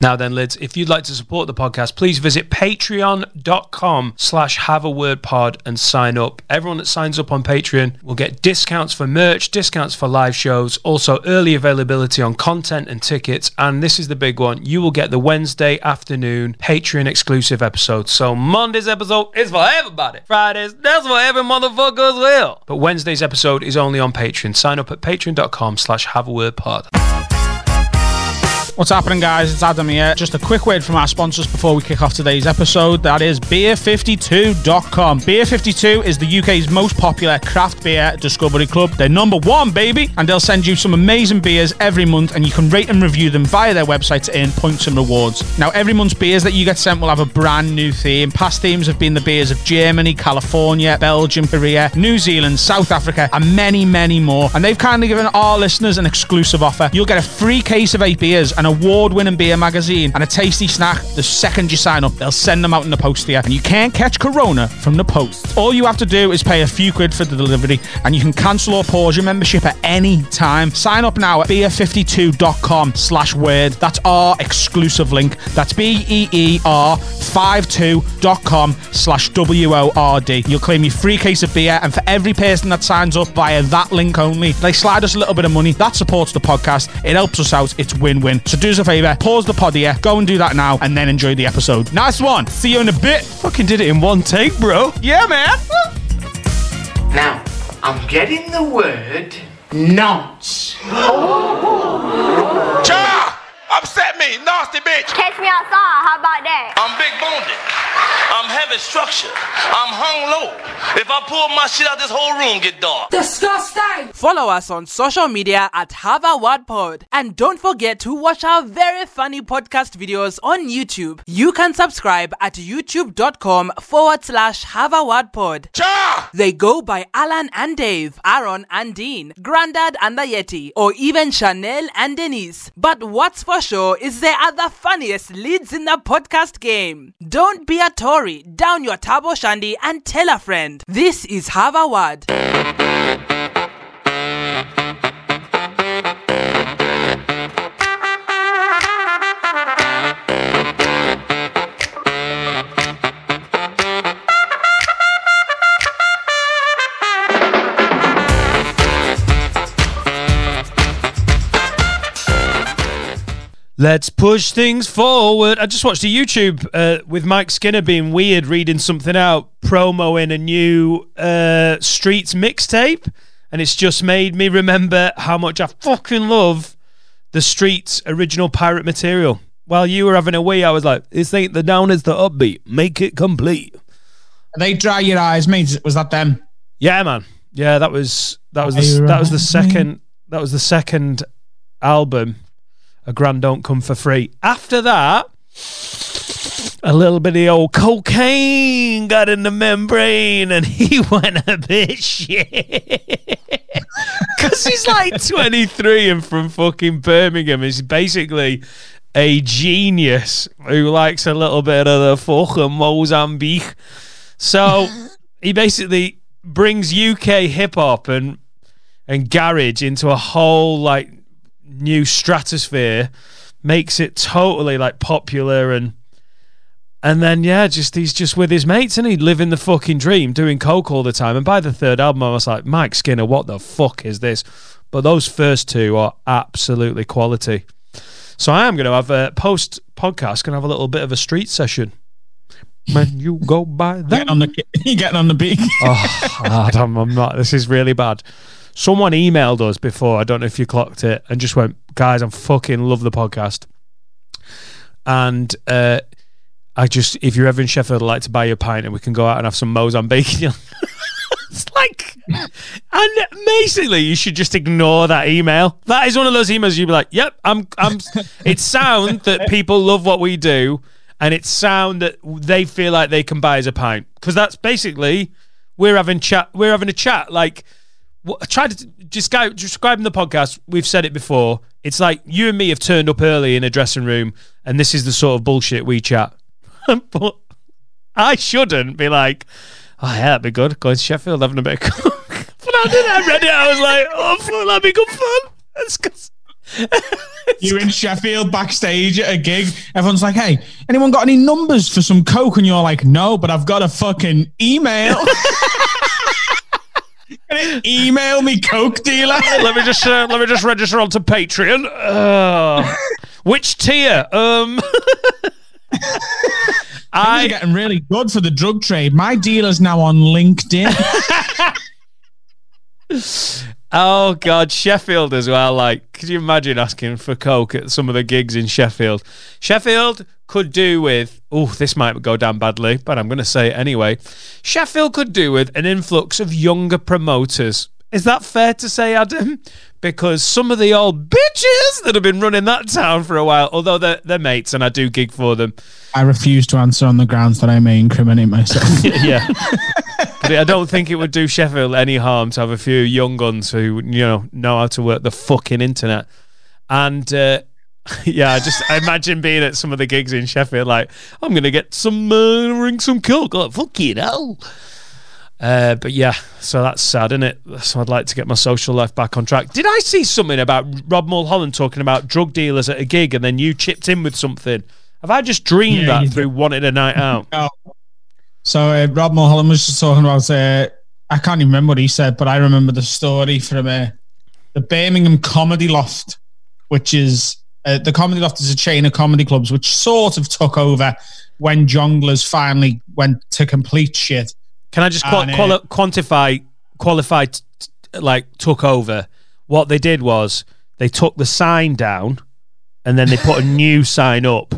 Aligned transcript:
Now 0.00 0.14
then, 0.14 0.32
lids, 0.32 0.54
if 0.58 0.76
you'd 0.76 0.88
like 0.88 1.02
to 1.04 1.12
support 1.12 1.48
the 1.48 1.54
podcast, 1.54 1.96
please 1.96 2.20
visit 2.20 2.50
patreon.com 2.50 4.14
slash 4.16 4.56
have 4.58 4.84
a 4.84 4.90
word 4.90 5.24
pod 5.24 5.60
and 5.66 5.78
sign 5.78 6.16
up. 6.16 6.40
Everyone 6.48 6.76
that 6.78 6.86
signs 6.86 7.18
up 7.18 7.32
on 7.32 7.42
Patreon 7.42 8.00
will 8.00 8.14
get 8.14 8.40
discounts 8.40 8.94
for 8.94 9.08
merch, 9.08 9.50
discounts 9.50 9.96
for 9.96 10.06
live 10.06 10.36
shows, 10.36 10.76
also 10.78 11.18
early 11.26 11.56
availability 11.56 12.22
on 12.22 12.36
content 12.36 12.86
and 12.86 13.02
tickets. 13.02 13.50
And 13.58 13.82
this 13.82 13.98
is 13.98 14.06
the 14.06 14.14
big 14.14 14.38
one. 14.38 14.64
You 14.64 14.80
will 14.80 14.92
get 14.92 15.10
the 15.10 15.18
Wednesday 15.18 15.80
afternoon 15.80 16.54
Patreon 16.60 17.08
exclusive 17.08 17.60
episode. 17.60 18.08
So 18.08 18.36
Monday's 18.36 18.86
episode 18.86 19.36
is 19.36 19.50
for 19.50 19.66
everybody. 19.68 20.20
Fridays, 20.26 20.76
that's 20.76 21.08
for 21.08 21.18
every 21.18 21.42
motherfucker 21.42 22.10
as 22.10 22.14
well. 22.14 22.62
But 22.66 22.76
Wednesday's 22.76 23.20
episode 23.20 23.64
is 23.64 23.76
only 23.76 23.98
on 23.98 24.12
Patreon. 24.12 24.54
Sign 24.54 24.78
up 24.78 24.92
at 24.92 25.00
patreon.com 25.00 25.76
slash 25.76 26.06
have 26.06 26.28
a 26.28 26.32
word 26.32 26.56
pod. 26.56 26.86
What's 28.78 28.90
happening, 28.90 29.18
guys? 29.18 29.52
It's 29.52 29.64
Adam 29.64 29.88
here. 29.88 30.14
Just 30.14 30.36
a 30.36 30.38
quick 30.38 30.64
word 30.64 30.84
from 30.84 30.94
our 30.94 31.08
sponsors 31.08 31.48
before 31.48 31.74
we 31.74 31.82
kick 31.82 32.00
off 32.00 32.14
today's 32.14 32.46
episode. 32.46 33.02
That 33.02 33.22
is 33.22 33.40
Beer52.com. 33.40 35.18
Beer52 35.18 36.04
is 36.04 36.16
the 36.16 36.38
UK's 36.38 36.70
most 36.70 36.96
popular 36.96 37.40
craft 37.40 37.82
beer 37.82 38.16
discovery 38.20 38.68
club. 38.68 38.90
They're 38.90 39.08
number 39.08 39.38
one, 39.38 39.72
baby, 39.72 40.10
and 40.16 40.28
they'll 40.28 40.38
send 40.38 40.64
you 40.64 40.76
some 40.76 40.94
amazing 40.94 41.40
beers 41.40 41.74
every 41.80 42.04
month, 42.04 42.36
and 42.36 42.46
you 42.46 42.52
can 42.52 42.70
rate 42.70 42.88
and 42.88 43.02
review 43.02 43.30
them 43.30 43.44
via 43.44 43.74
their 43.74 43.84
website 43.84 44.22
to 44.26 44.40
earn 44.40 44.52
points 44.52 44.86
and 44.86 44.96
rewards. 44.96 45.58
Now, 45.58 45.70
every 45.70 45.92
month's 45.92 46.14
beers 46.14 46.44
that 46.44 46.52
you 46.52 46.64
get 46.64 46.78
sent 46.78 47.00
will 47.00 47.08
have 47.08 47.18
a 47.18 47.26
brand 47.26 47.74
new 47.74 47.90
theme. 47.90 48.30
Past 48.30 48.62
themes 48.62 48.86
have 48.86 49.00
been 49.00 49.12
the 49.12 49.20
beers 49.20 49.50
of 49.50 49.58
Germany, 49.64 50.14
California, 50.14 50.96
Belgium, 51.00 51.48
Korea, 51.48 51.90
New 51.96 52.16
Zealand, 52.16 52.60
South 52.60 52.92
Africa, 52.92 53.28
and 53.32 53.56
many, 53.56 53.84
many 53.84 54.20
more. 54.20 54.50
And 54.54 54.64
they've 54.64 54.78
kindly 54.78 55.08
given 55.08 55.26
our 55.34 55.58
listeners 55.58 55.98
an 55.98 56.06
exclusive 56.06 56.62
offer. 56.62 56.88
You'll 56.92 57.06
get 57.06 57.18
a 57.18 57.28
free 57.28 57.60
case 57.60 57.94
of 57.94 58.02
eight 58.02 58.20
beers 58.20 58.52
and 58.52 58.67
award 58.68 59.12
winning 59.12 59.36
beer 59.36 59.56
magazine 59.56 60.12
and 60.14 60.22
a 60.22 60.26
tasty 60.26 60.68
snack 60.68 61.02
the 61.16 61.22
second 61.22 61.70
you 61.70 61.76
sign 61.76 62.04
up. 62.04 62.12
They'll 62.12 62.30
send 62.30 62.62
them 62.62 62.72
out 62.72 62.84
in 62.84 62.90
the 62.90 62.96
post 62.96 63.26
to 63.26 63.32
you, 63.32 63.38
and 63.38 63.52
you 63.52 63.60
can't 63.60 63.92
catch 63.92 64.20
Corona 64.20 64.68
from 64.68 64.96
the 64.96 65.04
post. 65.04 65.56
All 65.56 65.74
you 65.74 65.84
have 65.86 65.96
to 65.98 66.06
do 66.06 66.32
is 66.32 66.42
pay 66.42 66.62
a 66.62 66.66
few 66.66 66.92
quid 66.92 67.12
for 67.14 67.24
the 67.24 67.36
delivery, 67.36 67.80
and 68.04 68.14
you 68.14 68.20
can 68.20 68.32
cancel 68.32 68.74
or 68.74 68.84
pause 68.84 69.16
your 69.16 69.24
membership 69.24 69.64
at 69.64 69.76
any 69.82 70.22
time. 70.24 70.70
Sign 70.70 71.04
up 71.04 71.16
now 71.16 71.40
at 71.40 71.48
beer52.com 71.48 72.94
slash 72.94 73.34
word. 73.34 73.72
That's 73.74 73.98
our 74.04 74.36
exclusive 74.40 75.12
link. 75.12 75.36
That's 75.54 75.72
B-E-E-R 75.72 76.96
52.com 76.98 78.76
slash 78.92 79.30
W-O-R-D. 79.30 80.44
You'll 80.46 80.60
claim 80.60 80.84
your 80.84 80.92
free 80.92 81.16
case 81.16 81.42
of 81.42 81.54
beer, 81.54 81.78
and 81.82 81.92
for 81.94 82.02
every 82.06 82.34
person 82.34 82.68
that 82.68 82.84
signs 82.84 83.16
up 83.16 83.28
via 83.28 83.62
that 83.62 83.90
link 83.92 84.18
only, 84.18 84.52
they 84.52 84.72
slide 84.72 85.04
us 85.04 85.14
a 85.14 85.18
little 85.18 85.34
bit 85.34 85.44
of 85.44 85.52
money. 85.52 85.72
That 85.72 85.96
supports 85.96 86.32
the 86.32 86.40
podcast. 86.40 86.88
It 87.04 87.14
helps 87.14 87.40
us 87.40 87.52
out. 87.52 87.74
It's 87.78 87.94
win-win. 87.94 88.44
So 88.46 88.57
do 88.60 88.70
us 88.70 88.78
a 88.78 88.84
favour, 88.84 89.16
pause 89.20 89.46
the 89.46 89.54
pod 89.54 89.74
here, 89.74 89.96
go 90.00 90.18
and 90.18 90.26
do 90.26 90.38
that 90.38 90.56
now, 90.56 90.78
and 90.82 90.96
then 90.96 91.08
enjoy 91.08 91.34
the 91.34 91.46
episode. 91.46 91.92
Nice 91.92 92.20
one. 92.20 92.46
See 92.46 92.72
you 92.72 92.80
in 92.80 92.88
a 92.88 92.92
bit. 92.92 93.22
Fucking 93.24 93.66
did 93.66 93.80
it 93.80 93.88
in 93.88 94.00
one 94.00 94.22
take, 94.22 94.56
bro. 94.58 94.92
Yeah, 95.00 95.26
man. 95.26 95.56
Now, 97.14 97.42
I'm 97.82 98.06
getting 98.08 98.50
the 98.50 98.62
word 98.62 99.34
nonce. 99.72 100.74
Cha! 102.84 103.07
Upset 103.70 104.16
me, 104.18 104.38
nasty 104.44 104.78
bitch. 104.78 105.06
Catch 105.12 105.38
me 105.38 105.46
outside. 105.46 106.00
How 106.04 106.16
about 106.18 106.42
that? 106.44 106.72
I'm 106.76 106.96
big 106.96 107.12
boned. 107.20 107.48
I'm 108.30 108.48
heavy 108.48 108.78
structure. 108.78 109.28
I'm 109.28 109.92
hung 109.92 110.30
low. 110.30 110.56
If 111.00 111.10
I 111.10 111.20
pull 111.26 111.48
my 111.54 111.66
shit 111.66 111.86
out, 111.86 111.98
this 111.98 112.10
whole 112.10 112.38
room 112.38 112.62
get 112.62 112.80
dark. 112.80 113.10
Disgusting. 113.10 114.12
Follow 114.12 114.48
us 114.50 114.70
on 114.70 114.86
social 114.86 115.28
media 115.28 115.68
at 115.72 115.92
Have 115.92 116.24
a 116.24 116.36
Word 116.36 116.66
Pod. 116.66 117.06
And 117.12 117.36
don't 117.36 117.58
forget 117.60 118.00
to 118.00 118.14
watch 118.14 118.42
our 118.44 118.62
very 118.62 119.04
funny 119.06 119.42
podcast 119.42 119.96
videos 119.96 120.38
on 120.42 120.68
YouTube. 120.68 121.20
You 121.26 121.52
can 121.52 121.74
subscribe 121.74 122.32
at 122.40 122.54
youtube.com 122.54 123.72
forward 123.80 124.24
slash 124.24 124.64
Have 124.64 124.92
a 124.92 125.04
Word 125.04 125.32
Pod. 125.32 125.68
Cha! 125.72 126.30
They 126.32 126.52
go 126.52 126.80
by 126.82 127.06
Alan 127.14 127.50
and 127.52 127.76
Dave, 127.76 128.18
Aaron 128.24 128.66
and 128.70 128.94
Dean, 128.94 129.32
Grandad 129.42 129.96
and 130.00 130.16
the 130.18 130.22
Yeti, 130.22 130.70
or 130.76 130.92
even 130.96 131.30
Chanel 131.30 131.88
and 131.94 132.16
Denise. 132.16 132.70
But 132.76 133.02
what's 133.04 133.42
for 133.42 133.57
sure 133.60 133.96
is 134.00 134.20
the 134.20 134.34
other 134.40 134.68
funniest 134.68 135.30
leads 135.30 135.72
in 135.72 135.84
the 135.84 136.00
podcast 136.04 136.60
game. 136.60 137.14
Don't 137.26 137.66
be 137.66 137.80
a 137.80 137.90
Tory, 137.90 138.42
down 138.42 138.84
your 138.84 138.96
Tabo 138.96 139.36
Shandy 139.36 139.76
and 139.82 140.04
tell 140.04 140.28
a 140.28 140.38
friend. 140.38 140.82
This 140.86 141.24
is 141.24 141.48
Have 141.48 141.74
Let's 163.80 164.10
push 164.10 164.50
things 164.50 164.88
forward. 164.88 165.60
I 165.60 165.66
just 165.66 165.84
watched 165.84 166.02
a 166.02 166.08
YouTube 166.08 166.66
uh, 166.74 167.04
with 167.06 167.24
Mike 167.24 167.48
Skinner 167.48 167.80
being 167.80 168.10
weird, 168.10 168.44
reading 168.46 168.80
something 168.80 169.14
out, 169.14 169.50
promoing 169.60 170.34
a 170.34 170.38
new 170.38 171.08
uh, 171.16 171.76
Streets 171.78 172.34
mixtape, 172.34 173.08
and 173.52 173.62
it's 173.62 173.76
just 173.76 174.02
made 174.02 174.34
me 174.34 174.48
remember 174.48 175.12
how 175.16 175.38
much 175.38 175.60
I 175.60 175.68
fucking 175.68 176.28
love 176.28 176.76
the 177.30 177.40
Streets 177.40 178.02
original 178.04 178.48
pirate 178.48 178.84
material. 178.84 179.40
While 179.64 179.86
you 179.86 180.06
were 180.06 180.16
having 180.16 180.34
a 180.34 180.42
wee, 180.42 180.64
I 180.64 180.72
was 180.72 180.84
like, 180.84 181.08
"This 181.10 181.32
ain't 181.32 181.52
the 181.52 181.62
down, 181.62 181.92
it's 181.92 182.02
the 182.02 182.14
upbeat. 182.14 182.66
Make 182.66 183.00
it 183.00 183.16
complete." 183.16 183.76
They 184.58 184.74
dry 184.74 184.98
your 184.98 185.20
eyes, 185.20 185.46
mate. 185.46 185.78
Was 185.84 185.94
that 185.94 186.10
them? 186.10 186.42
Yeah, 186.80 187.00
man. 187.04 187.24
Yeah, 187.52 187.78
that 187.78 187.92
was 187.92 188.38
that 188.54 188.66
was 188.66 188.74
the, 188.74 189.06
that 189.06 189.20
was 189.20 189.30
the 189.30 189.38
second 189.38 190.00
that 190.30 190.40
was 190.40 190.50
the 190.50 190.58
second 190.58 191.22
album. 191.80 192.34
A 193.08 193.12
grand 193.14 193.40
don't 193.40 193.64
come 193.64 193.80
for 193.80 193.94
free. 193.94 194.32
After 194.42 194.82
that, 194.82 195.30
a 196.82 196.92
little 196.92 197.20
bit 197.20 197.30
of 197.30 197.34
the 197.36 197.48
old 197.48 197.72
cocaine 197.72 199.08
got 199.08 199.30
in 199.30 199.44
the 199.44 199.50
membrane, 199.50 200.52
and 200.52 200.66
he 200.66 201.00
went 201.10 201.38
a 201.48 201.56
bit 201.56 201.98
shit. 201.98 203.38
Because 204.36 204.64
he's 204.64 204.86
like 204.86 205.20
23 205.20 206.10
and 206.10 206.24
from 206.24 206.48
fucking 206.48 207.00
Birmingham. 207.00 207.62
He's 207.62 207.82
basically 207.82 208.62
a 209.14 209.40
genius 209.40 210.48
who 210.68 210.90
likes 210.90 211.26
a 211.26 211.34
little 211.34 211.62
bit 211.62 211.88
of 211.88 212.00
the 212.00 212.16
fucking 212.16 212.70
Mozambique. 212.70 213.74
So 214.36 214.86
he 215.42 215.52
basically 215.52 216.20
brings 216.44 216.96
UK 216.96 217.48
hip 217.50 217.74
hop 217.74 218.06
and 218.06 218.38
and 219.08 219.28
garage 219.28 219.82
into 219.82 220.08
a 220.08 220.16
whole 220.16 220.80
like 220.80 221.17
new 221.68 222.04
stratosphere, 222.04 223.10
makes 223.62 224.00
it 224.00 224.16
totally 224.16 224.78
like 224.78 224.98
popular 224.98 225.72
and 225.72 225.94
and 227.02 227.22
then 227.22 227.44
yeah, 227.44 227.68
just 227.68 227.94
he's 227.94 228.12
just 228.12 228.36
with 228.36 228.50
his 228.50 228.66
mates 228.66 228.98
and 228.98 229.06
he'd 229.06 229.22
living 229.22 229.50
the 229.50 229.56
fucking 229.56 229.98
dream, 229.98 230.32
doing 230.32 230.58
coke 230.58 230.90
all 230.90 231.04
the 231.04 231.12
time. 231.12 231.36
And 231.36 231.44
by 231.44 231.60
the 231.60 231.72
third 231.72 232.00
album, 232.00 232.24
I 232.24 232.30
was 232.32 232.46
like, 232.48 232.66
Mike 232.66 232.94
Skinner, 232.96 233.24
what 233.24 233.46
the 233.46 233.60
fuck 233.60 234.04
is 234.04 234.18
this? 234.18 234.42
But 234.90 235.02
those 235.02 235.28
first 235.28 235.68
two 235.68 235.96
are 235.96 236.14
absolutely 236.26 237.04
quality. 237.04 237.66
So 238.36 238.52
I 238.52 238.66
am 238.66 238.74
going 238.74 238.86
to 238.86 238.92
have 238.92 239.10
a 239.10 239.32
post 239.36 239.80
podcast, 239.94 240.42
going 240.42 240.52
to 240.52 240.56
have 240.56 240.64
a 240.64 240.68
little 240.68 240.88
bit 240.88 241.02
of 241.02 241.12
a 241.12 241.16
street 241.16 241.48
session. 241.48 241.92
When 242.92 243.20
you 243.20 243.38
go 243.46 243.64
by 243.64 243.98
that, 243.98 244.08
Getting 244.10 244.30
on 244.30 244.38
the 244.38 244.64
you 244.84 244.96
getting 244.96 245.16
on 245.16 245.28
the 245.28 245.34
beat. 245.34 245.60
oh, 245.82 246.70
I'm 246.74 247.14
not. 247.14 247.36
This 247.36 247.52
is 247.52 247.68
really 247.68 247.92
bad. 247.92 248.22
Someone 248.78 249.10
emailed 249.10 249.60
us 249.60 249.76
before. 249.76 250.20
I 250.20 250.22
don't 250.22 250.38
know 250.38 250.46
if 250.46 250.56
you 250.56 250.64
clocked 250.64 251.02
it, 251.02 251.24
and 251.28 251.40
just 251.40 251.56
went, 251.56 251.74
guys, 251.96 252.22
I'm 252.22 252.30
fucking 252.30 252.78
love 252.78 253.00
the 253.00 253.10
podcast. 253.10 253.66
And 255.04 255.52
uh, 255.66 255.98
I 256.76 256.86
just, 256.86 257.18
if 257.20 257.34
you're 257.34 257.48
ever 257.48 257.60
in 257.60 257.66
Sheffield, 257.66 258.04
I'd 258.04 258.06
like 258.06 258.22
to 258.22 258.30
buy 258.30 258.44
you 258.44 258.52
a 258.52 258.56
pint, 258.56 258.86
and 258.86 258.92
we 258.92 259.00
can 259.00 259.12
go 259.12 259.26
out 259.26 259.36
and 259.36 259.46
have 259.46 259.56
some 259.56 259.72
Mozambique. 259.72 260.42
it's 261.50 261.74
like, 261.74 262.18
and 262.28 263.26
basically, 263.44 263.98
you 263.98 264.14
should 264.14 264.36
just 264.36 264.54
ignore 264.54 265.08
that 265.08 265.26
email. 265.26 265.80
That 265.86 266.06
is 266.06 266.16
one 266.16 266.28
of 266.28 266.32
those 266.32 266.48
emails 266.48 266.78
you'd 266.78 266.86
be 266.86 266.92
like, 266.92 267.08
"Yep, 267.10 267.34
I'm, 267.42 267.66
I'm." 267.78 267.98
It's 268.44 268.62
sound 268.62 269.22
that 269.22 269.48
people 269.48 269.80
love 269.80 270.06
what 270.06 270.20
we 270.20 270.36
do, 270.36 270.82
and 271.20 271.34
it's 271.34 271.48
sound 271.48 272.00
that 272.02 272.18
they 272.22 272.64
feel 272.64 272.92
like 272.92 273.10
they 273.10 273.24
can 273.24 273.40
buy 273.40 273.58
us 273.58 273.66
a 273.66 273.72
pint 273.72 274.06
because 274.14 274.36
that's 274.36 274.54
basically 274.54 275.32
we're 275.76 275.96
having 275.96 276.20
chat. 276.20 276.50
We're 276.54 276.70
having 276.70 276.88
a 276.88 276.92
chat. 276.92 277.32
Like, 277.32 277.64
what, 278.22 278.38
I 278.42 278.46
tried 278.46 278.76
to 278.78 278.86
describe 278.86 279.56
describing 279.56 280.04
the 280.04 280.10
podcast. 280.10 280.58
We've 280.66 280.86
said 280.86 281.04
it 281.04 281.12
before. 281.12 281.60
It's 281.82 282.00
like 282.00 282.20
you 282.24 282.48
and 282.48 282.58
me 282.58 282.68
have 282.70 282.78
turned 282.78 283.08
up 283.08 283.22
early 283.22 283.56
in 283.56 283.64
a 283.64 283.70
dressing 283.70 284.04
room, 284.04 284.34
and 284.64 284.78
this 284.78 284.94
is 284.94 285.04
the 285.04 285.12
sort 285.12 285.40
of 285.40 285.44
bullshit 285.44 285.86
we 285.86 286.00
chat. 286.00 286.34
but 287.10 287.36
I 288.16 288.34
shouldn't 288.34 288.96
be 288.96 289.08
like, 289.08 289.46
oh 290.02 290.12
yeah, 290.12 290.26
that'd 290.26 290.42
be 290.42 290.50
good. 290.50 290.80
Going 290.80 290.96
to 290.96 291.02
Sheffield, 291.02 291.42
having 291.42 291.58
a 291.58 291.62
bit 291.62 291.74
of 291.74 291.90
coke. 291.90 292.26
but 292.28 292.74
I 292.74 292.84
did. 292.90 293.06
I 293.06 293.26
read 293.26 293.42
it. 293.44 293.50
I 293.50 293.68
was 293.70 293.80
like, 293.80 294.06
oh, 294.12 294.66
that'd 294.66 294.82
be 294.82 294.92
good 294.92 295.08
fun. 295.08 295.52
It's 295.76 295.96
'cause 295.96 296.30
you 297.60 297.78
in 297.78 297.88
Sheffield 297.88 298.52
backstage 298.52 299.18
at 299.18 299.32
a 299.32 299.38
gig. 299.38 299.68
Everyone's 299.94 300.22
like, 300.22 300.34
"Hey, 300.34 300.58
anyone 300.88 301.10
got 301.10 301.22
any 301.22 301.36
numbers 301.36 301.88
for 301.88 302.02
some 302.02 302.24
coke?" 302.24 302.56
And 302.58 302.66
you're 302.66 302.82
like, 302.82 303.04
"No, 303.04 303.38
but 303.38 303.50
I've 303.50 303.64
got 303.66 303.82
a 303.82 303.88
fucking 303.88 304.52
email." 304.60 305.16
Email 307.84 308.42
me 308.42 308.60
coke 308.60 309.02
dealer. 309.02 309.38
let 309.62 309.76
me 309.76 309.82
just 309.84 310.06
uh, 310.06 310.26
let 310.30 310.40
me 310.40 310.46
just 310.46 310.64
register 310.64 311.00
onto 311.00 311.18
Patreon. 311.18 311.84
Uh, 311.92 312.94
which 313.44 313.78
tier? 313.78 314.26
Um, 314.32 314.80
I 317.12 317.44
am 317.44 317.48
getting 317.48 317.72
really 317.72 318.00
good 318.00 318.30
for 318.30 318.40
the 318.40 318.50
drug 318.50 318.82
trade. 318.82 319.14
My 319.14 319.34
dealer's 319.34 319.80
now 319.80 320.00
on 320.00 320.16
LinkedIn. 320.16 320.94
oh 323.92 324.34
God, 324.34 324.72
Sheffield 324.72 325.34
as 325.34 325.48
well. 325.48 325.74
Like, 325.74 326.12
could 326.12 326.28
you 326.28 326.38
imagine 326.38 326.78
asking 326.78 327.16
for 327.16 327.34
coke 327.34 327.74
at 327.74 327.90
some 327.90 328.08
of 328.08 328.14
the 328.14 328.22
gigs 328.22 328.56
in 328.56 328.66
Sheffield? 328.66 329.22
Sheffield 329.60 330.26
could 330.46 330.72
do 330.72 331.00
with. 331.02 331.40
Oh, 331.50 331.66
this 331.66 331.96
might 331.96 332.20
go 332.20 332.36
down 332.36 332.58
badly, 332.58 332.98
but 332.98 333.18
I'm 333.18 333.28
going 333.28 333.38
to 333.38 333.44
say 333.44 333.68
it 333.68 333.76
anyway. 333.76 334.18
Sheffield 334.62 335.14
could 335.14 335.32
do 335.32 335.52
with 335.52 335.74
an 335.76 335.86
influx 335.86 336.40
of 336.40 336.52
younger 336.52 336.98
promoters. 336.98 337.88
Is 338.10 338.24
that 338.24 338.44
fair 338.44 338.72
to 338.74 338.88
say, 338.88 339.14
Adam? 339.14 339.60
Because 340.00 340.42
some 340.42 340.70
of 340.70 340.78
the 340.78 340.94
old 340.94 341.28
bitches 341.28 342.02
that 342.04 342.14
have 342.14 342.22
been 342.22 342.40
running 342.40 342.64
that 342.64 342.88
town 342.88 343.24
for 343.24 343.36
a 343.36 343.44
while, 343.44 343.68
although 343.72 343.98
they're, 343.98 344.20
they're 344.24 344.38
mates 344.38 344.72
and 344.72 344.82
I 344.82 344.88
do 344.88 345.10
gig 345.10 345.30
for 345.30 345.56
them. 345.56 345.74
I 346.14 346.22
refuse 346.22 346.66
to 346.68 346.76
answer 346.78 347.06
on 347.06 347.16
the 347.16 347.26
grounds 347.26 347.60
that 347.60 347.70
I 347.70 347.78
may 347.78 348.00
incriminate 348.00 348.48
myself. 348.48 349.04
yeah. 349.22 349.46
but 350.42 350.52
I 350.52 350.64
don't 350.64 350.88
think 350.88 351.10
it 351.10 351.16
would 351.16 351.30
do 351.30 351.46
Sheffield 351.46 351.94
any 351.94 352.16
harm 352.16 352.50
to 352.50 352.60
have 352.60 352.70
a 352.70 352.78
few 352.78 353.00
young 353.00 353.36
guns 353.36 353.70
who, 353.70 354.02
you 354.04 354.20
know, 354.20 354.44
know 354.52 354.78
how 354.78 354.86
to 354.88 355.02
work 355.02 355.22
the 355.22 355.30
fucking 355.30 355.80
internet. 355.80 356.26
And, 356.88 357.32
uh, 357.32 357.62
yeah, 358.24 358.52
I 358.52 358.58
just 358.58 358.82
I 358.90 358.96
imagine 358.96 359.40
being 359.40 359.62
at 359.62 359.76
some 359.76 359.92
of 359.92 359.98
the 359.98 360.06
gigs 360.06 360.32
in 360.32 360.46
Sheffield, 360.46 360.88
like 360.88 361.10
I'm 361.42 361.54
gonna 361.54 361.70
get 361.70 361.94
some 361.94 362.30
uh, 362.30 362.68
ring 362.68 363.00
some 363.00 363.20
coke, 363.20 363.54
like 363.54 363.72
fucking 363.72 364.16
hell. 364.16 364.58
Uh, 365.60 365.96
but 365.96 366.12
yeah, 366.12 366.34
so 366.60 366.82
that's 366.82 367.02
sad, 367.02 367.32
isn't 367.32 367.42
it? 367.42 367.60
So 367.80 368.00
I'd 368.00 368.08
like 368.08 368.26
to 368.26 368.34
get 368.34 368.46
my 368.46 368.54
social 368.54 368.94
life 368.94 369.14
back 369.14 369.36
on 369.36 369.44
track. 369.44 369.72
Did 369.72 369.86
I 369.86 369.98
see 370.00 370.22
something 370.22 370.60
about 370.60 370.86
Rob 371.08 371.26
Mulholland 371.26 371.74
talking 371.74 372.00
about 372.00 372.28
drug 372.28 372.52
dealers 372.52 372.88
at 372.88 372.98
a 372.98 373.04
gig, 373.04 373.34
and 373.34 373.42
then 373.42 373.58
you 373.58 373.74
chipped 373.74 374.08
in 374.08 374.22
with 374.22 374.36
something? 374.36 374.84
Have 375.20 375.30
I 375.30 375.42
just 375.42 375.64
dreamed 375.64 376.06
yeah, 376.06 376.20
that 376.20 376.32
through 376.32 376.48
wanting 376.48 376.84
a 376.84 376.92
night 376.92 377.16
out? 377.16 377.46
So 378.64 378.80
uh, 378.80 379.06
Rob 379.12 379.32
Mulholland 379.32 379.70
was 379.70 379.86
just 379.86 379.98
talking 379.98 380.24
about. 380.24 380.50
Uh, 380.50 380.90
I 381.30 381.38
can't 381.38 381.58
even 381.62 381.68
remember 381.68 381.92
what 381.92 381.98
he 381.98 382.08
said, 382.08 382.36
but 382.36 382.48
I 382.48 382.58
remember 382.58 382.92
the 382.92 383.00
story 383.00 383.60
from 383.60 383.86
uh, 383.86 384.08
the 384.74 384.82
Birmingham 384.82 385.38
Comedy 385.38 385.88
Loft, 385.88 386.36
which 386.88 387.14
is 387.14 387.56
uh, 387.86 387.96
the 387.96 388.12
Comedy 388.12 388.42
Loft 388.42 388.60
is 388.60 388.70
a 388.70 388.76
chain 388.76 389.06
of 389.06 389.14
comedy 389.14 389.46
clubs 389.46 389.72
which 389.72 389.96
sort 389.96 390.36
of 390.36 390.50
took 390.50 390.76
over 390.76 391.16
when 391.56 391.86
Jongleurs 391.86 392.46
finally 392.46 393.00
went 393.16 393.42
to 393.52 393.64
complete 393.64 394.14
shit 394.14 394.52
can 394.90 395.02
I 395.02 395.08
just 395.08 395.24
quali- 395.24 395.54
quali- 395.54 395.78
quantify, 395.88 396.64
qualify, 396.98 397.44
t- 397.46 397.60
t- 397.78 398.18
like 398.18 398.46
took 398.58 398.84
over? 398.84 399.26
What 399.66 399.88
they 399.88 399.98
did 399.98 400.22
was 400.22 400.64
they 400.96 401.08
took 401.08 401.36
the 401.36 401.46
sign 401.46 401.94
down, 401.94 402.38
and 403.04 403.18
then 403.18 403.28
they 403.28 403.36
put 403.36 403.62
a 403.62 403.64
new 403.64 404.02
sign 404.02 404.46
up, 404.46 404.74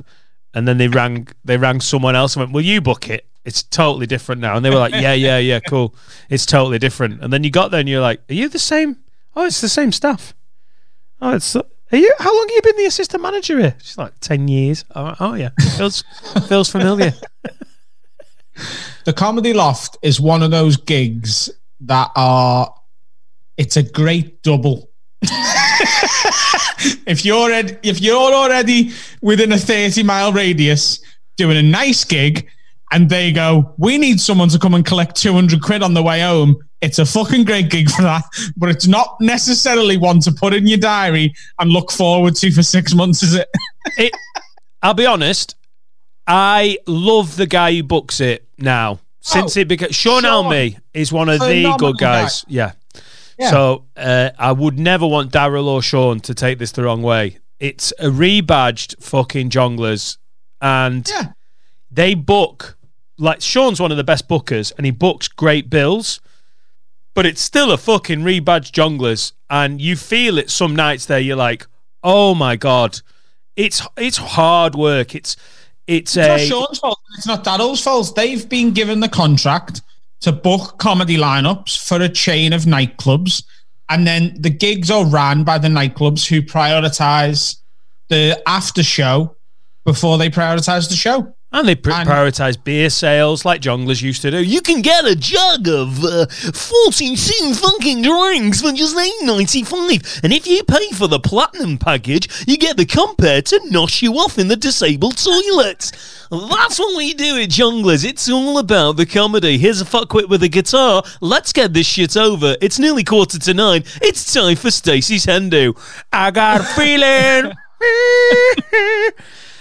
and 0.55 0.67
then 0.67 0.79
they 0.79 0.89
rang 0.89 1.29
they 1.45 1.57
rang 1.57 1.81
someone 1.81 2.17
else 2.17 2.35
and 2.37 2.43
went, 2.43 2.53
"Will 2.53 2.63
you 2.63 2.81
book 2.81 3.09
it?" 3.09 3.27
It's 3.45 3.63
totally 3.63 4.07
different 4.07 4.41
now, 4.41 4.57
and 4.57 4.65
they 4.65 4.71
were 4.71 4.77
like, 4.77 4.93
"Yeah, 4.93 5.15
yeah, 5.15 5.39
yeah, 5.39 5.61
cool. 5.61 5.95
It's 6.29 6.47
totally 6.47 6.79
different." 6.79 7.23
And 7.23 7.33
then 7.33 7.45
you 7.45 7.51
got 7.51 7.71
there, 7.71 7.81
and 7.81 7.89
you're 7.89 8.01
like, 8.01 8.21
"Are 8.29 8.35
you 8.35 8.49
the 8.49 8.59
same? 8.59 8.99
Oh, 9.35 9.47
it's 9.47 9.61
the 9.61 9.69
same 9.69 9.93
stuff. 9.93 10.35
Oh, 11.21 11.35
it's." 11.35 11.57
Are 11.57 11.99
you? 11.99 12.15
How 12.19 12.35
long 12.35 12.49
have 12.49 12.55
you 12.55 12.63
been 12.63 12.77
the 12.77 12.87
assistant 12.87 13.23
manager 13.23 13.59
here? 13.59 13.75
She's 13.83 13.99
like 13.99 14.13
ten 14.21 14.47
years. 14.47 14.85
Oh, 14.95 15.15
oh 15.19 15.35
yeah, 15.35 15.51
feels 15.77 16.05
feels 16.47 16.71
familiar. 16.71 17.13
the 19.05 19.13
Comedy 19.13 19.53
Loft 19.53 19.97
is 20.03 20.21
one 20.21 20.43
of 20.43 20.51
those 20.51 20.77
gigs 20.77 21.51
that 21.81 22.11
are 22.15 22.73
it's 23.57 23.77
a 23.77 23.83
great 23.83 24.43
double. 24.43 24.90
If 27.07 27.25
you're 27.25 27.53
ed- 27.53 27.79
if 27.83 28.01
you're 28.01 28.33
already 28.33 28.93
within 29.21 29.53
a 29.53 29.59
30 29.59 30.03
mile 30.03 30.33
radius 30.33 31.01
doing 31.37 31.57
a 31.57 31.63
nice 31.63 32.05
gig 32.05 32.49
and 32.93 33.09
they 33.09 33.31
go, 33.33 33.75
we 33.79 33.99
need 33.99 34.21
someone 34.21 34.49
to 34.49 34.59
come 34.59 34.75
and 34.75 34.85
collect 34.85 35.17
200 35.17 35.63
quid 35.63 35.83
on 35.83 35.95
the 35.95 36.03
way 36.03 36.21
home. 36.21 36.57
It's 36.81 36.99
a 36.99 37.05
fucking 37.05 37.45
great 37.45 37.71
gig 37.71 37.91
for 37.91 38.03
that, 38.03 38.25
but 38.57 38.71
it's 38.71 38.87
not 38.87 39.17
necessarily 39.21 39.99
one 39.99 40.21
to 40.21 40.33
put 40.33 40.55
in 40.55 40.67
your 40.67 40.79
diary 40.79 41.35
and 41.59 41.71
look 41.71 41.91
forward 41.93 42.37
to 42.37 42.51
for 42.51 42.63
six 42.63 42.95
months, 42.95 43.23
is 43.23 43.35
it? 43.35 43.49
it 43.99 44.13
I'll 44.83 44.95
be 44.95 45.07
honest. 45.07 45.57
I 46.27 46.79
love 46.87 47.37
the 47.37 47.47
guy 47.47 47.75
who 47.75 47.83
books 47.83 48.21
it 48.21 48.47
now. 48.57 49.01
Since 49.21 49.57
oh, 49.57 49.61
it 49.61 49.69
became 49.69 49.91
Sean, 49.91 50.23
Sean 50.23 50.47
Almy 50.47 50.79
is 50.95 51.13
one 51.13 51.29
of 51.29 51.41
the 51.41 51.75
good 51.79 51.99
guys. 51.99 52.43
Guy. 52.43 52.47
Yeah. 52.49 52.73
Yeah. 53.41 53.51
So 53.51 53.87
uh, 53.97 54.31
I 54.39 54.53
would 54.53 54.79
never 54.79 55.07
want 55.07 55.33
Daryl 55.33 55.65
or 55.65 55.81
Sean 55.81 56.21
to 56.21 56.35
take 56.35 56.59
this 56.59 56.73
the 56.73 56.85
wrong 56.85 57.03
way. 57.03 57.39
It's 57.59 57.91
a 57.99 58.09
rebadged 58.09 59.03
fucking 59.03 59.49
jongleurs, 59.49 60.19
and 60.61 61.09
yeah. 61.09 61.33
they 61.91 62.15
book 62.15 62.77
like 63.19 63.41
Sean's 63.41 63.81
one 63.81 63.91
of 63.91 63.97
the 63.97 64.05
best 64.05 64.29
bookers, 64.29 64.73
and 64.77 64.85
he 64.85 64.93
books 64.93 65.27
great 65.27 65.71
bills. 65.71 66.21
But 67.15 67.25
it's 67.25 67.41
still 67.41 67.73
a 67.73 67.79
fucking 67.79 68.21
rebadged 68.21 68.73
jongleurs, 68.73 69.33
and 69.49 69.81
you 69.81 69.97
feel 69.97 70.37
it 70.37 70.51
some 70.51 70.77
nights 70.77 71.07
there. 71.07 71.19
You're 71.19 71.37
like, 71.37 71.67
oh 72.05 72.35
my 72.35 72.57
god, 72.57 73.01
it's 73.57 73.81
it's 73.97 74.19
hard 74.19 74.75
work. 74.75 75.15
It's 75.15 75.35
it's, 75.87 76.15
it's 76.15 76.27
a, 76.27 76.29
not 76.29 76.41
Sean's 76.41 76.79
fault. 76.79 76.99
It's 77.17 77.27
not 77.27 77.43
Daryl's 77.43 77.83
fault. 77.83 78.15
They've 78.15 78.47
been 78.47 78.73
given 78.73 79.01
the 79.01 79.09
contract 79.09 79.81
to 80.21 80.33
book 80.33 80.79
comedy 80.79 81.17
lineups 81.17 81.87
for 81.87 82.01
a 82.01 82.09
chain 82.09 82.53
of 82.53 82.63
nightclubs, 82.63 83.43
and 83.89 84.07
then 84.07 84.37
the 84.39 84.51
gigs 84.51 84.91
are 84.91 85.05
ran 85.07 85.45
by 85.45 85.59
the 85.59 85.69
nightclubs 85.69 86.27
who 86.27 86.43
prioritize 86.43 87.57
the 88.09 88.41
after 88.47 88.83
show 88.83 89.37
before 89.85 90.19
they 90.19 90.31
prioritize 90.31 90.89
the 90.89 90.97
show. 90.97 91.35
And 91.53 91.67
they 91.67 91.75
pr- 91.75 91.91
prioritize 91.91 92.63
beer 92.63 92.91
sales 92.91 93.45
like 93.45 93.61
Jongleurs 93.61 94.03
used 94.03 94.23
to 94.23 94.31
do. 94.31 94.43
You 94.43 94.61
can 94.61 94.83
get 94.83 95.05
a 95.05 95.17
jug 95.17 95.67
of 95.67 96.05
uh, 96.05 96.27
42 96.27 97.55
fucking 97.55 98.03
drinks 98.03 98.61
for 98.63 98.71
just 98.71 98.97
eight 98.97 99.13
ninety 99.23 99.65
five, 99.65 100.21
And 100.23 100.33
if 100.33 100.47
you 100.47 100.63
pay 100.63 100.91
for 100.91 101.09
the 101.09 101.19
platinum 101.19 101.77
package, 101.77 102.29
you 102.47 102.57
get 102.57 102.77
the 102.77 102.87
compare 102.87 103.43
to 103.43 103.59
nosh 103.71 104.01
you 104.01 104.15
off 104.15 104.39
in 104.39 104.47
the 104.47 104.55
disabled 104.57 105.17
toilets. 105.17 105.91
That's 106.31 106.79
what 106.79 106.97
we 106.97 107.15
do 107.15 107.41
at 107.41 107.49
Jongleurs. 107.49 108.05
It's 108.05 108.31
all 108.31 108.59
about 108.59 108.97
the 108.97 109.05
comedy. 109.05 109.59
Here's 109.59 109.81
a 109.81 109.85
fuckwit 109.85 110.29
with 110.29 110.45
a 110.45 110.49
guitar. 110.49 111.03
Let's 111.21 111.53
get 111.53 111.75
this 111.75 111.89
shit 111.89 112.17
over. 112.17 112.57
It's 112.61 112.79
nearly 112.79 113.03
quarter 113.03 113.41
to 113.41 113.55
nine. 113.55 113.83
It's 114.01 114.33
time 114.33 114.55
for 114.55 114.71
Stacey's 114.71 115.27
Hendo. 115.27 115.77
I 116.13 116.31
got 116.31 116.61
a 116.61 116.65
feeling. 116.65 117.53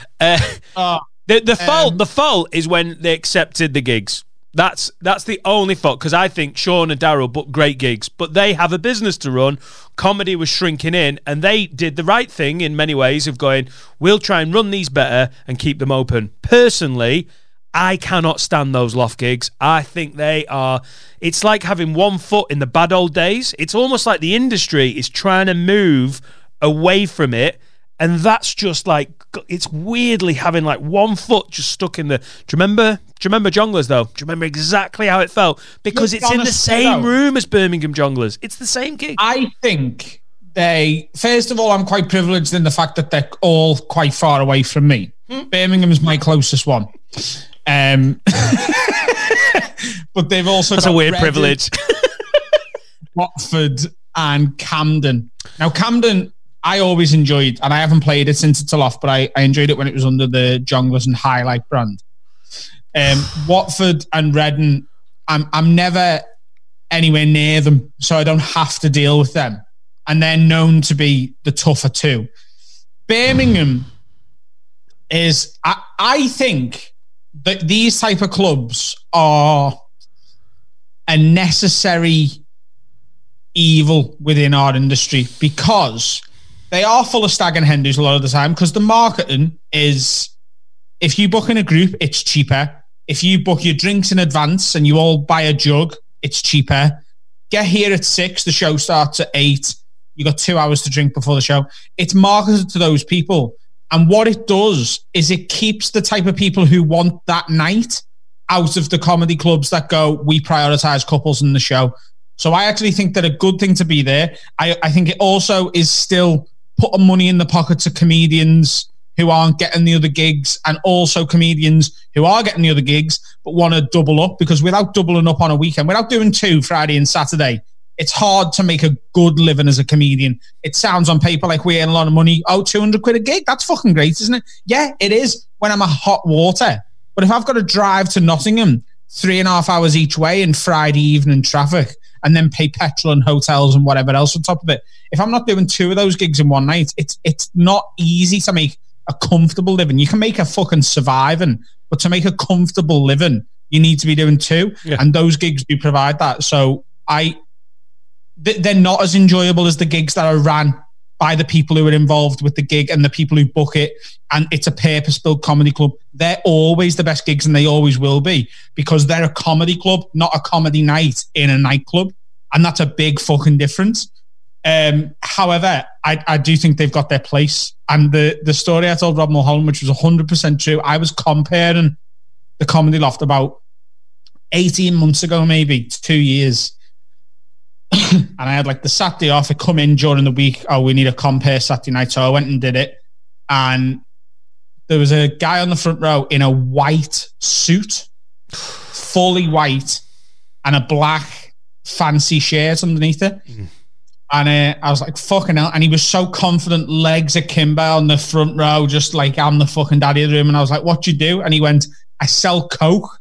uh, 0.20 0.40
oh. 0.76 1.00
The 1.30 1.42
the 1.42 1.56
fault 1.56 1.92
um, 1.92 1.98
the 2.00 2.08
fault 2.08 2.50
is 2.52 2.68
when 2.68 2.98
they 3.02 3.14
accepted 3.14 3.76
the 3.76 3.82
gigs. 3.82 4.24
That's 4.56 4.92
that's 5.00 5.26
the 5.26 5.40
only 5.46 5.76
fault 5.76 6.00
because 6.00 6.14
I 6.14 6.28
think 6.28 6.58
Sean 6.58 6.90
and 6.90 7.00
Daryl 7.00 7.32
booked 7.32 7.52
great 7.52 7.78
gigs, 7.78 8.10
but 8.10 8.34
they 8.34 8.54
have 8.54 8.74
a 8.74 8.80
business 8.80 9.16
to 9.20 9.30
run. 9.30 9.60
Comedy 9.96 10.36
was 10.36 10.50
shrinking 10.50 10.96
in, 10.96 11.20
and 11.28 11.44
they 11.44 11.68
did 11.68 11.98
the 11.98 12.04
right 12.04 12.32
thing 12.32 12.62
in 12.62 12.76
many 12.76 12.96
ways 12.96 13.28
of 13.28 13.38
going, 13.38 13.70
we'll 14.00 14.18
try 14.18 14.42
and 14.42 14.52
run 14.52 14.72
these 14.72 14.90
better 14.90 15.32
and 15.48 15.60
keep 15.60 15.78
them 15.78 15.92
open. 15.92 16.32
Personally, 16.42 17.28
I 17.76 17.98
cannot 17.98 18.40
stand 18.40 18.74
those 18.74 18.96
loft 18.96 19.20
gigs. 19.20 19.52
I 19.62 19.84
think 19.84 20.16
they 20.16 20.48
are. 20.48 20.82
It's 21.22 21.44
like 21.44 21.62
having 21.62 21.94
one 21.94 22.18
foot 22.18 22.50
in 22.50 22.58
the 22.58 22.66
bad 22.66 22.92
old 22.92 23.14
days. 23.14 23.54
It's 23.60 23.76
almost 23.76 24.08
like 24.08 24.20
the 24.20 24.36
industry 24.36 24.90
is 24.90 25.08
trying 25.08 25.46
to 25.46 25.54
move 25.54 26.22
away 26.60 27.06
from 27.06 27.36
it 27.36 27.62
and 28.00 28.20
that's 28.20 28.54
just 28.56 28.88
like 28.88 29.10
it's 29.48 29.68
weirdly 29.68 30.34
having 30.34 30.64
like 30.64 30.80
one 30.80 31.16
foot 31.16 31.50
just 31.50 31.72
stuck 31.72 32.00
in 32.00 32.08
the. 32.08 32.18
Do 32.18 32.24
you 32.24 32.54
remember? 32.54 32.96
Do 32.96 33.26
you 33.26 33.28
remember 33.28 33.52
Jongleurs 33.52 33.88
though? 33.88 34.06
Do 34.06 34.12
you 34.20 34.26
remember 34.26 34.46
exactly 34.46 35.08
how 35.08 35.20
it 35.20 35.30
felt? 35.30 35.62
Because 35.84 36.14
Look, 36.14 36.24
it's 36.24 36.32
in 36.32 36.40
the 36.40 36.46
same 36.48 37.02
though, 37.02 37.08
room 37.08 37.38
as 37.38 37.46
Birmingham 37.46 37.94
Jongleurs. 37.94 38.40
It's 38.42 38.56
the 38.56 38.66
same 38.66 38.96
gig. 38.96 39.16
I 39.20 39.52
think 39.62 40.22
they. 40.54 41.10
First 41.16 41.52
of 41.52 41.60
all, 41.60 41.72
I'm 41.72 41.86
quite 41.86 42.10
privileged 42.10 42.54
in 42.54 42.64
the 42.64 42.72
fact 42.72 42.96
that 42.96 43.12
they're 43.12 43.30
all 43.42 43.78
quite 43.78 44.14
far 44.14 44.42
away 44.42 44.64
from 44.64 44.88
me. 44.88 45.12
Hmm? 45.30 45.44
Birmingham 45.50 45.92
is 45.92 46.02
my 46.02 46.18
closest 46.18 46.66
one. 46.66 46.88
Um, 47.68 48.22
but 50.14 50.30
they've 50.30 50.48
also 50.48 50.76
that's 50.76 50.88
a 50.88 50.92
weird 50.92 51.14
Reading, 51.14 51.22
privilege. 51.22 51.70
Watford 53.16 53.82
and 54.16 54.58
Camden. 54.58 55.30
Now 55.60 55.70
Camden 55.70 56.34
I 56.64 56.80
always 56.80 57.14
enjoyed, 57.14 57.60
and 57.62 57.74
I 57.74 57.78
haven't 57.78 58.02
played 58.02 58.28
it 58.30 58.36
since 58.38 58.62
it's 58.62 58.74
off, 58.74 59.00
but 59.00 59.10
I, 59.10 59.30
I 59.36 59.42
enjoyed 59.44 59.70
it 59.70 59.78
when 59.78 59.88
it 59.88 59.94
was 59.94 60.06
under 60.06 60.28
the 60.28 60.62
Jongleurs 60.64 61.08
and 61.08 61.16
Highlight 61.16 61.68
brand. 61.70 62.04
Um, 62.96 63.24
Watford 63.48 64.06
and 64.14 64.34
Reading, 64.36 64.88
I'm 65.28 65.48
I'm 65.54 65.76
never 65.76 66.22
anywhere 66.92 67.26
near 67.26 67.62
them, 67.62 67.94
so 68.00 68.18
I 68.18 68.24
don't 68.24 68.42
have 68.42 68.80
to 68.80 68.90
deal 68.90 69.20
with 69.20 69.34
them. 69.34 69.62
and 70.10 70.22
they're 70.24 70.38
known 70.38 70.82
to 70.82 70.96
be 70.96 71.36
the 71.44 71.52
tougher 71.52 71.88
two. 71.88 72.28
Birmingham 73.08 73.86
is, 75.12 75.58
I, 75.64 75.82
I 76.00 76.28
think 76.30 76.94
that 77.46 77.68
these 77.68 78.00
type 78.02 78.22
of 78.24 78.32
clubs 78.32 78.98
are 79.14 79.80
a 81.08 81.16
necessary 81.16 82.30
evil 83.54 84.18
within 84.20 84.54
our 84.56 84.76
industry 84.76 85.28
because 85.40 86.22
they 86.72 86.84
are 86.84 87.04
full 87.06 87.26
of 87.26 87.32
stag 87.32 87.58
and 87.58 87.66
henders 87.66 87.98
a 87.98 88.02
lot 88.02 88.16
of 88.16 88.22
the 88.22 88.28
time 88.28 88.54
because 88.54 88.74
the 88.74 88.80
marketing 88.80 89.58
is 89.72 90.30
if 91.00 91.18
you 91.18 91.30
book 91.30 91.50
in 91.50 91.58
a 91.58 91.64
group, 91.64 91.96
it's 92.00 92.24
cheaper. 92.24 92.76
If 93.08 93.24
you 93.24 93.44
book 93.44 93.64
your 93.64 93.74
drinks 93.74 94.12
in 94.12 94.20
advance 94.20 94.76
and 94.76 94.86
you 94.86 94.98
all 94.98 95.18
buy 95.18 95.42
a 95.42 95.54
jug, 95.54 95.96
it's 96.22 96.42
cheaper. 96.42 97.04
Get 97.50 97.66
here 97.66 97.94
at 97.94 98.06
six, 98.06 98.44
the 98.44 98.52
show 98.52 98.78
starts 98.78 99.20
at 99.20 99.30
eight. 99.34 99.76
You 100.16 100.26
got 100.26 100.38
two 100.38 100.58
hours 100.58 100.82
to 100.84 100.90
drink 100.90 101.14
before 101.14 101.36
the 101.36 101.42
show. 101.42 101.66
It's 101.98 102.14
marketed 102.14 102.70
to 102.70 102.80
those 102.80 103.04
people. 103.04 103.56
And 103.92 104.08
what 104.08 104.28
it 104.28 104.46
does 104.46 105.06
is 105.14 105.32
it 105.32 105.50
keeps 105.50 105.90
the 105.90 106.02
type 106.02 106.28
of 106.28 106.36
people 106.36 106.66
who 106.66 106.84
want 106.84 107.26
that 107.26 107.50
night 107.50 108.04
out 108.50 108.78
of 108.78 108.90
the 108.90 109.00
comedy 109.00 109.36
clubs 109.36 109.70
that 109.70 109.90
go, 109.90 110.22
we 110.24 110.40
prioritize 110.40 111.06
couples 111.06 111.42
in 111.42 111.54
the 111.54 111.60
show. 111.60 111.94
So 112.36 112.54
I 112.54 112.66
actually 112.66 112.92
think 112.92 113.16
that 113.16 113.26
a 113.26 113.30
good 113.30 113.60
thing 113.60 113.74
to 113.76 113.86
be 113.86 114.02
there. 114.02 114.36
I, 114.60 114.76
I 114.84 114.92
think 114.92 115.10
it 115.10 115.18
also 115.20 115.72
is 115.74 115.92
still 115.92 116.48
putting 116.80 117.06
money 117.06 117.28
in 117.28 117.38
the 117.38 117.46
pockets 117.46 117.86
of 117.86 117.94
comedians 117.94 118.90
who 119.18 119.30
aren't 119.30 119.60
getting 119.60 119.84
the 119.84 119.94
other 119.94 120.08
gigs 120.08 120.60
and 120.66 120.80
also 120.84 121.26
comedians 121.26 122.08
who 122.16 122.24
are 122.26 122.42
getting 122.42 122.62
the 122.62 122.70
other 122.70 122.82
gigs 122.82 123.20
but 123.44 123.54
want 123.54 123.74
to 123.74 123.82
double 123.92 124.22
up 124.22 124.40
because 124.40 124.64
without 124.64 124.94
doubling 124.94 125.28
up 125.28 125.42
on 125.42 125.52
a 125.52 125.56
weekend, 125.56 125.88
without 125.88 126.10
doing 126.10 126.32
two 126.32 126.62
Friday 126.62 126.96
and 126.96 127.08
Saturday, 127.08 127.62
it's 127.98 128.14
hard 128.14 128.54
to 128.54 128.64
make 128.64 128.82
a 128.82 128.96
good 129.14 129.38
living 129.38 129.68
as 129.68 129.78
a 129.78 129.84
comedian. 129.84 130.40
It 130.64 130.76
sounds 130.76 131.10
on 131.10 131.20
paper 131.20 131.48
like 131.48 131.66
we 131.66 131.82
earn 131.82 131.90
a 131.90 131.94
lot 131.94 132.08
of 132.08 132.14
money. 132.14 132.42
Oh, 132.48 132.64
200 132.64 133.02
quid 133.02 133.18
a 133.18 133.20
gig. 133.20 133.44
That's 133.46 133.66
fucking 133.66 133.94
great, 133.94 134.22
isn't 134.22 134.36
it? 134.36 134.44
Yeah, 134.66 134.94
it 135.02 135.12
is 135.12 135.46
when 135.58 135.74
I'm 135.74 135.82
a 135.82 135.88
hot 135.88 136.26
water. 136.26 136.82
But 137.16 137.26
if 137.26 137.32
I've 137.32 137.46
got 137.46 137.54
to 137.54 137.64
drive 137.64 138.08
to 138.12 138.22
Nottingham 138.22 138.86
three 139.10 139.40
and 139.40 139.48
a 139.50 139.52
half 139.52 139.68
hours 139.68 139.98
each 139.98 140.18
way 140.18 140.42
in 140.42 140.54
Friday 140.54 141.02
evening 141.02 141.42
traffic 141.42 141.96
and 142.24 142.36
then 142.36 142.50
pay 142.50 142.70
petrol 142.70 143.14
and 143.14 143.24
hotels 143.24 143.76
and 143.76 143.86
whatever 143.86 144.12
else 144.12 144.36
on 144.36 144.42
top 144.42 144.62
of 144.64 144.70
it, 144.70 144.84
if 145.12 145.20
I'm 145.20 145.32
not 145.32 145.48
doing 145.48 145.68
two 145.68 145.90
of 145.90 145.96
those 145.96 146.16
gigs 146.16 146.40
in 146.40 146.50
one 146.50 146.66
night, 146.66 146.94
it's 146.98 147.20
it's 147.24 147.50
not 147.56 147.92
easy 147.98 148.40
to 148.42 148.54
make 148.54 148.78
a 149.08 149.14
comfortable 149.14 149.74
living. 149.74 150.00
You 150.00 150.08
can 150.08 150.20
make 150.20 150.40
a 150.40 150.46
fucking 150.46 150.84
surviving, 150.84 151.64
but 151.90 152.00
to 152.02 152.10
make 152.10 152.26
a 152.26 152.32
comfortable 152.32 153.04
living, 153.04 153.46
you 153.70 153.80
need 153.80 154.00
to 154.00 154.08
be 154.08 154.16
doing 154.16 154.38
two. 154.38 154.76
Yeah. 154.84 154.98
And 155.00 155.14
those 155.14 155.38
gigs 155.38 155.66
do 155.66 155.78
provide 155.78 156.20
that. 156.20 156.44
So 156.44 156.86
I, 157.08 157.38
they're 158.38 158.76
not 158.76 159.02
as 159.02 159.16
enjoyable 159.16 159.66
as 159.68 159.78
the 159.78 159.86
gigs 159.86 160.14
that 160.14 160.26
I 160.26 160.34
ran 160.34 160.80
by 161.20 161.36
the 161.36 161.44
people 161.44 161.76
who 161.76 161.88
are 161.88 161.92
involved 161.92 162.42
with 162.42 162.56
the 162.56 162.62
gig 162.62 162.90
and 162.90 163.04
the 163.04 163.10
people 163.10 163.38
who 163.38 163.46
book 163.46 163.76
it. 163.76 163.94
And 164.32 164.48
it's 164.52 164.68
a 164.68 164.72
purpose 164.72 165.20
built 165.20 165.44
comedy 165.44 165.72
club. 165.72 165.92
They're 166.14 166.42
always 166.46 166.96
the 166.96 167.04
best 167.04 167.26
gigs 167.26 167.46
and 167.46 167.56
they 167.56 167.68
always 167.68 168.00
will 168.00 168.22
be 168.22 168.50
because 168.76 169.06
they're 169.06 169.24
a 169.24 169.30
comedy 169.30 169.76
club, 169.76 170.06
not 170.14 170.32
a 170.34 170.40
comedy 170.40 170.82
night 170.82 171.26
in 171.36 171.50
a 171.50 171.58
nightclub. 171.58 172.14
And 172.54 172.64
that's 172.64 172.80
a 172.80 172.86
big 172.86 173.20
fucking 173.20 173.58
difference. 173.58 174.10
Um, 174.66 175.16
however, 175.22 175.86
I, 176.04 176.24
I 176.28 176.38
do 176.38 176.56
think 176.56 176.78
they've 176.78 176.92
got 176.92 177.10
their 177.10 177.20
place. 177.20 177.74
And 177.90 178.12
the, 178.12 178.40
the 178.44 178.54
story 178.54 178.90
I 178.90 178.96
told 178.96 179.18
Rob 179.18 179.30
Mulholland, 179.30 179.68
which 179.68 179.84
was 179.84 179.92
100% 179.92 180.60
true, 180.60 180.80
I 180.82 180.98
was 180.98 181.12
comparing 181.12 181.98
the 182.60 182.66
Comedy 182.66 183.00
Loft 183.00 183.22
about 183.22 183.62
18 184.52 184.96
months 184.96 185.24
ago, 185.24 185.46
maybe 185.46 185.84
two 185.86 186.16
years. 186.16 186.74
And 187.92 188.36
I 188.38 188.54
had 188.54 188.68
like 188.68 188.84
the 188.84 188.90
Saturday 188.90 189.30
off. 189.30 189.50
I 189.52 189.54
come 189.54 189.80
in 189.80 189.96
during 189.96 190.24
the 190.24 190.32
week. 190.32 190.64
Oh, 190.70 190.82
we 190.82 190.94
need 190.94 191.08
a 191.08 191.14
compare 191.14 191.60
Saturday 191.60 191.92
night. 191.92 192.12
So 192.12 192.22
I 192.22 192.30
went 192.30 192.48
and 192.48 192.62
did 192.62 192.76
it. 192.76 192.98
And 193.50 194.02
there 194.88 195.00
was 195.00 195.12
a 195.12 195.28
guy 195.28 195.62
on 195.62 195.70
the 195.70 195.76
front 195.76 196.02
row 196.02 196.28
in 196.30 196.42
a 196.42 196.50
white 196.50 197.30
suit, 197.40 198.08
fully 198.50 199.48
white, 199.48 200.02
and 200.66 200.76
a 200.76 200.82
black 200.82 201.56
fancy 201.86 202.40
shirt 202.40 202.84
underneath 202.84 203.22
it. 203.22 203.40
Mm. 203.48 203.68
And 204.32 204.50
uh, 204.50 204.80
I 204.84 204.92
was 204.92 205.02
like, 205.02 205.18
fucking 205.18 205.56
hell. 205.58 205.72
And 205.74 205.84
he 205.84 205.90
was 205.90 206.04
so 206.04 206.28
confident, 206.28 206.88
legs 206.88 207.36
akimbo 207.36 207.82
on 207.82 208.08
the 208.08 208.18
front 208.18 208.56
row, 208.56 208.86
just 208.88 209.16
like 209.16 209.40
I'm 209.40 209.58
the 209.58 209.66
fucking 209.66 210.00
daddy 210.00 210.24
of 210.24 210.30
the 210.30 210.38
room. 210.38 210.50
And 210.50 210.58
I 210.58 210.62
was 210.62 210.70
like, 210.70 210.84
what 210.84 211.08
you 211.08 211.14
do? 211.14 211.42
And 211.42 211.54
he 211.54 211.62
went, 211.62 211.88
I 212.20 212.28
sell 212.28 212.68
Coke. 212.68 213.20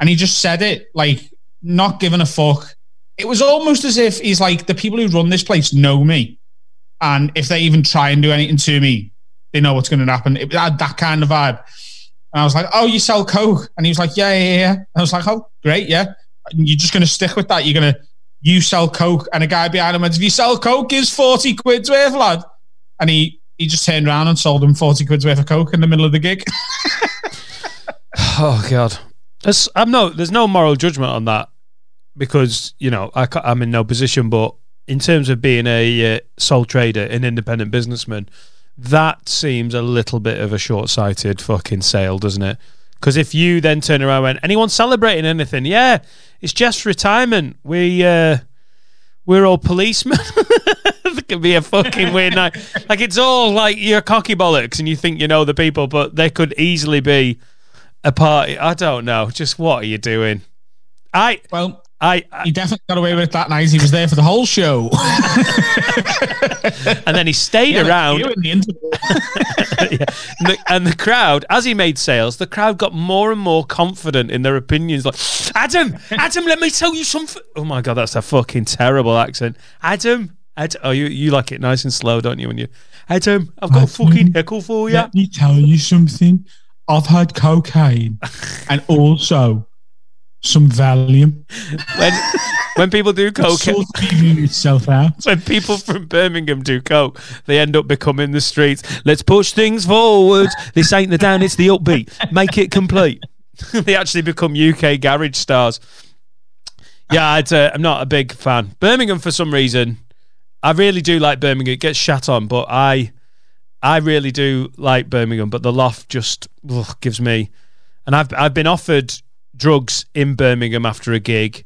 And 0.00 0.08
he 0.08 0.14
just 0.14 0.40
said 0.40 0.62
it, 0.62 0.88
like, 0.94 1.30
not 1.60 2.00
giving 2.00 2.22
a 2.22 2.26
fuck. 2.26 2.74
It 3.18 3.26
was 3.26 3.42
almost 3.42 3.84
as 3.84 3.98
if 3.98 4.20
he's 4.20 4.40
like, 4.40 4.66
the 4.66 4.74
people 4.74 4.98
who 4.98 5.08
run 5.08 5.28
this 5.28 5.42
place 5.42 5.72
know 5.72 6.04
me. 6.04 6.38
And 7.00 7.32
if 7.34 7.48
they 7.48 7.60
even 7.60 7.82
try 7.82 8.10
and 8.10 8.22
do 8.22 8.32
anything 8.32 8.56
to 8.56 8.80
me, 8.80 9.12
they 9.52 9.60
know 9.60 9.74
what's 9.74 9.88
going 9.88 10.04
to 10.04 10.12
happen. 10.12 10.36
It 10.36 10.52
had 10.52 10.78
that 10.78 10.96
kind 10.96 11.22
of 11.22 11.28
vibe. 11.28 11.62
And 12.32 12.42
I 12.42 12.44
was 12.44 12.54
like, 12.54 12.66
oh, 12.72 12.86
you 12.86 12.98
sell 12.98 13.24
Coke? 13.24 13.70
And 13.76 13.86
he 13.86 13.90
was 13.90 13.98
like, 13.98 14.16
yeah, 14.16 14.32
yeah, 14.32 14.56
yeah. 14.56 14.72
And 14.72 14.86
I 14.96 15.00
was 15.00 15.12
like, 15.12 15.26
oh, 15.26 15.48
great, 15.62 15.88
yeah. 15.88 16.12
And 16.50 16.68
you're 16.68 16.76
just 16.76 16.92
going 16.92 17.02
to 17.02 17.06
stick 17.06 17.36
with 17.36 17.48
that. 17.48 17.64
You're 17.64 17.80
going 17.80 17.92
to 17.92 18.00
you 18.40 18.60
sell 18.60 18.88
coke, 18.88 19.28
and 19.32 19.42
a 19.42 19.46
guy 19.46 19.68
behind 19.68 19.96
him 19.96 20.02
went, 20.02 20.16
"If 20.16 20.22
you 20.22 20.30
sell 20.30 20.58
coke, 20.58 20.92
is 20.92 21.14
forty 21.14 21.54
quid's 21.54 21.90
worth, 21.90 22.14
lad." 22.14 22.42
And 23.00 23.10
he 23.10 23.40
he 23.56 23.66
just 23.66 23.84
turned 23.84 24.06
around 24.06 24.28
and 24.28 24.38
sold 24.38 24.62
him 24.62 24.74
forty 24.74 25.04
quid's 25.04 25.24
worth 25.24 25.38
of 25.38 25.46
coke 25.46 25.74
in 25.74 25.80
the 25.80 25.86
middle 25.86 26.04
of 26.04 26.12
the 26.12 26.18
gig. 26.18 26.44
oh 28.38 28.64
God, 28.70 28.98
there's 29.42 29.68
I'm 29.74 29.90
no 29.90 30.10
there's 30.10 30.30
no 30.30 30.46
moral 30.46 30.76
judgment 30.76 31.10
on 31.10 31.24
that 31.24 31.48
because 32.18 32.74
you 32.78 32.90
know 32.90 33.10
I 33.14 33.26
I'm 33.42 33.62
in 33.62 33.70
no 33.70 33.84
position, 33.84 34.28
but 34.28 34.54
in 34.86 34.98
terms 34.98 35.28
of 35.28 35.40
being 35.40 35.66
a 35.66 36.16
uh, 36.16 36.20
sole 36.38 36.64
trader, 36.64 37.04
an 37.04 37.24
independent 37.24 37.70
businessman, 37.70 38.28
that 38.76 39.28
seems 39.28 39.74
a 39.74 39.82
little 39.82 40.18
bit 40.18 40.40
of 40.40 40.52
a 40.52 40.58
short-sighted 40.58 41.40
fucking 41.40 41.82
sale, 41.82 42.18
doesn't 42.18 42.42
it? 42.42 42.58
Because 42.94 43.16
if 43.16 43.34
you 43.34 43.60
then 43.60 43.80
turn 43.80 44.02
around 44.02 44.18
and 44.18 44.22
went, 44.24 44.38
anyone 44.42 44.68
celebrating 44.68 45.24
anything? 45.24 45.64
Yeah, 45.64 45.98
it's 46.40 46.52
just 46.52 46.84
retirement. 46.84 47.56
We 47.62 48.04
uh, 48.04 48.38
we're 49.24 49.44
all 49.44 49.58
policemen. 49.58 50.18
it 51.04 51.28
could 51.28 51.42
be 51.42 51.54
a 51.54 51.62
fucking 51.62 52.12
weird 52.12 52.34
night. 52.34 52.56
Like 52.88 53.00
it's 53.00 53.18
all 53.18 53.52
like 53.52 53.76
you're 53.78 54.00
cocky 54.00 54.34
bollocks 54.34 54.78
and 54.78 54.88
you 54.88 54.96
think 54.96 55.20
you 55.20 55.28
know 55.28 55.44
the 55.44 55.54
people, 55.54 55.86
but 55.86 56.16
they 56.16 56.30
could 56.30 56.54
easily 56.58 57.00
be 57.00 57.38
a 58.02 58.10
party. 58.10 58.58
I 58.58 58.74
don't 58.74 59.04
know. 59.04 59.30
Just 59.30 59.58
what 59.58 59.82
are 59.82 59.86
you 59.86 59.98
doing? 59.98 60.42
I 61.12 61.40
well, 61.52 61.84
I, 62.00 62.24
I, 62.30 62.44
he 62.44 62.52
definitely 62.52 62.84
got 62.88 62.98
away 62.98 63.16
with 63.16 63.32
that 63.32 63.50
night. 63.50 63.70
He 63.70 63.78
was 63.78 63.90
there 63.90 64.06
for 64.06 64.14
the 64.14 64.22
whole 64.22 64.46
show, 64.46 64.88
and 67.06 67.16
then 67.16 67.26
he 67.26 67.32
stayed 67.32 67.74
yeah, 67.74 67.88
around. 67.88 68.20
The 68.20 68.36
yeah. 69.90 70.06
and, 70.38 70.48
the, 70.48 70.58
and, 70.68 70.86
the, 70.86 70.94
crowd, 70.94 71.44
as 71.50 71.64
he 71.64 71.74
made 71.74 71.98
sales, 71.98 72.36
the 72.36 72.46
crowd 72.46 72.78
got 72.78 72.94
more 72.94 73.32
and 73.32 73.40
more 73.40 73.64
confident 73.64 74.30
in 74.30 74.42
their 74.42 74.54
opinions. 74.54 75.04
Like, 75.04 75.16
Adam, 75.56 75.96
Adam, 76.12 76.44
let 76.44 76.60
me 76.60 76.70
tell 76.70 76.94
you 76.94 77.02
something. 77.02 77.42
Oh 77.56 77.64
my 77.64 77.82
god, 77.82 77.94
that's 77.94 78.14
a 78.14 78.22
fucking 78.22 78.66
terrible 78.66 79.18
accent. 79.18 79.56
Adam, 79.82 80.36
Adam. 80.56 80.80
Oh, 80.84 80.92
you 80.92 81.06
you 81.06 81.32
like 81.32 81.50
it 81.50 81.60
nice 81.60 81.82
and 81.82 81.92
slow, 81.92 82.20
don't 82.20 82.38
you? 82.38 82.46
When 82.46 82.58
you, 82.58 82.68
Adam, 83.08 83.52
I've 83.60 83.70
got 83.70 83.82
Adam, 83.82 84.06
a 84.06 84.08
fucking 84.10 84.34
heckle 84.34 84.60
for 84.60 84.88
you. 84.88 84.94
Let 84.94 85.14
me 85.14 85.26
tell 85.26 85.54
you 85.54 85.78
something. 85.78 86.46
I've 86.86 87.06
had 87.06 87.34
cocaine, 87.34 88.20
and 88.70 88.84
also 88.86 89.66
some 90.40 90.68
Valium. 90.68 91.44
When 91.98 92.12
when 92.76 92.90
people 92.90 93.12
do 93.12 93.32
coke, 93.32 93.60
itself 93.66 94.88
out. 94.88 95.12
When 95.24 95.40
people 95.40 95.78
from 95.78 96.06
Birmingham 96.06 96.62
do 96.62 96.80
coke, 96.80 97.20
they 97.46 97.58
end 97.58 97.76
up 97.76 97.88
becoming 97.88 98.30
the 98.30 98.40
streets. 98.40 98.82
Let's 99.04 99.22
push 99.22 99.52
things 99.52 99.86
forward. 99.86 100.48
This 100.74 100.92
ain't 100.92 101.10
the 101.10 101.18
down, 101.18 101.42
it's 101.42 101.56
the 101.56 101.68
upbeat. 101.68 102.32
Make 102.32 102.56
it 102.56 102.70
complete. 102.70 103.22
they 103.72 103.96
actually 103.96 104.22
become 104.22 104.54
UK 104.54 105.00
garage 105.00 105.36
stars. 105.36 105.80
Yeah, 107.10 107.26
i 107.26 107.38
am 107.38 107.44
uh, 107.52 107.76
not 107.78 108.02
a 108.02 108.06
big 108.06 108.32
fan. 108.32 108.76
Birmingham, 108.80 109.18
for 109.18 109.30
some 109.30 109.52
reason, 109.52 109.98
I 110.62 110.72
really 110.72 111.00
do 111.00 111.18
like 111.18 111.40
Birmingham. 111.40 111.72
It 111.72 111.80
gets 111.80 111.98
shat 111.98 112.28
on, 112.28 112.46
but 112.46 112.66
I, 112.68 113.12
I 113.82 113.96
really 113.98 114.30
do 114.30 114.70
like 114.76 115.08
Birmingham. 115.08 115.48
But 115.48 115.62
the 115.62 115.72
loft 115.72 116.10
just 116.10 116.48
ugh, 116.70 117.00
gives 117.00 117.20
me, 117.20 117.50
and 118.06 118.14
I've 118.14 118.32
I've 118.34 118.54
been 118.54 118.66
offered 118.66 119.14
drugs 119.58 120.06
in 120.14 120.34
Birmingham 120.34 120.86
after 120.86 121.12
a 121.12 121.20
gig, 121.20 121.64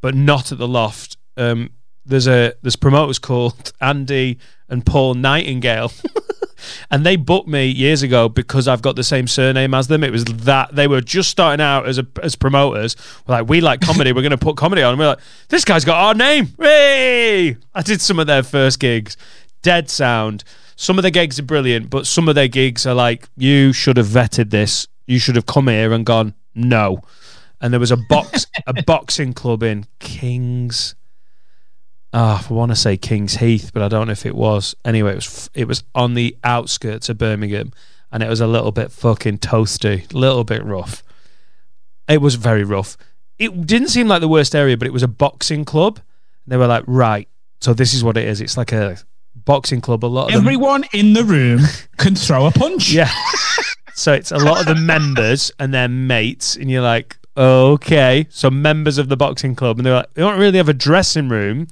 but 0.00 0.14
not 0.14 0.50
at 0.50 0.58
the 0.58 0.68
loft. 0.68 1.16
Um, 1.36 1.70
there's 2.04 2.26
a 2.26 2.54
there's 2.62 2.76
promoters 2.76 3.18
called 3.20 3.72
Andy 3.80 4.38
and 4.68 4.84
Paul 4.84 5.14
Nightingale. 5.14 5.92
and 6.90 7.04
they 7.04 7.16
booked 7.16 7.48
me 7.48 7.66
years 7.66 8.02
ago 8.02 8.28
because 8.28 8.68
I've 8.68 8.82
got 8.82 8.96
the 8.96 9.04
same 9.04 9.26
surname 9.26 9.74
as 9.74 9.88
them. 9.88 10.04
It 10.04 10.12
was 10.12 10.24
that 10.24 10.74
they 10.74 10.86
were 10.86 11.00
just 11.00 11.30
starting 11.30 11.62
out 11.62 11.86
as 11.86 11.98
a, 11.98 12.06
as 12.22 12.36
promoters. 12.36 12.96
We're 13.26 13.36
like, 13.36 13.48
we 13.48 13.60
like 13.60 13.80
comedy. 13.80 14.12
we're 14.12 14.22
going 14.22 14.30
to 14.30 14.38
put 14.38 14.56
comedy 14.56 14.82
on. 14.82 14.92
And 14.92 14.98
we're 14.98 15.08
like, 15.08 15.20
this 15.48 15.64
guy's 15.64 15.84
got 15.84 15.96
our 15.96 16.14
name. 16.14 16.48
Hey! 16.58 17.56
I 17.74 17.82
did 17.82 18.00
some 18.00 18.18
of 18.18 18.26
their 18.26 18.42
first 18.42 18.80
gigs. 18.80 19.16
Dead 19.62 19.90
sound. 19.90 20.44
Some 20.76 20.98
of 20.98 21.02
the 21.02 21.10
gigs 21.10 21.38
are 21.38 21.44
brilliant, 21.44 21.90
but 21.90 22.06
some 22.06 22.28
of 22.28 22.36
their 22.36 22.48
gigs 22.48 22.86
are 22.86 22.94
like, 22.94 23.28
you 23.36 23.72
should 23.72 23.96
have 23.96 24.06
vetted 24.06 24.50
this. 24.50 24.86
You 25.06 25.18
should 25.18 25.34
have 25.36 25.46
come 25.46 25.68
here 25.68 25.92
and 25.92 26.06
gone, 26.06 26.34
no 26.58 27.00
and 27.60 27.72
there 27.72 27.80
was 27.80 27.90
a 27.90 27.96
box 27.96 28.46
a 28.66 28.82
boxing 28.86 29.32
club 29.32 29.62
in 29.62 29.84
Kings. 29.98 30.94
oh, 32.12 32.46
I 32.48 32.52
want 32.52 32.70
to 32.70 32.76
say 32.76 32.96
Kings 32.96 33.36
Heath, 33.36 33.70
but 33.74 33.82
I 33.82 33.88
don't 33.88 34.06
know 34.06 34.12
if 34.12 34.24
it 34.26 34.34
was. 34.34 34.74
Anyway, 34.84 35.12
it 35.12 35.16
was 35.16 35.50
it 35.54 35.68
was 35.68 35.82
on 35.94 36.14
the 36.14 36.36
outskirts 36.44 37.08
of 37.08 37.18
Birmingham, 37.18 37.72
and 38.12 38.22
it 38.22 38.28
was 38.28 38.40
a 38.40 38.46
little 38.46 38.72
bit 38.72 38.92
fucking 38.92 39.38
toasty, 39.38 40.12
little 40.12 40.44
bit 40.44 40.64
rough. 40.64 41.02
It 42.08 42.20
was 42.20 42.36
very 42.36 42.64
rough. 42.64 42.96
It 43.38 43.66
didn't 43.66 43.88
seem 43.88 44.08
like 44.08 44.20
the 44.20 44.28
worst 44.28 44.54
area, 44.54 44.76
but 44.76 44.86
it 44.86 44.92
was 44.92 45.02
a 45.02 45.08
boxing 45.08 45.64
club. 45.64 46.00
They 46.46 46.56
were 46.56 46.66
like, 46.66 46.84
right, 46.86 47.28
so 47.60 47.74
this 47.74 47.92
is 47.92 48.02
what 48.02 48.16
it 48.16 48.24
is. 48.26 48.40
It's 48.40 48.56
like 48.56 48.72
a 48.72 48.98
boxing 49.34 49.80
club. 49.80 50.04
A 50.04 50.06
lot 50.06 50.26
of 50.28 50.32
them- 50.32 50.40
Everyone 50.46 50.84
in 50.92 51.12
the 51.12 51.24
room 51.24 51.60
can 51.98 52.14
throw 52.14 52.46
a 52.46 52.50
punch. 52.50 52.90
yeah. 52.92 53.10
so 53.98 54.12
it's 54.12 54.30
a 54.30 54.38
lot 54.38 54.60
of 54.60 54.66
the 54.66 54.80
members 54.80 55.50
and 55.58 55.74
their 55.74 55.88
mates, 55.88 56.54
and 56.56 56.70
you're 56.70 56.82
like, 56.82 57.18
okay. 57.36 58.26
So 58.30 58.50
members 58.50 58.96
of 58.96 59.08
the 59.08 59.16
boxing 59.16 59.54
club, 59.54 59.78
and 59.78 59.86
they're 59.86 59.94
like, 59.94 60.14
they 60.14 60.22
don't 60.22 60.38
really 60.38 60.58
have 60.58 60.68
a 60.68 60.74
dressing 60.74 61.28
room, 61.28 61.66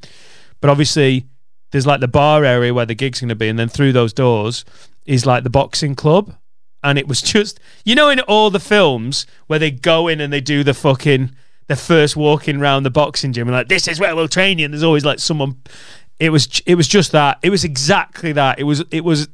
but 0.61 0.68
obviously 0.68 1.26
there's 1.71 1.87
like 1.87 2.00
the 2.00 2.09
bar 2.09 2.45
area 2.45 2.75
where 2.75 2.87
the 2.87 2.95
gig's 2.95 3.21
going 3.21 3.28
to 3.28 3.37
be, 3.37 3.49
and 3.49 3.59
then 3.59 3.68
through 3.68 3.92
those 3.92 4.12
doors 4.12 4.64
is 5.04 5.25
like 5.25 5.45
the 5.45 5.50
boxing 5.50 5.95
club. 5.95 6.35
And 6.83 6.99
it 6.99 7.06
was 7.06 7.23
just, 7.33 7.61
you 7.85 7.95
know, 7.95 8.09
in 8.09 8.21
all 8.21 8.50
the 8.50 8.61
films 8.61 9.26
where 9.47 9.59
they 9.59 9.71
go 9.71 10.09
in 10.09 10.21
and 10.21 10.33
they 10.33 10.40
do 10.40 10.64
the 10.64 10.75
fucking, 10.75 11.35
the 11.68 11.76
first 11.76 12.16
walking 12.16 12.61
around 12.61 12.83
the 12.83 12.90
boxing 12.90 13.33
gym 13.33 13.49
and 13.49 13.56
like, 13.56 13.68
this 13.68 13.87
is 13.88 14.00
where 14.00 14.14
we'll 14.16 14.28
train 14.28 14.59
you. 14.59 14.64
And 14.64 14.75
there's 14.75 14.83
always 14.83 15.04
like 15.04 15.18
someone, 15.21 15.61
it 16.18 16.30
was, 16.30 16.61
it 16.66 16.75
was 16.75 16.88
just 16.88 17.12
that. 17.12 17.38
It 17.42 17.50
was 17.50 17.64
exactly 17.64 18.33
that. 18.33 18.59
It 18.59 18.64
was, 18.64 18.85
it 18.90 19.04
was 19.04 19.28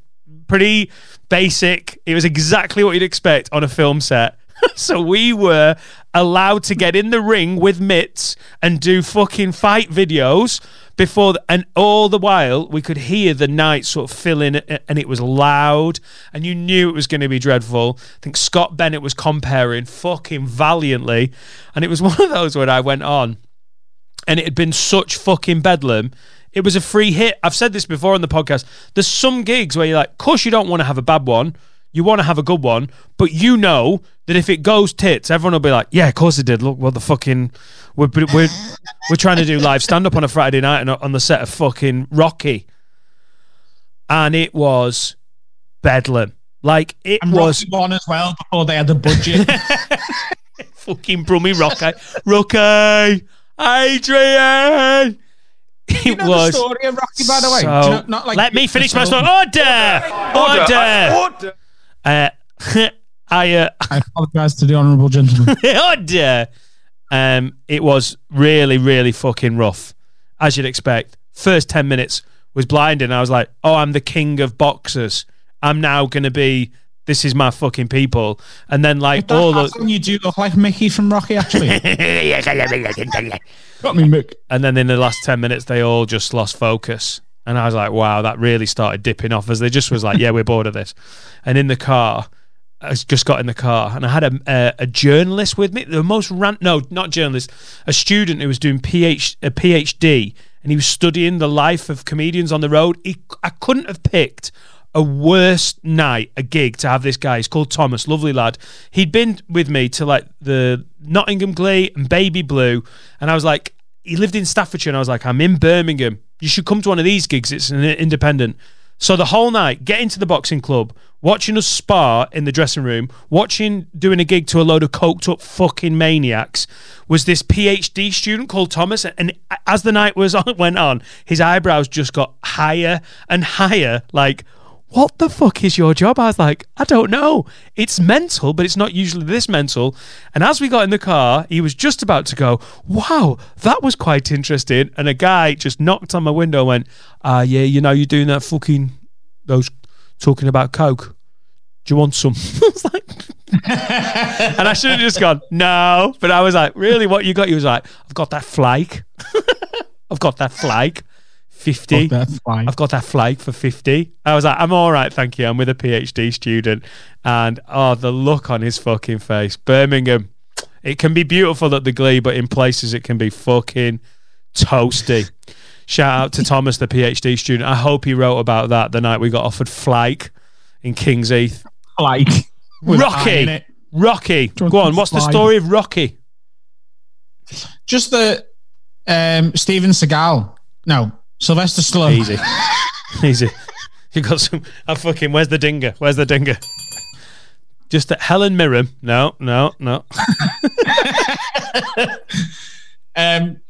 pretty 0.52 0.90
basic. 1.30 1.98
It 2.04 2.14
was 2.14 2.26
exactly 2.26 2.84
what 2.84 2.92
you'd 2.92 3.02
expect 3.02 3.48
on 3.52 3.64
a 3.64 3.68
film 3.68 4.02
set. 4.02 4.36
so 4.74 5.00
we 5.00 5.32
were 5.32 5.76
allowed 6.12 6.62
to 6.64 6.74
get 6.74 6.94
in 6.94 7.08
the 7.08 7.22
ring 7.22 7.56
with 7.56 7.80
mitts 7.80 8.36
and 8.60 8.78
do 8.78 9.00
fucking 9.00 9.52
fight 9.52 9.88
videos 9.88 10.60
before 10.94 11.32
the, 11.32 11.42
and 11.48 11.64
all 11.74 12.10
the 12.10 12.18
while 12.18 12.68
we 12.68 12.82
could 12.82 12.98
hear 12.98 13.32
the 13.32 13.48
night 13.48 13.86
sort 13.86 14.10
of 14.10 14.14
fill 14.14 14.42
in 14.42 14.56
and 14.56 14.98
it 14.98 15.08
was 15.08 15.22
loud 15.22 16.00
and 16.34 16.44
you 16.44 16.54
knew 16.54 16.90
it 16.90 16.94
was 16.94 17.06
going 17.06 17.22
to 17.22 17.30
be 17.30 17.38
dreadful 17.38 17.98
i 17.98 18.18
think 18.20 18.36
scott 18.36 18.76
bennett 18.76 19.00
was 19.00 19.14
comparing 19.14 19.86
fucking 19.86 20.46
valiantly 20.46 21.32
and 21.74 21.82
it 21.82 21.88
was 21.88 22.02
one 22.10 22.20
of 22.20 22.28
those 22.28 22.54
where 22.54 22.68
i 22.68 22.78
went 22.78 23.02
on 23.02 23.38
and 24.26 24.38
it 24.38 24.44
had 24.44 24.54
been 24.54 24.72
such 24.72 25.16
fucking 25.16 25.60
bedlam. 25.60 26.12
It 26.52 26.64
was 26.64 26.76
a 26.76 26.80
free 26.80 27.12
hit. 27.12 27.38
I've 27.42 27.54
said 27.54 27.72
this 27.72 27.86
before 27.86 28.14
on 28.14 28.20
the 28.20 28.28
podcast. 28.28 28.64
There's 28.94 29.06
some 29.06 29.42
gigs 29.42 29.76
where 29.76 29.86
you're 29.86 29.96
like, 29.96 30.10
of 30.10 30.18
course 30.18 30.44
you 30.44 30.50
don't 30.50 30.68
want 30.68 30.80
to 30.80 30.84
have 30.84 30.98
a 30.98 31.02
bad 31.02 31.26
one. 31.26 31.56
You 31.94 32.04
want 32.04 32.20
to 32.20 32.24
have 32.24 32.38
a 32.38 32.42
good 32.42 32.62
one, 32.62 32.88
but 33.18 33.32
you 33.32 33.56
know 33.56 34.00
that 34.26 34.34
if 34.34 34.48
it 34.48 34.62
goes 34.62 34.94
tits, 34.94 35.30
everyone 35.30 35.52
will 35.52 35.60
be 35.60 35.70
like, 35.70 35.88
"Yeah, 35.90 36.08
of 36.08 36.14
course 36.14 36.38
it 36.38 36.46
did." 36.46 36.62
Look, 36.62 36.78
what 36.78 36.94
the 36.94 37.00
fucking 37.00 37.50
we're 37.96 38.08
we're 38.14 38.48
we're 39.10 39.16
trying 39.16 39.36
to 39.36 39.44
do 39.44 39.58
live 39.58 39.82
stand 39.82 40.06
up 40.06 40.16
on 40.16 40.24
a 40.24 40.28
Friday 40.28 40.62
night 40.62 40.80
and 40.80 40.88
on 40.88 41.12
the 41.12 41.20
set 41.20 41.42
of 41.42 41.50
fucking 41.50 42.08
Rocky, 42.10 42.66
and 44.08 44.34
it 44.34 44.54
was 44.54 45.16
bedlam. 45.82 46.32
Like 46.62 46.96
it 47.04 47.18
And 47.22 47.32
was 47.34 47.62
Rocky 47.62 47.70
won 47.70 47.92
as 47.92 48.04
well 48.08 48.34
before 48.38 48.64
they 48.64 48.76
had 48.76 48.86
the 48.86 48.94
budget. 48.94 49.50
fucking 50.74 51.24
Brummy 51.24 51.52
Rocky, 51.52 51.92
Rocky, 52.24 53.26
Adrian. 53.60 55.18
It 55.94 56.04
you 56.06 56.16
know 56.16 56.28
was 56.28 56.52
the 56.52 56.58
story 56.58 56.84
of 56.84 56.96
Rocky, 56.96 57.24
by 57.26 57.40
the 57.40 57.50
way? 57.50 57.60
so- 57.60 57.82
you 57.84 57.90
know- 57.90 58.04
not 58.08 58.26
like 58.26 58.36
let 58.36 58.54
me 58.54 58.66
finish 58.66 58.92
my 58.94 59.04
film. 59.04 59.24
story. 59.24 59.26
Order, 59.26 60.02
order. 61.14 61.54
Uh, 62.04 62.30
I 63.28 63.52
uh, 63.54 63.68
I 63.90 63.98
apologise 63.98 64.54
to 64.56 64.64
the 64.66 64.74
honourable 64.74 65.08
gentleman. 65.08 65.56
order. 65.88 66.48
Um, 67.10 67.58
it 67.68 67.82
was 67.82 68.16
really, 68.30 68.78
really 68.78 69.12
fucking 69.12 69.56
rough, 69.56 69.94
as 70.40 70.56
you'd 70.56 70.66
expect. 70.66 71.16
First 71.32 71.68
ten 71.68 71.88
minutes 71.88 72.22
was 72.54 72.66
blinding. 72.66 73.10
I 73.12 73.20
was 73.20 73.30
like, 73.30 73.48
"Oh, 73.64 73.74
I'm 73.74 73.92
the 73.92 74.00
king 74.00 74.40
of 74.40 74.58
boxers. 74.58 75.24
I'm 75.62 75.80
now 75.80 76.06
gonna 76.06 76.30
be. 76.30 76.72
This 77.06 77.24
is 77.24 77.34
my 77.34 77.50
fucking 77.50 77.88
people." 77.88 78.40
And 78.68 78.84
then 78.84 79.00
like 79.00 79.28
That 79.28 79.36
all 79.36 79.52
the 79.52 79.62
hat 79.62 79.80
on 79.80 79.88
you 79.88 79.98
do 79.98 80.18
look 80.22 80.38
like 80.38 80.56
Mickey 80.56 80.88
from 80.88 81.12
Rocky, 81.12 81.36
actually. 81.36 81.68
Got 83.82 83.96
me, 83.96 84.04
Mick. 84.04 84.34
And 84.48 84.62
then 84.62 84.76
in 84.76 84.86
the 84.86 84.96
last 84.96 85.24
10 85.24 85.40
minutes, 85.40 85.64
they 85.64 85.80
all 85.80 86.06
just 86.06 86.32
lost 86.32 86.56
focus. 86.56 87.20
And 87.44 87.58
I 87.58 87.66
was 87.66 87.74
like, 87.74 87.90
wow, 87.90 88.22
that 88.22 88.38
really 88.38 88.66
started 88.66 89.02
dipping 89.02 89.32
off 89.32 89.50
as 89.50 89.58
they 89.58 89.68
just 89.68 89.90
was 89.90 90.04
like, 90.04 90.18
yeah, 90.18 90.30
we're 90.30 90.44
bored 90.44 90.66
of 90.66 90.74
this. 90.74 90.94
And 91.44 91.58
in 91.58 91.66
the 91.66 91.76
car, 91.76 92.28
I 92.80 92.94
just 92.94 93.26
got 93.26 93.40
in 93.40 93.46
the 93.46 93.54
car 93.54 93.92
and 93.94 94.06
I 94.06 94.08
had 94.08 94.24
a, 94.24 94.40
a, 94.46 94.74
a 94.80 94.86
journalist 94.86 95.58
with 95.58 95.72
me, 95.72 95.84
the 95.84 96.04
most 96.04 96.30
rant, 96.30 96.62
no, 96.62 96.82
not 96.90 97.10
journalist, 97.10 97.50
a 97.86 97.92
student 97.92 98.40
who 98.40 98.48
was 98.48 98.58
doing 98.60 98.78
PH, 98.78 99.36
a 99.42 99.50
PhD 99.50 100.34
and 100.62 100.70
he 100.70 100.76
was 100.76 100.86
studying 100.86 101.38
the 101.38 101.48
life 101.48 101.88
of 101.88 102.04
comedians 102.04 102.52
on 102.52 102.60
the 102.60 102.68
road. 102.68 102.98
He, 103.04 103.16
I 103.42 103.50
couldn't 103.50 103.86
have 103.86 104.02
picked 104.02 104.52
a 104.94 105.02
worse 105.02 105.74
night, 105.82 106.30
a 106.36 106.42
gig 106.42 106.76
to 106.78 106.88
have 106.88 107.02
this 107.02 107.16
guy. 107.16 107.38
He's 107.38 107.48
called 107.48 107.70
Thomas, 107.70 108.06
lovely 108.06 108.32
lad. 108.32 108.58
He'd 108.90 109.12
been 109.12 109.40
with 109.48 109.68
me 109.68 109.88
to 109.90 110.04
like 110.04 110.26
the 110.40 110.84
Nottingham 111.00 111.52
Glee 111.52 111.90
and 111.96 112.08
Baby 112.08 112.42
Blue, 112.42 112.84
and 113.20 113.30
I 113.30 113.34
was 113.34 113.44
like, 113.44 113.74
he 114.02 114.16
lived 114.16 114.34
in 114.34 114.44
Staffordshire, 114.44 114.90
and 114.90 114.96
I 114.96 115.00
was 115.00 115.08
like, 115.08 115.24
I'm 115.24 115.40
in 115.40 115.56
Birmingham. 115.56 116.20
You 116.40 116.48
should 116.48 116.66
come 116.66 116.82
to 116.82 116.88
one 116.88 116.98
of 116.98 117.04
these 117.04 117.26
gigs. 117.26 117.52
It's 117.52 117.70
an 117.70 117.84
independent. 117.84 118.56
So 118.98 119.16
the 119.16 119.26
whole 119.26 119.50
night, 119.50 119.84
getting 119.84 120.08
to 120.10 120.18
the 120.20 120.26
boxing 120.26 120.60
club, 120.60 120.94
watching 121.20 121.56
us 121.56 121.66
spar 121.66 122.28
in 122.30 122.44
the 122.44 122.52
dressing 122.52 122.84
room, 122.84 123.08
watching 123.30 123.86
doing 123.98 124.20
a 124.20 124.24
gig 124.24 124.46
to 124.48 124.60
a 124.60 124.62
load 124.62 124.82
of 124.84 124.92
coked 124.92 125.28
up 125.28 125.40
fucking 125.40 125.98
maniacs, 125.98 126.66
was 127.08 127.24
this 127.24 127.42
PhD 127.42 128.12
student 128.12 128.48
called 128.48 128.70
Thomas. 128.70 129.04
And 129.04 129.36
as 129.66 129.82
the 129.82 129.92
night 129.92 130.16
was 130.16 130.34
on, 130.34 130.54
went 130.58 130.78
on, 130.78 131.02
his 131.24 131.40
eyebrows 131.40 131.88
just 131.88 132.12
got 132.12 132.34
higher 132.44 133.00
and 133.28 133.42
higher. 133.42 134.02
Like, 134.12 134.44
what 134.92 135.18
the 135.18 135.30
fuck 135.30 135.64
is 135.64 135.78
your 135.78 135.94
job? 135.94 136.18
I 136.18 136.26
was 136.26 136.38
like, 136.38 136.66
I 136.76 136.84
don't 136.84 137.10
know. 137.10 137.46
It's 137.76 137.98
mental, 137.98 138.52
but 138.52 138.66
it's 138.66 138.76
not 138.76 138.92
usually 138.92 139.24
this 139.24 139.48
mental. 139.48 139.96
And 140.34 140.44
as 140.44 140.60
we 140.60 140.68
got 140.68 140.84
in 140.84 140.90
the 140.90 140.98
car, 140.98 141.46
he 141.48 141.60
was 141.60 141.74
just 141.74 142.02
about 142.02 142.26
to 142.26 142.36
go, 142.36 142.60
wow, 142.86 143.38
that 143.62 143.82
was 143.82 143.94
quite 143.94 144.30
interesting. 144.30 144.90
And 144.96 145.08
a 145.08 145.14
guy 145.14 145.54
just 145.54 145.80
knocked 145.80 146.14
on 146.14 146.22
my 146.22 146.30
window 146.30 146.60
and 146.60 146.68
went, 146.68 146.86
ah, 147.22 147.40
yeah, 147.40 147.62
you 147.62 147.80
know, 147.80 147.90
you're 147.90 148.06
doing 148.06 148.26
that 148.28 148.42
fucking, 148.42 148.90
those 149.44 149.70
talking 150.18 150.48
about 150.48 150.72
Coke. 150.72 151.16
Do 151.84 151.94
you 151.94 151.96
want 151.98 152.14
some? 152.14 152.32
I 152.36 152.70
was 152.72 152.84
like, 152.84 153.04
and 153.68 154.68
I 154.68 154.72
should 154.72 154.92
have 154.92 155.00
just 155.00 155.20
gone, 155.20 155.40
no. 155.50 156.14
But 156.20 156.30
I 156.30 156.40
was 156.42 156.54
like, 156.54 156.72
really, 156.74 157.06
what 157.06 157.24
you 157.24 157.34
got? 157.34 157.48
He 157.48 157.54
was 157.54 157.64
like, 157.64 157.86
I've 158.06 158.14
got 158.14 158.30
that 158.30 158.44
flake. 158.44 159.02
I've 160.10 160.20
got 160.20 160.36
that 160.36 160.52
flake. 160.52 161.02
50. 161.62 162.08
Got. 162.08 162.28
I've 162.46 162.76
got 162.76 162.90
that 162.90 163.04
flake 163.04 163.38
for 163.38 163.52
50. 163.52 164.12
I 164.24 164.34
was 164.34 164.44
like, 164.44 164.56
I'm 164.58 164.72
all 164.72 164.90
right, 164.90 165.12
thank 165.12 165.38
you. 165.38 165.46
I'm 165.46 165.56
with 165.56 165.68
a 165.68 165.74
PhD 165.74 166.32
student. 166.32 166.84
And 167.24 167.60
oh, 167.68 167.94
the 167.94 168.10
look 168.10 168.50
on 168.50 168.62
his 168.62 168.78
fucking 168.78 169.20
face. 169.20 169.56
Birmingham. 169.56 170.30
It 170.82 170.98
can 170.98 171.14
be 171.14 171.22
beautiful 171.22 171.72
at 171.74 171.84
the 171.84 171.92
Glee, 171.92 172.18
but 172.18 172.34
in 172.34 172.48
places 172.48 172.92
it 172.92 173.04
can 173.04 173.16
be 173.16 173.30
fucking 173.30 174.00
toasty. 174.54 175.30
Shout 175.86 176.20
out 176.20 176.32
to 176.34 176.44
Thomas, 176.44 176.78
the 176.78 176.88
PhD 176.88 177.38
student. 177.38 177.68
I 177.68 177.76
hope 177.76 178.04
he 178.04 178.14
wrote 178.14 178.38
about 178.38 178.70
that 178.70 178.90
the 178.90 179.00
night 179.00 179.20
we 179.20 179.30
got 179.30 179.44
offered 179.44 179.68
flake 179.68 180.30
in 180.82 180.94
King's 180.94 181.28
Heath. 181.28 181.64
Like 181.98 182.28
with 182.82 183.00
eye 183.00 183.30
in 183.30 183.48
Rocky. 183.48 183.64
Rocky. 183.92 184.46
Go 184.48 184.78
on. 184.80 184.96
What's 184.96 185.12
the 185.12 185.20
story 185.20 185.56
of 185.56 185.70
Rocky? 185.70 186.18
Just 187.86 188.10
the 188.10 188.44
um, 189.06 189.54
Steven 189.54 189.90
Seagal. 189.90 190.56
No, 190.86 191.12
Sylvester 191.42 191.82
Stallone. 191.82 192.18
Easy. 192.18 192.36
Easy. 193.26 193.48
You 194.12 194.22
got 194.22 194.40
some. 194.40 194.62
I 194.86 194.94
fucking. 194.94 195.32
Where's 195.32 195.48
the 195.48 195.58
dinger? 195.58 195.92
Where's 195.98 196.14
the 196.14 196.24
dinger? 196.24 196.56
Just 197.88 198.08
that 198.10 198.20
Helen 198.20 198.56
Mirren. 198.56 198.88
No, 199.02 199.34
no, 199.40 199.72
no. 199.80 200.04
Um, 203.16 203.60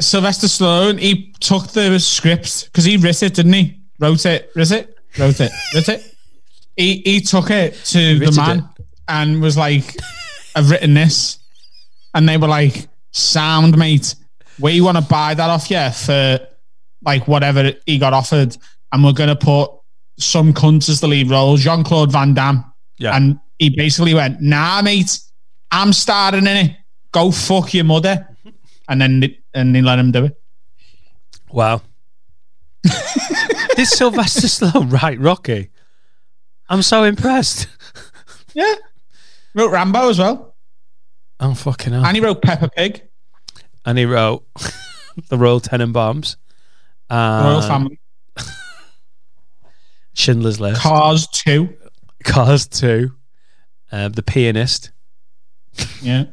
Sylvester 0.00 0.48
Stallone. 0.48 0.98
He 0.98 1.32
took 1.38 1.68
the 1.68 1.98
script 2.00 2.64
because 2.66 2.84
he 2.84 2.96
wrote 2.96 3.22
it, 3.22 3.34
didn't 3.34 3.52
he? 3.52 3.80
Wrote 4.00 4.26
it. 4.26 4.50
Wrote 4.56 4.72
it. 4.72 4.98
Wrote 5.18 5.40
it. 5.40 5.52
Wrote 5.74 5.88
it. 5.88 6.14
He 6.76 7.02
he 7.04 7.20
took 7.20 7.50
it 7.50 7.74
to 7.86 8.18
the 8.18 8.32
man 8.32 8.68
it. 8.78 8.86
and 9.08 9.40
was 9.40 9.56
like, 9.56 9.96
"I've 10.56 10.70
written 10.70 10.94
this," 10.94 11.38
and 12.12 12.28
they 12.28 12.36
were 12.36 12.48
like, 12.48 12.88
"Sound, 13.12 13.78
mate. 13.78 14.16
We 14.60 14.80
want 14.80 14.96
to 14.98 15.02
buy 15.02 15.34
that 15.34 15.50
off 15.50 15.70
you 15.70 15.90
for 15.90 16.38
like 17.02 17.26
whatever 17.28 17.72
he 17.86 17.98
got 17.98 18.12
offered, 18.12 18.56
and 18.92 19.04
we're 19.04 19.12
gonna 19.12 19.36
put 19.36 19.70
some 20.18 20.52
cunt 20.52 20.88
as 20.88 21.00
the 21.00 21.08
lead 21.08 21.30
role, 21.30 21.56
Jean 21.56 21.82
Claude 21.84 22.12
Van 22.12 22.34
Damme." 22.34 22.64
Yeah. 22.98 23.16
And 23.16 23.38
he 23.58 23.70
basically 23.70 24.14
went, 24.14 24.40
"Nah, 24.40 24.82
mate, 24.82 25.18
I'm 25.70 25.92
starting 25.92 26.46
in 26.46 26.56
it. 26.56 26.76
Go 27.12 27.30
fuck 27.30 27.72
your 27.74 27.84
mother." 27.84 28.26
And 28.88 29.00
then 29.00 29.20
they, 29.20 29.38
and 29.54 29.74
they 29.74 29.82
let 29.82 29.98
him 29.98 30.10
do 30.10 30.24
it. 30.26 30.40
Wow. 31.50 31.82
this 33.76 33.90
Sylvester 33.90 34.46
Stallone, 34.46 34.92
right, 34.92 35.18
Rocky. 35.18 35.70
I'm 36.68 36.82
so 36.82 37.04
impressed. 37.04 37.66
Yeah. 38.54 38.74
Wrote 39.54 39.70
Rambo 39.70 40.08
as 40.10 40.18
well, 40.18 40.54
Oh 41.40 41.54
fucking 41.54 41.92
hell. 41.92 42.04
and 42.04 42.16
he 42.16 42.22
wrote 42.22 42.42
Peppa 42.42 42.68
Pig. 42.68 43.02
And 43.90 43.98
he 43.98 44.04
wrote 44.04 44.46
the 45.30 45.36
Royal 45.36 45.60
Tenenbaums, 45.60 46.36
and 47.10 47.44
Royal 47.44 47.60
Family. 47.62 47.98
Schindler's 50.14 50.60
List, 50.60 50.80
Cars 50.80 51.26
2. 51.26 51.76
Cars 52.22 52.68
Two, 52.68 53.16
uh, 53.90 54.08
The 54.08 54.22
Pianist, 54.22 54.92
Yeah. 56.00 56.26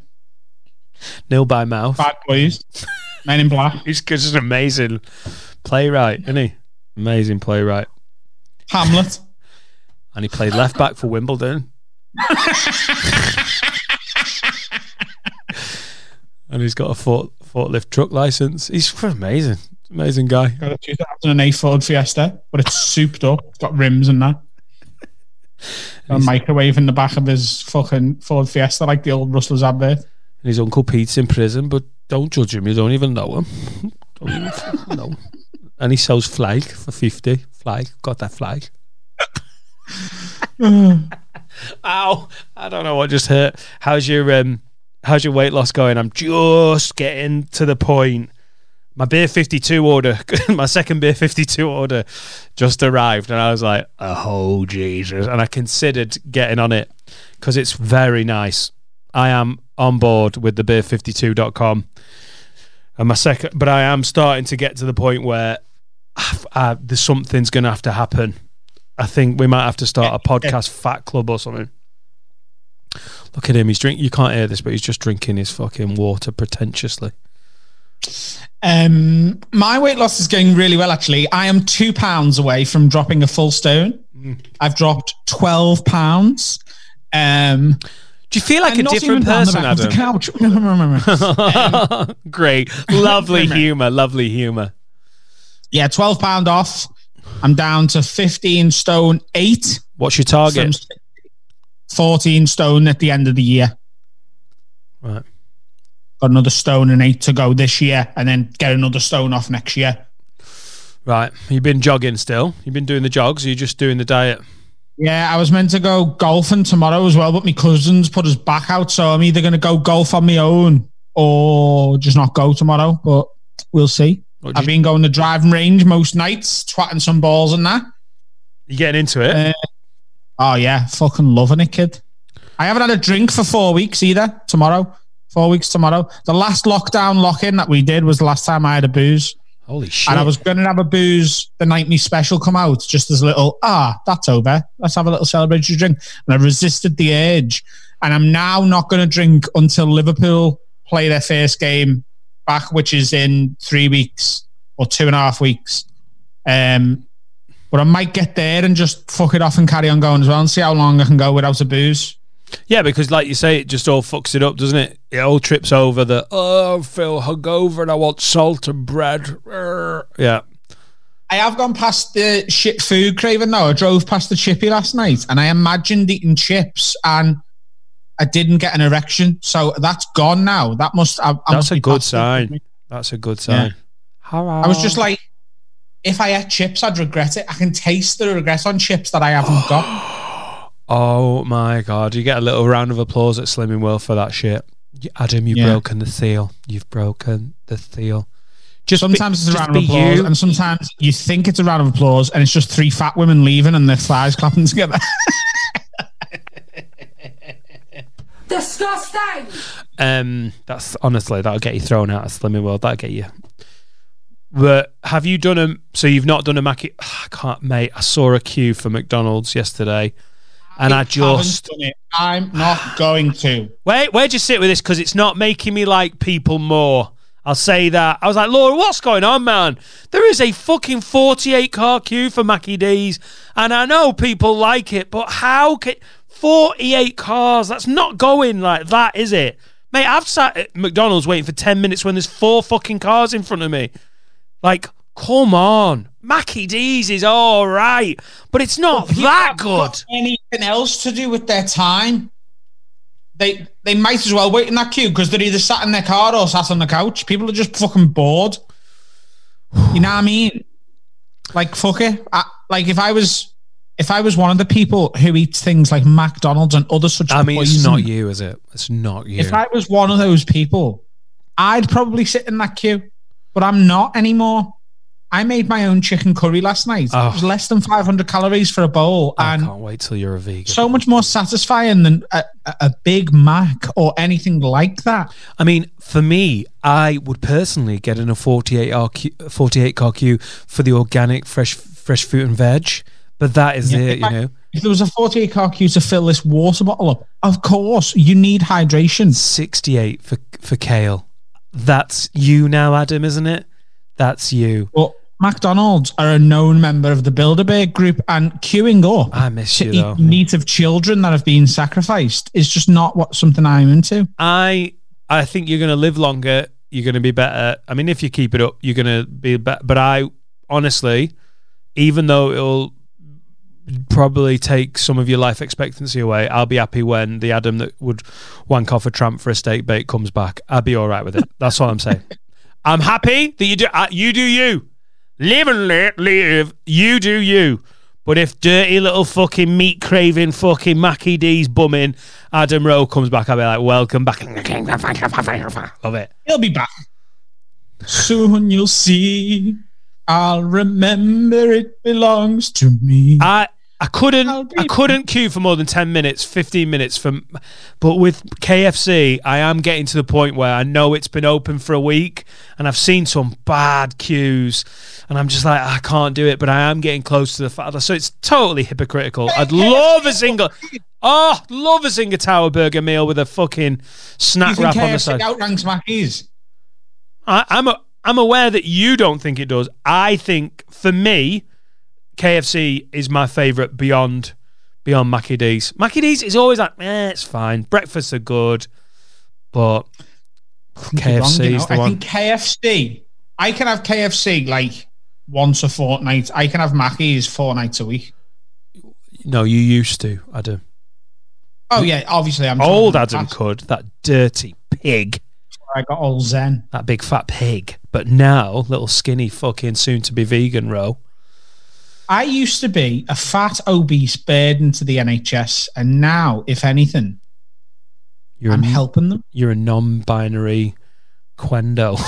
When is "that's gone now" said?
179.78-180.74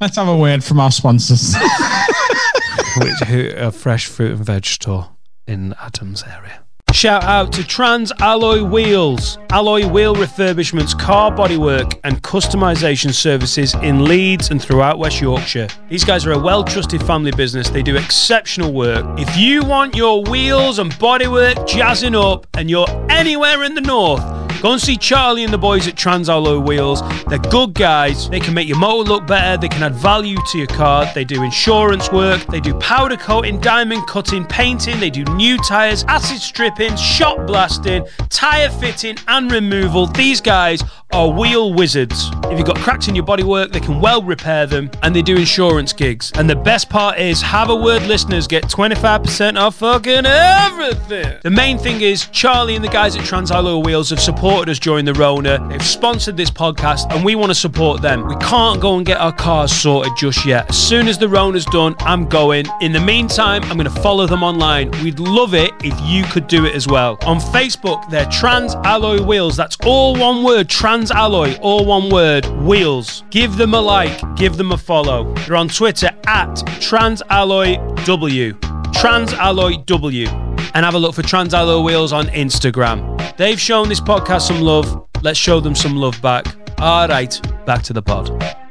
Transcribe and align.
Let's 0.00 0.16
have 0.16 0.28
a 0.28 0.36
word 0.36 0.62
from 0.62 0.78
our 0.80 0.90
sponsors. 0.90 1.54
which 2.98 3.18
who, 3.28 3.70
fresh 3.70 4.06
fruit 4.06 4.32
and 4.32 4.44
veg 4.44 4.66
store 4.66 5.10
in 5.46 5.74
Adams 5.80 6.22
area. 6.24 6.64
Shout 6.92 7.24
out 7.24 7.52
to 7.52 7.66
Trans 7.66 8.10
Alloy 8.20 8.62
Wheels, 8.62 9.36
alloy 9.50 9.86
wheel 9.86 10.14
refurbishments, 10.14 10.98
car 10.98 11.30
bodywork, 11.30 12.00
and 12.04 12.22
customization 12.22 13.12
services 13.12 13.74
in 13.82 14.04
Leeds 14.04 14.50
and 14.50 14.62
throughout 14.62 14.98
West 14.98 15.20
Yorkshire. 15.20 15.68
These 15.90 16.04
guys 16.04 16.24
are 16.24 16.32
a 16.32 16.38
well 16.38 16.64
trusted 16.64 17.02
family 17.02 17.32
business. 17.32 17.68
They 17.68 17.82
do 17.82 17.96
exceptional 17.96 18.72
work. 18.72 19.04
If 19.18 19.36
you 19.36 19.62
want 19.62 19.94
your 19.94 20.22
wheels 20.24 20.78
and 20.78 20.90
bodywork 20.92 21.66
jazzing 21.68 22.14
up 22.14 22.46
and 22.54 22.70
you're 22.70 22.88
anywhere 23.10 23.64
in 23.64 23.74
the 23.74 23.82
north, 23.82 24.22
Go 24.62 24.72
and 24.72 24.80
see 24.80 24.96
Charlie 24.96 25.44
and 25.44 25.52
the 25.52 25.58
boys 25.58 25.86
at 25.86 25.96
Trans 25.96 26.30
Alloy 26.30 26.58
Wheels. 26.58 27.02
They're 27.28 27.38
good 27.38 27.74
guys. 27.74 28.30
They 28.30 28.40
can 28.40 28.54
make 28.54 28.66
your 28.66 28.78
motor 28.78 29.08
look 29.08 29.26
better. 29.26 29.60
They 29.60 29.68
can 29.68 29.82
add 29.82 29.94
value 29.94 30.38
to 30.50 30.58
your 30.58 30.66
car. 30.66 31.06
They 31.14 31.24
do 31.24 31.42
insurance 31.42 32.10
work. 32.10 32.44
They 32.46 32.60
do 32.60 32.74
powder 32.80 33.16
coating, 33.16 33.60
diamond 33.60 34.06
cutting, 34.06 34.46
painting. 34.46 34.98
They 34.98 35.10
do 35.10 35.24
new 35.34 35.58
tyres, 35.58 36.04
acid 36.08 36.38
stripping, 36.40 36.75
shot 36.96 37.46
blasting, 37.46 38.06
tyre 38.28 38.70
fitting, 38.70 39.16
and 39.28 39.50
removal. 39.50 40.06
These 40.06 40.40
guys 40.40 40.82
are 41.12 41.30
wheel 41.30 41.72
wizards. 41.72 42.30
If 42.44 42.58
you've 42.58 42.66
got 42.66 42.76
cracks 42.76 43.08
in 43.08 43.14
your 43.14 43.24
bodywork, 43.24 43.72
they 43.72 43.80
can 43.80 44.00
well 44.00 44.22
repair 44.22 44.66
them, 44.66 44.90
and 45.02 45.14
they 45.14 45.22
do 45.22 45.36
insurance 45.36 45.92
gigs. 45.92 46.32
And 46.34 46.50
the 46.50 46.56
best 46.56 46.90
part 46.90 47.18
is, 47.18 47.40
have 47.40 47.70
a 47.70 47.76
word 47.76 48.02
listeners 48.02 48.46
get 48.46 48.64
25% 48.64 49.58
off 49.58 49.76
fucking 49.76 50.26
everything. 50.26 51.38
The 51.42 51.50
main 51.50 51.78
thing 51.78 52.00
is, 52.02 52.26
Charlie 52.26 52.76
and 52.76 52.84
the 52.84 52.88
guys 52.88 53.16
at 53.16 53.24
Trans 53.24 53.50
Wheels 53.50 54.10
have 54.10 54.20
supported 54.20 54.70
us 54.70 54.78
during 54.78 55.04
the 55.04 55.14
Rona. 55.14 55.66
They've 55.68 55.82
sponsored 55.82 56.36
this 56.36 56.50
podcast, 56.50 57.10
and 57.14 57.24
we 57.24 57.34
want 57.34 57.50
to 57.50 57.54
support 57.54 58.02
them. 58.02 58.26
We 58.26 58.36
can't 58.36 58.80
go 58.80 58.96
and 58.96 59.06
get 59.06 59.18
our 59.18 59.32
cars 59.32 59.72
sorted 59.72 60.12
just 60.18 60.44
yet. 60.44 60.68
As 60.68 60.76
soon 60.76 61.08
as 61.08 61.16
the 61.16 61.28
Rona's 61.28 61.64
done, 61.66 61.94
I'm 62.00 62.26
going. 62.26 62.66
In 62.80 62.92
the 62.92 63.00
meantime, 63.00 63.62
I'm 63.64 63.78
going 63.78 63.84
to 63.84 64.02
follow 64.02 64.26
them 64.26 64.42
online. 64.42 64.90
We'd 65.02 65.20
love 65.20 65.54
it 65.54 65.72
if 65.82 65.98
you 66.02 66.24
could 66.24 66.46
do 66.46 66.65
it 66.66 66.74
as 66.74 66.86
well. 66.86 67.18
On 67.22 67.38
Facebook, 67.38 68.08
they're 68.10 68.26
Trans 68.26 68.74
Alloy 68.76 69.22
Wheels. 69.24 69.56
That's 69.56 69.76
all 69.84 70.16
one 70.16 70.44
word, 70.44 70.68
Trans 70.68 71.10
Alloy, 71.10 71.56
all 71.58 71.86
one 71.86 72.10
word, 72.10 72.46
Wheels. 72.62 73.24
Give 73.30 73.56
them 73.56 73.74
a 73.74 73.80
like, 73.80 74.20
give 74.36 74.56
them 74.56 74.72
a 74.72 74.76
follow. 74.78 75.32
They're 75.34 75.56
on 75.56 75.68
Twitter 75.68 76.10
at 76.26 76.54
Trans 76.80 77.22
Alloy 77.30 77.76
W. 78.04 78.58
Trans 78.92 79.32
Alloy 79.34 79.76
W. 79.86 80.26
And 80.74 80.84
have 80.84 80.94
a 80.94 80.98
look 80.98 81.14
for 81.14 81.22
Trans 81.22 81.54
Alloy 81.54 81.82
Wheels 81.82 82.12
on 82.12 82.26
Instagram. 82.26 83.36
They've 83.36 83.60
shown 83.60 83.88
this 83.88 84.00
podcast 84.00 84.42
some 84.42 84.60
love. 84.60 85.06
Let's 85.22 85.38
show 85.38 85.60
them 85.60 85.74
some 85.74 85.96
love 85.96 86.20
back. 86.20 86.46
All 86.78 87.08
right, 87.08 87.40
back 87.64 87.82
to 87.84 87.92
the 87.92 88.02
pod. 88.02 88.65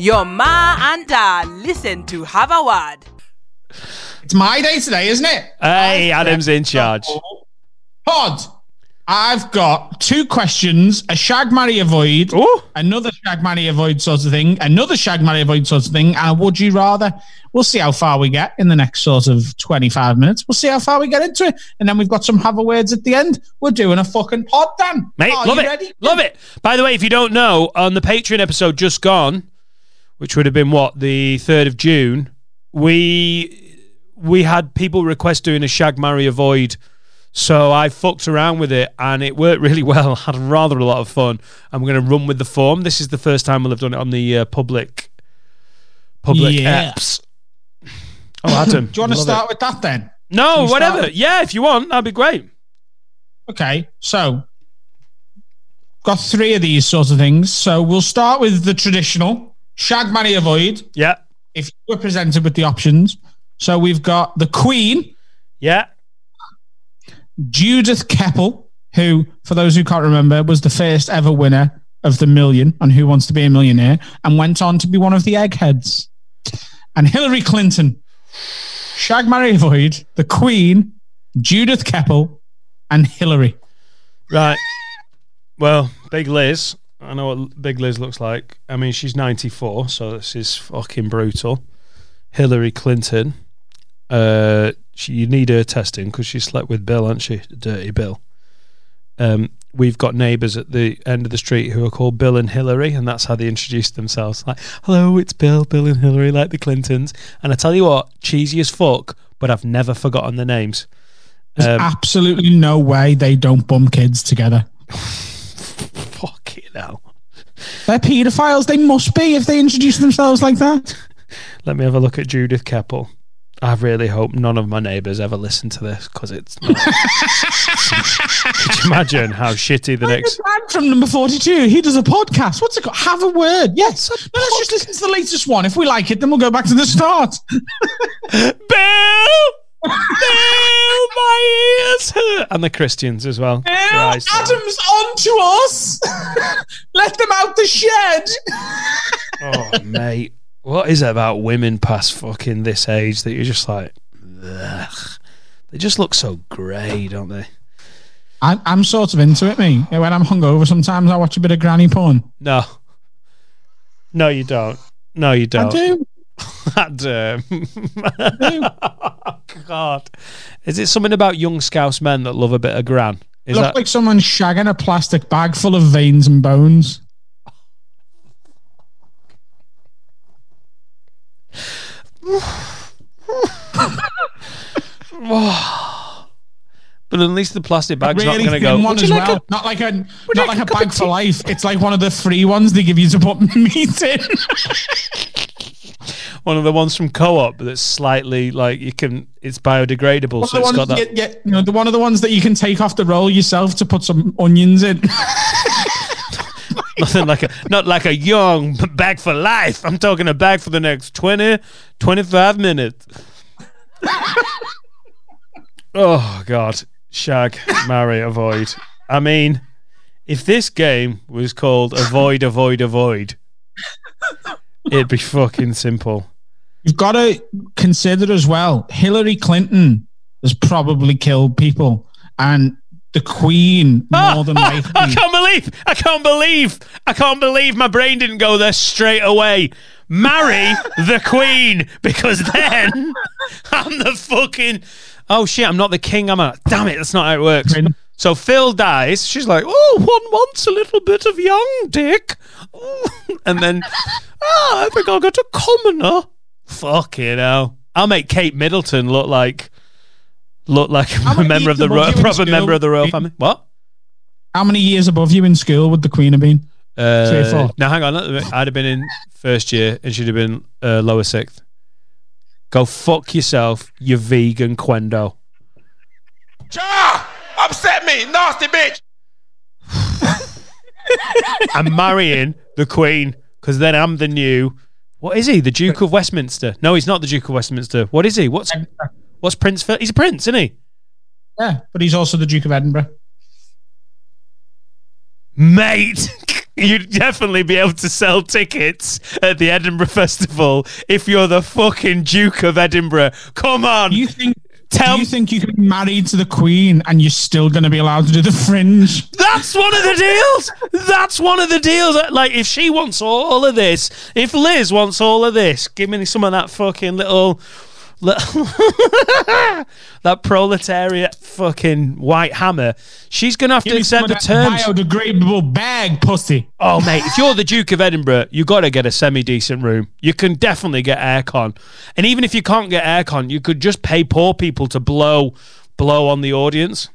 Your 0.00 0.24
ma 0.24 0.76
and 0.94 1.06
dad 1.06 1.46
listen 1.46 2.06
to 2.06 2.24
have 2.24 2.50
a 2.50 2.64
word. 2.64 3.04
It's 4.22 4.32
my 4.32 4.62
day 4.62 4.80
today, 4.80 5.08
isn't 5.08 5.26
it? 5.26 5.44
Hey, 5.60 6.10
Adam's 6.10 6.48
in 6.48 6.64
charge. 6.64 7.06
Pod. 8.06 8.40
I've 9.06 9.50
got 9.52 10.00
two 10.00 10.24
questions: 10.24 11.04
a 11.10 11.16
shag, 11.16 11.52
marry, 11.52 11.80
avoid, 11.80 12.32
Ooh. 12.32 12.62
another 12.76 13.10
shag, 13.10 13.42
marry, 13.42 13.66
avoid 13.68 14.00
sort 14.00 14.24
of 14.24 14.30
thing, 14.30 14.56
another 14.62 14.96
shag, 14.96 15.20
marry, 15.20 15.42
avoid 15.42 15.66
sort 15.66 15.84
of 15.84 15.92
thing, 15.92 16.16
and 16.16 16.30
a 16.30 16.32
would 16.32 16.58
you 16.58 16.70
rather. 16.72 17.12
We'll 17.52 17.62
see 17.64 17.80
how 17.80 17.92
far 17.92 18.18
we 18.18 18.30
get 18.30 18.54
in 18.56 18.68
the 18.68 18.76
next 18.76 19.02
sort 19.02 19.26
of 19.26 19.54
twenty-five 19.58 20.16
minutes. 20.16 20.48
We'll 20.48 20.54
see 20.54 20.68
how 20.68 20.78
far 20.78 20.98
we 20.98 21.08
get 21.08 21.20
into 21.20 21.44
it, 21.44 21.56
and 21.78 21.86
then 21.86 21.98
we've 21.98 22.08
got 22.08 22.24
some 22.24 22.38
have 22.38 22.56
a 22.56 22.62
words 22.62 22.94
at 22.94 23.04
the 23.04 23.14
end. 23.14 23.42
We're 23.60 23.70
doing 23.70 23.98
a 23.98 24.04
fucking 24.04 24.44
pod, 24.46 24.68
Dan. 24.78 25.12
Mate, 25.18 25.34
Are 25.34 25.46
love 25.46 25.56
you 25.58 25.62
it. 25.64 25.66
ready? 25.66 25.92
Love 26.00 26.20
it. 26.20 26.36
By 26.62 26.78
the 26.78 26.84
way, 26.84 26.94
if 26.94 27.02
you 27.02 27.10
don't 27.10 27.34
know, 27.34 27.70
on 27.74 27.92
the 27.92 28.00
Patreon 28.00 28.38
episode 28.38 28.78
just 28.78 29.02
gone, 29.02 29.42
which 30.20 30.36
would 30.36 30.44
have 30.44 30.52
been 30.52 30.70
what, 30.70 31.00
the 31.00 31.38
3rd 31.40 31.66
of 31.66 31.76
June, 31.78 32.28
we 32.72 33.78
we 34.16 34.42
had 34.42 34.74
people 34.74 35.02
request 35.02 35.44
doing 35.44 35.62
a 35.62 35.68
shag 35.68 35.98
marry 35.98 36.26
avoid. 36.26 36.76
So 37.32 37.72
I 37.72 37.88
fucked 37.88 38.28
around 38.28 38.58
with 38.58 38.70
it 38.70 38.90
and 38.98 39.22
it 39.22 39.34
worked 39.34 39.62
really 39.68 39.82
well. 39.82 40.14
Had 40.14 40.36
rather 40.36 40.76
a 40.78 40.84
lot 40.84 40.98
of 40.98 41.08
fun. 41.08 41.40
I'm 41.72 41.82
going 41.84 41.94
to 41.94 42.02
run 42.02 42.26
with 42.26 42.36
the 42.36 42.44
form. 42.44 42.82
This 42.82 43.00
is 43.00 43.08
the 43.08 43.16
first 43.16 43.46
time 43.46 43.62
we'll 43.62 43.70
have 43.70 43.80
done 43.80 43.94
it 43.94 43.96
on 43.98 44.10
the 44.10 44.38
uh, 44.40 44.44
public 44.44 45.10
public 46.20 46.60
Yeah. 46.60 46.92
apps. 46.92 47.22
Oh, 48.44 48.54
Adam. 48.54 48.86
Do 48.92 49.00
you 49.00 49.02
want 49.04 49.12
to 49.12 49.18
start 49.18 49.44
it. 49.44 49.48
with 49.52 49.60
that 49.60 49.80
then? 49.80 50.10
No, 50.28 50.66
whatever. 50.66 51.08
Yeah, 51.08 51.40
if 51.40 51.54
you 51.54 51.62
want, 51.62 51.88
that'd 51.88 52.04
be 52.04 52.12
great. 52.12 52.46
Okay, 53.48 53.88
so 54.00 54.42
got 56.02 56.16
three 56.16 56.52
of 56.54 56.60
these 56.60 56.84
sort 56.84 57.10
of 57.10 57.16
things. 57.16 57.52
So 57.54 57.80
we'll 57.82 58.02
start 58.02 58.38
with 58.38 58.64
the 58.64 58.74
traditional 58.74 59.49
shag, 59.80 60.12
marry, 60.12 60.34
avoid. 60.34 60.82
Yeah. 60.94 61.16
If 61.54 61.66
you 61.66 61.94
were 61.94 62.00
presented 62.00 62.44
with 62.44 62.54
the 62.54 62.64
options, 62.64 63.16
so 63.58 63.78
we've 63.78 64.02
got 64.02 64.38
the 64.38 64.46
Queen, 64.46 65.14
Yeah. 65.58 65.86
Judith 67.48 68.06
Keppel, 68.08 68.70
who, 68.94 69.26
for 69.44 69.54
those 69.54 69.74
who 69.74 69.82
can't 69.82 70.02
remember, 70.02 70.42
was 70.42 70.60
the 70.60 70.70
first 70.70 71.08
ever 71.08 71.32
winner 71.32 71.82
of 72.04 72.18
the 72.18 72.26
million 72.26 72.76
on 72.80 72.90
Who 72.90 73.06
Wants 73.06 73.26
to 73.28 73.32
Be 73.32 73.42
a 73.44 73.50
Millionaire, 73.50 73.98
and 74.24 74.36
went 74.38 74.60
on 74.60 74.78
to 74.78 74.86
be 74.86 74.98
one 74.98 75.14
of 75.14 75.24
the 75.24 75.36
eggheads. 75.36 76.08
And 76.96 77.08
Hillary 77.08 77.40
Clinton, 77.40 78.02
shag, 78.96 79.26
marry, 79.26 79.54
avoid, 79.54 80.04
the 80.16 80.24
Queen, 80.24 80.92
Judith 81.40 81.84
Keppel, 81.84 82.42
and 82.90 83.06
Hillary. 83.06 83.56
Right. 84.30 84.58
Well, 85.58 85.90
Big 86.10 86.26
Liz. 86.26 86.76
I 87.00 87.14
know 87.14 87.34
what 87.34 87.60
Big 87.62 87.80
Liz 87.80 87.98
looks 87.98 88.20
like. 88.20 88.58
I 88.68 88.76
mean, 88.76 88.92
she's 88.92 89.16
94, 89.16 89.88
so 89.88 90.12
this 90.12 90.36
is 90.36 90.56
fucking 90.56 91.08
brutal. 91.08 91.64
Hillary 92.30 92.70
Clinton. 92.70 93.34
Uh, 94.08 94.72
she, 94.94 95.12
you 95.14 95.26
need 95.26 95.48
her 95.48 95.64
testing 95.64 96.06
because 96.06 96.26
she 96.26 96.38
slept 96.40 96.68
with 96.68 96.84
Bill, 96.84 97.04
hasn't 97.06 97.22
she? 97.22 97.40
Dirty 97.56 97.90
Bill. 97.90 98.20
Um, 99.18 99.50
we've 99.72 99.98
got 99.98 100.14
neighbours 100.14 100.56
at 100.56 100.72
the 100.72 100.98
end 101.06 101.24
of 101.26 101.30
the 101.30 101.38
street 101.38 101.70
who 101.70 101.84
are 101.86 101.90
called 101.90 102.18
Bill 102.18 102.36
and 102.36 102.50
Hillary, 102.50 102.92
and 102.92 103.06
that's 103.08 103.24
how 103.24 103.34
they 103.36 103.48
introduced 103.48 103.96
themselves. 103.96 104.46
Like, 104.46 104.58
hello, 104.84 105.16
it's 105.16 105.32
Bill, 105.32 105.64
Bill 105.64 105.86
and 105.86 105.98
Hillary, 105.98 106.30
like 106.30 106.50
the 106.50 106.58
Clintons. 106.58 107.12
And 107.42 107.52
I 107.52 107.56
tell 107.56 107.74
you 107.74 107.84
what, 107.84 108.08
cheesy 108.20 108.60
as 108.60 108.68
fuck, 108.70 109.16
but 109.38 109.50
I've 109.50 109.64
never 109.64 109.94
forgotten 109.94 110.36
the 110.36 110.44
names. 110.44 110.86
There's 111.56 111.68
Um, 111.68 111.80
absolutely 111.80 112.50
no 112.50 112.78
way 112.78 113.14
they 113.14 113.36
don't 113.36 113.66
bum 113.66 113.88
kids 113.88 114.22
together. 114.22 114.66
hell. 116.74 117.02
They're 117.86 117.98
paedophiles. 117.98 118.66
They 118.66 118.76
must 118.76 119.14
be 119.14 119.34
if 119.34 119.46
they 119.46 119.58
introduce 119.58 119.98
themselves 119.98 120.42
like 120.42 120.58
that. 120.58 120.96
Let 121.64 121.76
me 121.76 121.84
have 121.84 121.94
a 121.94 122.00
look 122.00 122.18
at 122.18 122.26
Judith 122.26 122.64
Keppel. 122.64 123.08
I 123.62 123.74
really 123.74 124.06
hope 124.06 124.32
none 124.32 124.56
of 124.56 124.68
my 124.68 124.80
neighbours 124.80 125.20
ever 125.20 125.36
listen 125.36 125.68
to 125.70 125.84
this 125.84 126.08
because 126.08 126.30
it's 126.30 126.60
not. 126.62 126.74
Could 128.54 128.78
you 128.78 128.90
imagine 128.90 129.30
how 129.32 129.52
shitty 129.52 129.98
the 129.98 130.06
next. 130.06 130.40
Man 130.46 130.68
from 130.70 130.88
number 130.88 131.06
42, 131.06 131.66
he 131.66 131.82
does 131.82 131.94
a 131.94 132.02
podcast. 132.02 132.62
What's 132.62 132.78
it 132.78 132.84
called? 132.84 132.96
Have 132.96 133.22
a 133.22 133.28
word. 133.28 133.72
Yes. 133.74 134.08
No, 134.34 134.40
let's 134.40 134.58
just 134.60 134.72
listen 134.72 134.94
to 134.94 135.00
the 135.00 135.12
latest 135.12 135.46
one. 135.46 135.66
If 135.66 135.76
we 135.76 135.84
like 135.84 136.10
it, 136.10 136.20
then 136.20 136.30
we'll 136.30 136.38
go 136.38 136.50
back 136.50 136.64
to 136.66 136.74
the 136.74 136.86
start. 136.86 137.36
Bill! 138.30 138.48
Bill, 139.84 140.89
my 141.14 141.88
ears 141.88 142.10
hurt! 142.10 142.46
And 142.50 142.64
the 142.64 142.70
Christians 142.70 143.26
as 143.26 143.38
well. 143.38 143.62
Christ. 143.62 144.28
Adam's 144.32 144.78
on 144.78 145.16
to 145.16 145.38
us. 145.64 146.00
Let 146.94 147.16
them 147.16 147.28
out 147.32 147.56
the 147.56 147.66
shed. 147.66 148.28
Oh, 149.42 149.70
mate. 149.84 150.34
What 150.62 150.88
is 150.88 151.02
it 151.02 151.08
about 151.08 151.36
women 151.36 151.78
past 151.78 152.14
fucking 152.14 152.64
this 152.64 152.88
age 152.88 153.22
that 153.22 153.32
you're 153.32 153.44
just 153.44 153.68
like, 153.68 153.92
ugh. 154.44 155.10
They 155.70 155.78
just 155.78 155.98
look 155.98 156.14
so 156.14 156.40
grey, 156.48 157.08
don't 157.08 157.28
they? 157.28 157.46
I'm, 158.42 158.60
I'm 158.64 158.84
sort 158.84 159.14
of 159.14 159.20
into 159.20 159.50
it, 159.50 159.58
me. 159.58 159.86
When 159.90 160.12
I'm 160.12 160.24
hungover, 160.24 160.66
sometimes 160.66 161.10
I 161.10 161.16
watch 161.16 161.36
a 161.36 161.40
bit 161.40 161.52
of 161.52 161.58
granny 161.60 161.88
porn. 161.88 162.24
No. 162.40 162.62
No, 164.12 164.28
you 164.28 164.44
don't. 164.44 164.78
No, 165.14 165.32
you 165.32 165.46
don't. 165.46 165.70
do. 165.70 166.06
That, 166.74 167.44
um, 169.44 169.44
God. 169.66 170.10
Is 170.64 170.78
it 170.78 170.86
something 170.86 171.12
about 171.12 171.36
young 171.36 171.60
Scouse 171.60 172.00
men 172.00 172.22
that 172.24 172.34
love 172.34 172.52
a 172.52 172.58
bit 172.58 172.76
of 172.76 172.84
gran? 172.84 173.18
Is 173.46 173.56
looks 173.56 173.68
that 173.68 173.74
like 173.74 173.86
someone 173.86 174.18
shagging 174.18 174.68
a 174.68 174.74
plastic 174.74 175.28
bag 175.28 175.56
full 175.56 175.74
of 175.74 175.82
veins 175.84 176.26
and 176.26 176.42
bones. 176.42 177.00
But 187.10 187.18
at 187.20 187.30
least 187.30 187.54
the 187.54 187.60
plastic 187.60 187.98
bag's 187.98 188.24
really 188.24 188.44
not 188.44 188.50
going 188.50 188.52
to 188.52 188.60
go. 188.60 188.76
one 188.78 188.94
"Would 188.94 189.02
as 189.02 189.10
like 189.10 189.26
well. 189.26 189.38
a- 189.38 189.50
not 189.50 189.64
like 189.64 189.80
a 189.80 190.06
not 190.36 190.46
like 190.46 190.58
a 190.60 190.64
bag 190.64 190.92
for 190.92 191.06
life. 191.06 191.42
It's 191.50 191.64
like 191.64 191.80
one 191.80 191.92
of 191.92 191.98
the 191.98 192.08
free 192.10 192.44
ones 192.44 192.72
they 192.72 192.84
give 192.84 193.00
you 193.00 193.08
to 193.08 193.18
put 193.18 193.40
meat 193.56 194.00
in. 194.00 194.20
one 196.44 196.56
of 196.56 196.64
the 196.64 196.72
ones 196.72 196.96
from 196.96 197.10
Co-op 197.10 197.58
that's 197.58 197.80
slightly 197.80 198.50
like 198.50 198.80
you 198.80 198.92
can. 198.92 199.26
It's 199.42 199.58
biodegradable, 199.58 200.40
One 200.40 200.48
so 200.48 200.58
it's 200.58 200.72
got 200.72 200.88
that. 200.88 200.98
yeah, 200.98 201.26
yeah, 201.28 201.34
you 201.44 201.52
know, 201.52 201.62
the 201.62 201.72
one 201.72 201.86
of 201.86 201.92
the 201.92 201.98
ones 201.98 202.20
that 202.20 202.30
you 202.30 202.40
can 202.40 202.54
take 202.54 202.80
off 202.80 202.96
the 202.96 203.04
roll 203.04 203.30
yourself 203.30 203.74
to 203.76 203.86
put 203.86 204.02
some 204.02 204.34
onions 204.38 204.82
in. 204.82 205.00
Nothing 206.98 207.26
like 207.26 207.42
a 207.42 207.48
not 207.70 207.86
like 207.86 208.04
a 208.04 208.14
young 208.14 208.74
bag 208.94 209.18
for 209.20 209.32
life. 209.32 209.84
I'm 209.84 209.98
talking 209.98 210.28
a 210.28 210.34
bag 210.34 210.60
for 210.60 210.70
the 210.70 210.80
next 210.80 211.14
20, 211.14 211.58
25 211.98 212.58
minutes. 212.58 213.06
oh 215.94 216.42
God, 216.46 216.82
shag, 217.10 217.58
marry, 217.88 218.20
avoid. 218.20 218.74
I 219.08 219.20
mean, 219.20 219.62
if 220.26 220.44
this 220.44 220.68
game 220.70 221.20
was 221.28 221.52
called 221.52 221.94
avoid, 221.94 222.42
avoid, 222.42 222.80
avoid, 222.82 223.36
it'd 224.90 225.08
be 225.08 225.16
fucking 225.16 225.74
simple. 225.74 226.26
You've 226.82 226.96
got 226.96 227.12
to 227.12 227.42
consider 227.76 228.32
as 228.32 228.46
well. 228.46 228.86
Hillary 228.90 229.36
Clinton 229.36 230.06
has 230.42 230.54
probably 230.54 231.14
killed 231.14 231.56
people, 231.56 232.08
and 232.38 232.76
the 233.12 233.20
Queen 233.20 234.06
more 234.12 234.44
than 234.44 234.56
I 234.56 234.80
likely. 234.80 235.14
can't 235.14 235.32
believe, 235.32 235.70
I 235.86 235.94
can't 235.94 236.22
believe, 236.22 236.78
I 237.06 237.12
can't 237.12 237.40
believe 237.40 237.76
my 237.76 237.88
brain 237.88 238.18
didn't 238.18 238.38
go 238.38 238.56
there 238.56 238.72
straight 238.72 239.20
away. 239.20 239.70
Marry 240.08 240.74
the 240.96 241.20
Queen 241.24 241.88
because 242.02 242.40
then 242.52 242.90
I'm 243.72 243.98
the 243.98 244.14
fucking. 244.16 244.82
Oh 245.28 245.46
shit, 245.46 245.68
I'm 245.68 245.76
not 245.76 245.90
the 245.92 245.98
king. 245.98 246.30
I'm 246.30 246.40
a. 246.40 246.54
Damn 246.68 246.88
it, 246.88 246.96
that's 246.96 247.14
not 247.14 247.26
how 247.26 247.34
it 247.34 247.44
works. 247.44 247.72
Queen. 247.74 247.94
So 248.20 248.34
Phil 248.34 248.74
dies. 248.74 249.26
She's 249.26 249.46
like, 249.48 249.64
oh, 249.66 249.94
one 249.98 250.06
wants 250.30 250.66
a 250.66 250.70
little 250.70 251.00
bit 251.00 251.24
of 251.24 251.38
young 251.38 251.86
dick. 251.88 252.36
And 253.46 253.58
then, 253.60 253.80
ah, 253.82 254.84
I 254.84 254.88
think 254.92 255.08
I'll 255.08 255.20
go 255.20 255.30
to 255.30 255.44
commoner. 255.54 256.24
Fuck 256.66 257.16
you 257.16 257.34
know. 257.36 257.78
I'll 257.94 258.06
make 258.06 258.28
Kate 258.28 258.54
Middleton 258.54 259.08
look 259.08 259.26
like. 259.26 259.70
Look 260.66 260.90
like 260.90 261.08
a 261.38 261.42
member 261.44 261.70
of 261.70 261.78
the 261.78 261.84
people 261.84 261.96
ro- 261.96 262.04
do 262.04 262.10
you 262.10 262.16
in 262.16 262.20
proper 262.20 262.34
school? 262.34 262.46
member 262.46 262.72
of 262.74 262.82
the 262.82 262.90
royal 262.90 263.08
family. 263.08 263.32
What? 263.38 263.64
How 264.54 264.64
many 264.64 264.80
years 264.80 265.08
above 265.08 265.32
you 265.32 265.44
in 265.44 265.54
school 265.56 265.88
would 265.90 266.02
the 266.02 266.10
Queen 266.10 266.32
have 266.34 266.40
been? 266.42 266.58
Three 266.96 267.04
or 267.04 267.42
Uh, 267.44 267.50
four. 267.50 267.70
now 267.78 267.88
hang 267.88 268.02
on, 268.02 268.14
I'd 268.52 268.66
have 268.66 268.74
been 268.74 268.84
in 268.84 269.06
first 269.34 269.72
year 269.72 269.98
and 270.02 270.14
she'd 270.14 270.26
have 270.26 270.34
been 270.36 270.62
uh, 270.82 271.00
lower 271.00 271.24
sixth. 271.24 271.62
Go 272.68 272.84
fuck 272.84 273.34
yourself, 273.34 273.90
you 273.98 274.18
vegan 274.18 274.76
quendo. 274.76 275.36
Cha! 276.68 277.29
Upset 277.70 278.04
me, 278.04 278.24
nasty 278.24 278.66
bitch! 278.66 279.00
I'm 281.74 281.94
marrying 281.94 282.56
the 282.76 282.84
Queen 282.84 283.36
because 283.60 283.78
then 283.78 283.94
I'm 283.94 284.16
the 284.16 284.26
new. 284.26 284.72
What 285.20 285.36
is 285.36 285.46
he? 285.46 285.60
The 285.60 285.70
Duke 285.70 286.00
of 286.00 286.10
Westminster? 286.10 286.74
No, 286.82 286.94
he's 286.94 287.06
not 287.06 287.20
the 287.20 287.28
Duke 287.28 287.44
of 287.44 287.54
Westminster. 287.54 288.06
What 288.06 288.26
is 288.26 288.34
he? 288.34 288.48
What's 288.48 288.72
what's 289.38 289.54
Prince? 289.54 289.84
Phil? 289.84 289.98
He's 290.00 290.10
a 290.10 290.14
prince, 290.14 290.48
isn't 290.48 290.54
he? 290.54 290.74
Yeah, 291.60 291.80
but 291.92 292.02
he's 292.02 292.14
also 292.14 292.36
the 292.36 292.46
Duke 292.46 292.64
of 292.64 292.72
Edinburgh. 292.72 293.08
Mate, 295.54 296.28
you'd 296.76 297.10
definitely 297.10 297.62
be 297.62 297.76
able 297.76 297.92
to 297.92 298.08
sell 298.08 298.42
tickets 298.42 299.20
at 299.42 299.58
the 299.58 299.70
Edinburgh 299.70 300.06
Festival 300.08 300.86
if 301.08 301.28
you're 301.28 301.46
the 301.46 301.62
fucking 301.62 302.24
Duke 302.24 302.64
of 302.64 302.78
Edinburgh. 302.78 303.30
Come 303.54 303.84
on, 303.84 304.10
you 304.10 304.26
think? 304.26 304.56
Tell- 304.90 305.14
do 305.16 305.20
you 305.20 305.26
think 305.26 305.52
you 305.52 305.60
can 305.60 305.74
be 305.76 305.82
married 305.82 306.26
to 306.28 306.36
the 306.36 306.44
Queen 306.44 307.00
and 307.06 307.22
you're 307.22 307.30
still 307.30 307.70
going 307.70 307.84
to 307.84 307.90
be 307.90 307.98
allowed 307.98 308.26
to 308.26 308.32
do 308.32 308.42
the 308.42 308.52
Fringe? 308.52 309.30
That's 309.32 309.74
one 309.74 309.94
of 309.94 310.02
the 310.02 310.14
deals. 310.16 311.06
That's 311.06 311.38
one 311.40 311.60
of 311.60 311.68
the 311.68 311.78
deals. 311.78 312.16
Like, 312.30 312.52
if 312.52 312.66
she 312.66 312.90
wants 312.90 313.22
all 313.22 313.64
of 313.64 313.74
this, 313.76 314.10
if 314.34 314.52
Liz 314.52 314.92
wants 314.92 315.20
all 315.20 315.44
of 315.44 315.54
this, 315.54 315.88
give 315.88 316.10
me 316.10 316.24
some 316.24 316.44
of 316.44 316.52
that 316.52 316.70
fucking 316.70 317.16
little 317.16 317.60
that 320.22 320.40
proletariat 320.42 321.34
fucking 321.36 322.18
white 322.18 322.52
hammer. 322.52 322.94
She's 323.28 323.56
gonna 323.56 323.74
have 323.74 323.84
to 323.84 323.90
Give 323.90 324.06
some 324.06 324.24
accept 324.24 324.42
the 324.42 324.46
terms. 324.46 324.82
biodegradable 324.82 325.72
bag, 325.72 326.20
pussy. 326.20 326.68
Oh, 326.78 327.00
mate, 327.00 327.22
if 327.24 327.38
you're 327.38 327.54
the 327.54 327.64
Duke 327.64 327.92
of 327.92 328.00
Edinburgh, 328.00 328.46
you 328.50 328.64
got 328.64 328.80
to 328.82 328.90
get 328.90 329.06
a 329.06 329.10
semi 329.10 329.42
decent 329.42 329.82
room. 329.82 330.08
You 330.20 330.34
can 330.34 330.54
definitely 330.54 331.02
get 331.02 331.18
aircon, 331.18 331.76
and 332.16 332.26
even 332.26 332.44
if 332.44 332.54
you 332.54 332.62
can't 332.62 332.90
get 332.90 333.04
aircon, 333.04 333.50
you 333.50 333.60
could 333.60 333.80
just 333.80 334.02
pay 334.02 334.22
poor 334.24 334.52
people 334.54 334.86
to 334.88 335.00
blow 335.00 335.54
blow 335.96 336.28
on 336.28 336.40
the 336.40 336.52
audience. 336.52 337.08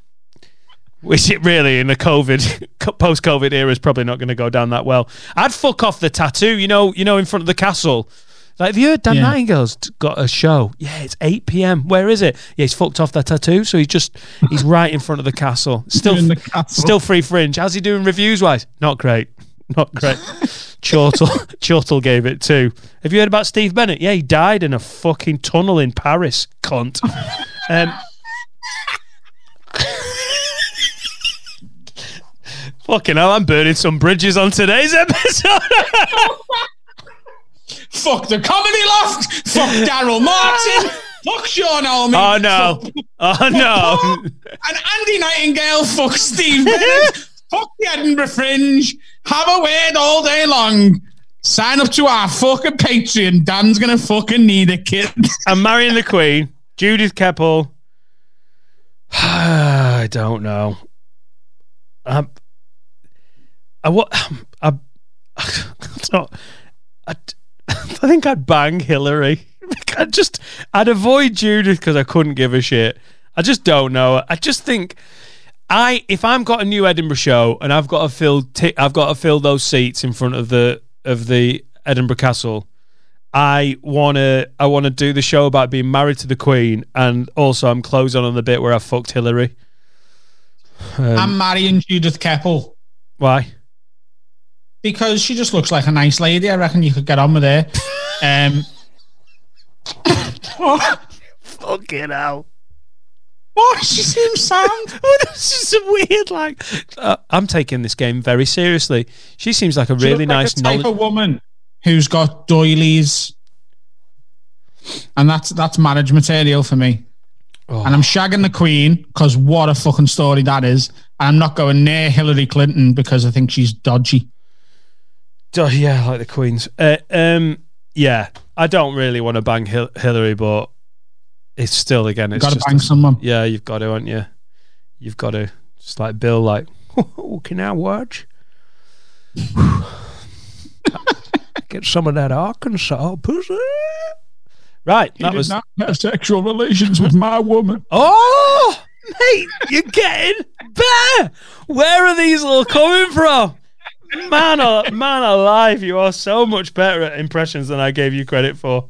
Which 1.02 1.30
it 1.30 1.44
really 1.46 1.80
in 1.80 1.86
the 1.86 1.96
COVID 1.96 2.68
post 2.98 3.22
COVID 3.22 3.54
era 3.54 3.70
is 3.72 3.78
probably 3.78 4.06
not 4.06 4.18
going 4.18 4.30
to 4.30 4.36
go 4.36 4.50
down 4.50 4.72
that 4.72 4.86
well. 4.88 5.08
I'd 5.36 5.54
fuck 5.54 5.84
off 5.84 6.00
the 6.00 6.10
tattoo, 6.10 6.58
you 6.58 6.68
know, 6.68 6.94
you 6.96 7.06
know, 7.06 7.18
in 7.18 7.26
front 7.26 7.44
of 7.44 7.48
the 7.48 7.54
castle. 7.54 8.10
Like, 8.58 8.68
have 8.70 8.78
you 8.78 8.88
heard 8.90 9.02
Dan 9.02 9.16
Yeah. 9.16 9.22
Nightingale's 9.24 9.76
got 10.00 10.18
a 10.20 10.28
show? 10.28 10.72
Yeah, 10.78 11.02
it's 11.02 11.18
8 11.20 11.46
p.m. 11.46 11.88
Where 11.88 12.08
is 12.08 12.22
it? 12.22 12.36
Yeah, 12.56 12.64
he's 12.64 12.74
fucked 12.74 13.00
off 13.02 13.12
that 13.14 13.26
tattoo, 13.26 13.64
so 13.66 13.78
he's 13.78 13.88
just 13.88 14.18
he's 14.50 14.64
right 14.66 14.94
in 14.94 15.00
front 15.02 15.20
of 15.20 15.26
the 15.26 15.34
castle. 15.34 15.84
Still, 15.90 16.16
the 16.16 16.36
castle. 16.38 16.84
still 16.84 17.00
free 17.00 17.22
fringe. 17.22 17.58
How's 17.58 17.74
he 17.74 17.82
doing 17.82 18.04
reviews 18.04 18.42
wise? 18.42 18.66
Not 18.80 18.98
great. 18.98 19.28
Not 19.76 19.94
great. 19.94 20.18
Chortle, 20.82 21.28
Chortle 21.60 22.00
gave 22.02 22.26
it 22.28 22.40
two. 22.40 22.72
Have 23.04 23.12
you 23.12 23.20
heard 23.20 23.28
about 23.28 23.48
Steve 23.48 23.74
Bennett? 23.74 24.00
Yeah, 24.00 24.12
he 24.14 24.22
died 24.22 24.62
in 24.64 24.74
a 24.74 24.80
fucking 24.80 25.40
tunnel 25.40 25.80
in 25.80 25.92
Paris. 25.92 26.48
Cunt. 26.64 27.00
Um, 27.68 27.92
fucking 32.86 33.18
hell, 33.18 33.32
I'm 33.32 33.46
burning 33.46 33.74
some 33.74 33.98
bridges 33.98 34.38
on 34.38 34.52
today's 34.52 34.94
episode. 34.94 35.60
Fuck 37.96 38.28
the 38.28 38.40
comedy 38.40 38.86
loft. 38.88 39.48
Fuck 39.48 39.70
Daryl 39.88 40.22
Martin. 40.22 40.92
Fuck 41.24 41.46
Sean 41.48 41.86
Olmy. 41.86 42.14
oh 42.16 42.38
no. 42.38 42.82
Oh 43.20 43.50
no. 43.50 44.24
And 44.24 44.78
Andy 45.00 45.20
Nightingale. 45.20 45.86
Fuck 45.86 46.14
Steve 46.14 46.66
Bennett. 46.66 47.16
fuck 47.50 47.70
the 47.80 47.88
Edinburgh 47.90 48.28
Fringe. 48.28 48.94
Have 49.26 49.48
a 49.48 49.62
word 49.62 49.96
all 49.98 50.24
day 50.24 50.46
long. 50.46 51.02
Sign 51.42 51.80
up 51.80 51.90
to 51.92 52.06
our 52.08 52.28
fucking 52.30 52.74
Patreon. 52.78 53.44
Dan's 53.46 53.80
gonna 53.80 53.98
fucking 53.98 54.46
need 54.46 54.70
a 54.70 54.78
kid. 54.78 55.12
I'm 55.48 55.62
marrying 55.62 55.96
the 55.96 56.04
Queen. 56.04 56.50
Judith 56.78 57.16
Keppel. 57.16 57.72
I 59.12 60.08
don't 60.12 60.44
know. 60.44 60.78
Um, 62.06 62.30
I 63.84 63.90
what? 63.90 64.10
I, 64.62 64.74
it's 65.38 66.12
not. 66.14 66.34
I, 67.08 67.16
I 68.02 68.08
think 68.08 68.26
I'd 68.26 68.46
bang 68.46 68.80
Hillary. 68.80 69.48
I 69.98 70.06
just 70.06 70.40
I'd 70.74 70.88
avoid 70.88 71.36
Judith 71.36 71.80
because 71.80 71.96
I 71.96 72.04
couldn't 72.04 72.36
give 72.36 72.54
a 72.54 72.62
shit. 72.62 72.98
I 73.36 73.42
just 73.42 73.64
don't 73.64 73.94
know. 73.94 74.24
I 74.30 74.36
just 74.36 74.64
think 74.64 74.96
I 75.70 76.06
if 76.08 76.24
I'm 76.24 76.44
got 76.44 76.62
a 76.62 76.66
new 76.66 76.86
Edinburgh 76.86 77.16
show 77.16 77.58
and 77.62 77.74
I've 77.74 77.88
got 77.88 78.04
to 78.04 78.10
fill 78.10 78.44
ti- 78.44 78.78
I've 78.78 78.94
got 78.94 79.10
to 79.10 79.16
fill 79.16 79.40
those 79.40 79.64
seats 79.64 80.04
in 80.04 80.14
front 80.14 80.36
of 80.36 80.50
the 80.50 80.82
of 81.04 81.28
the 81.28 81.64
Edinburgh 81.86 82.18
Castle. 82.18 82.68
I 83.34 83.78
wanna 83.82 84.48
I 84.60 84.68
wanna 84.68 84.90
do 84.90 85.12
the 85.12 85.22
show 85.22 85.46
about 85.46 85.70
being 85.70 85.92
married 85.92 86.18
to 86.20 86.28
the 86.28 86.38
Queen, 86.38 86.86
and 86.96 87.30
also 87.36 87.70
I'm 87.70 87.82
closing 87.82 88.24
on 88.24 88.34
the 88.36 88.44
bit 88.44 88.62
where 88.62 88.74
I 88.74 88.80
fucked 88.80 89.12
Hillary. 89.12 89.56
I'm 90.98 91.18
um, 91.18 91.38
marrying 91.38 91.82
Judith 91.82 92.20
Keppel 92.20 92.76
Why? 93.18 93.48
Because 94.86 95.20
she 95.20 95.34
just 95.34 95.52
looks 95.52 95.72
like 95.72 95.88
a 95.88 95.92
nice 95.92 96.20
lady. 96.20 96.48
I 96.48 96.56
reckon 96.58 96.84
you 96.84 96.94
could 96.94 97.08
get 97.08 97.18
on 97.18 97.34
with 97.34 97.42
her. 97.44 97.66
Um, 98.24 98.64
Fucking 101.42 102.10
hell. 102.12 102.46
what? 103.54 103.84
She 103.84 104.02
seems 104.04 104.42
sound. 104.42 104.88
this 105.24 105.64
is 105.64 105.74
a 105.74 105.92
weird 105.92 106.32
like. 106.32 106.64
Uh, 106.98 107.18
I'm 107.30 107.46
taking 107.46 107.82
this 107.82 107.94
game 107.94 108.22
very 108.22 108.46
seriously. 108.46 109.06
She 109.36 109.52
seems 109.54 109.76
like 109.76 109.90
a 109.90 110.00
She 110.00 110.06
really 110.06 110.26
looks 110.26 110.30
like 110.30 110.44
nice 110.44 110.54
the 110.54 110.62
type 110.62 110.80
knowledge. 110.80 110.94
of 110.94 110.98
woman 110.98 111.42
who's 111.84 112.08
got 112.08 112.48
doilies, 112.48 113.34
and 115.18 115.30
that's 115.30 115.50
that's 115.50 115.78
marriage 115.78 116.14
material 116.14 116.64
for 116.64 116.78
me. 116.78 117.04
Oh. 117.68 117.84
And 117.86 117.94
I'm 117.94 118.02
shagging 118.02 118.44
the 118.44 118.50
Queen 118.50 119.04
because 119.08 119.36
what 119.36 119.68
a 119.68 119.76
fucking 119.76 120.08
story 120.08 120.44
that 120.44 120.64
is. 120.64 120.90
And 121.20 121.28
I'm 121.30 121.38
not 121.38 121.56
going 121.58 121.84
near 121.84 122.10
Hillary 122.10 122.46
Clinton 122.46 122.94
because 122.94 123.26
I 123.26 123.32
think 123.32 123.52
she's 123.52 123.74
dodgy. 123.74 124.30
Oh, 125.58 125.68
yeah, 125.68 126.06
like 126.08 126.20
the 126.20 126.26
Queens. 126.26 126.68
Uh, 126.78 126.98
um, 127.10 127.60
yeah, 127.94 128.30
I 128.58 128.68
don't 128.68 128.96
really 128.96 129.22
want 129.22 129.36
to 129.36 129.42
bang 129.42 129.66
Hil- 129.66 129.90
Hillary, 129.96 130.34
but 130.34 130.70
it's 131.56 131.74
still 131.74 132.08
again. 132.08 132.34
It's 132.34 132.44
Got 132.44 132.54
to 132.54 132.62
bang 132.66 132.76
a- 132.76 132.80
someone. 132.80 133.18
Yeah, 133.22 133.44
you've 133.46 133.64
got 133.66 133.78
to, 133.80 133.86
haven't 133.86 134.08
you? 134.08 134.26
You've 135.00 135.18
got 135.18 135.32
to. 135.32 135.52
Just 135.78 136.00
like 136.00 136.20
Bill, 136.20 136.42
like, 136.42 136.68
oh, 136.98 137.40
can 137.44 137.60
I 137.60 137.72
watch? 137.72 138.28
Get 141.70 141.84
some 141.86 142.08
of 142.08 142.16
that 142.16 142.32
Arkansas 142.32 143.16
pussy. 143.18 143.58
Right, 144.86 145.12
that 145.20 145.34
was. 145.34 145.50
not 145.50 145.64
have 145.80 145.98
sexual 145.98 146.44
relations 146.44 147.02
with 147.02 147.14
my 147.16 147.40
woman. 147.40 147.86
Oh, 147.92 148.84
mate, 149.20 149.48
you're 149.70 149.82
getting 149.82 150.44
better. 150.74 151.32
Where 151.68 152.06
are 152.06 152.16
these 152.16 152.44
all 152.44 152.66
coming 152.66 153.12
from? 153.12 153.56
Man, 154.30 154.60
al- 154.60 154.92
man 154.92 155.24
alive, 155.24 155.84
you 155.84 155.98
are 156.00 156.12
so 156.12 156.46
much 156.46 156.74
better 156.74 157.04
at 157.04 157.20
impressions 157.20 157.68
than 157.68 157.80
I 157.80 157.92
gave 157.92 158.14
you 158.14 158.26
credit 158.26 158.58
for. 158.58 158.90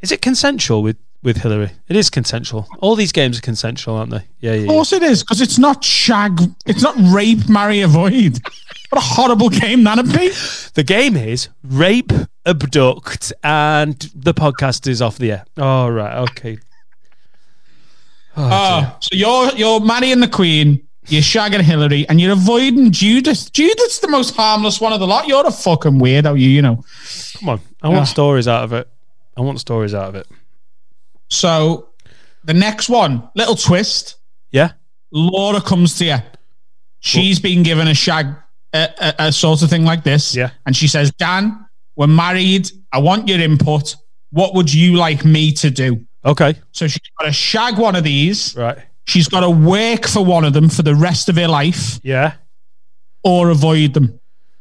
Is 0.00 0.12
it 0.12 0.20
consensual 0.20 0.82
with, 0.82 0.98
with 1.22 1.38
Hillary? 1.38 1.70
It 1.88 1.96
is 1.96 2.10
consensual. 2.10 2.66
All 2.80 2.94
these 2.94 3.12
games 3.12 3.38
are 3.38 3.42
consensual, 3.42 3.96
aren't 3.96 4.10
they? 4.10 4.26
Yeah, 4.40 4.52
yeah. 4.52 4.52
Of 4.52 4.60
yeah. 4.62 4.68
course 4.68 4.92
it 4.92 5.02
is, 5.02 5.22
because 5.22 5.40
it's 5.40 5.58
not 5.58 5.82
shag. 5.82 6.38
It's 6.66 6.82
not 6.82 6.94
rape, 6.98 7.48
marry, 7.48 7.80
avoid. 7.80 8.40
What 8.90 9.02
a 9.02 9.04
horrible 9.04 9.48
game 9.48 9.82
that'd 9.84 10.12
be. 10.12 10.30
The 10.74 10.84
game 10.84 11.16
is 11.16 11.48
rape, 11.62 12.12
abduct, 12.44 13.32
and 13.42 13.98
the 14.14 14.34
podcast 14.34 14.86
is 14.86 15.00
off 15.00 15.18
the 15.18 15.32
air. 15.32 15.44
All 15.58 15.90
right, 15.90 16.18
okay. 16.28 16.58
Oh, 18.36 18.48
ah, 18.50 18.96
so 19.00 19.10
you're 19.12 19.50
you're 19.54 19.80
marrying 19.80 20.20
the 20.20 20.28
Queen, 20.28 20.83
you're 21.08 21.22
shagging 21.22 21.60
Hillary, 21.60 22.08
and 22.08 22.20
you're 22.20 22.32
avoiding 22.32 22.90
Judith. 22.90 23.52
Judith's 23.52 23.98
the 23.98 24.08
most 24.08 24.34
harmless 24.34 24.80
one 24.80 24.92
of 24.92 25.00
the 25.00 25.06
lot. 25.06 25.26
You're 25.28 25.46
a 25.46 25.50
fucking 25.50 25.92
weirdo, 26.00 26.38
you 26.38 26.48
you 26.48 26.62
know. 26.62 26.84
Come 27.38 27.48
on. 27.50 27.60
I 27.82 27.88
want 27.88 28.00
Ah. 28.02 28.04
stories 28.04 28.48
out 28.48 28.64
of 28.64 28.72
it. 28.72 28.88
I 29.36 29.40
want 29.42 29.60
stories 29.60 29.94
out 29.94 30.08
of 30.08 30.14
it. 30.14 30.26
So 31.28 31.88
the 32.44 32.54
next 32.54 32.88
one, 32.88 33.28
little 33.34 33.56
twist. 33.56 34.16
Yeah? 34.52 34.72
Laura 35.12 35.60
comes 35.60 35.96
to 35.98 36.04
you. 36.04 36.16
She's 37.00 37.38
been 37.38 37.62
given 37.62 37.88
a 37.88 37.94
shag, 37.94 38.26
a, 38.72 38.88
a, 39.00 39.14
a 39.28 39.32
sort 39.32 39.62
of 39.62 39.70
thing 39.70 39.84
like 39.84 40.04
this. 40.04 40.34
Yeah. 40.34 40.50
And 40.66 40.74
she 40.76 40.88
says, 40.88 41.10
Dan, 41.12 41.66
we're 41.96 42.06
married. 42.06 42.70
I 42.92 42.98
want 42.98 43.28
your 43.28 43.40
input. 43.40 43.96
What 44.30 44.54
would 44.54 44.72
you 44.72 44.94
like 44.96 45.24
me 45.24 45.52
to 45.52 45.70
do? 45.70 46.04
Okay. 46.24 46.54
So 46.72 46.86
she's 46.88 47.00
got 47.18 47.26
to 47.26 47.32
shag 47.32 47.78
one 47.78 47.94
of 47.96 48.04
these. 48.04 48.56
Right. 48.56 48.78
She's 49.06 49.28
got 49.28 49.40
to 49.40 49.50
work 49.50 50.06
for 50.06 50.24
one 50.24 50.44
of 50.44 50.52
them 50.54 50.68
for 50.68 50.82
the 50.82 50.94
rest 50.94 51.28
of 51.28 51.36
her 51.36 51.48
life 51.48 52.00
Yeah. 52.02 52.34
or 53.22 53.50
avoid 53.50 53.94
them. 53.94 54.18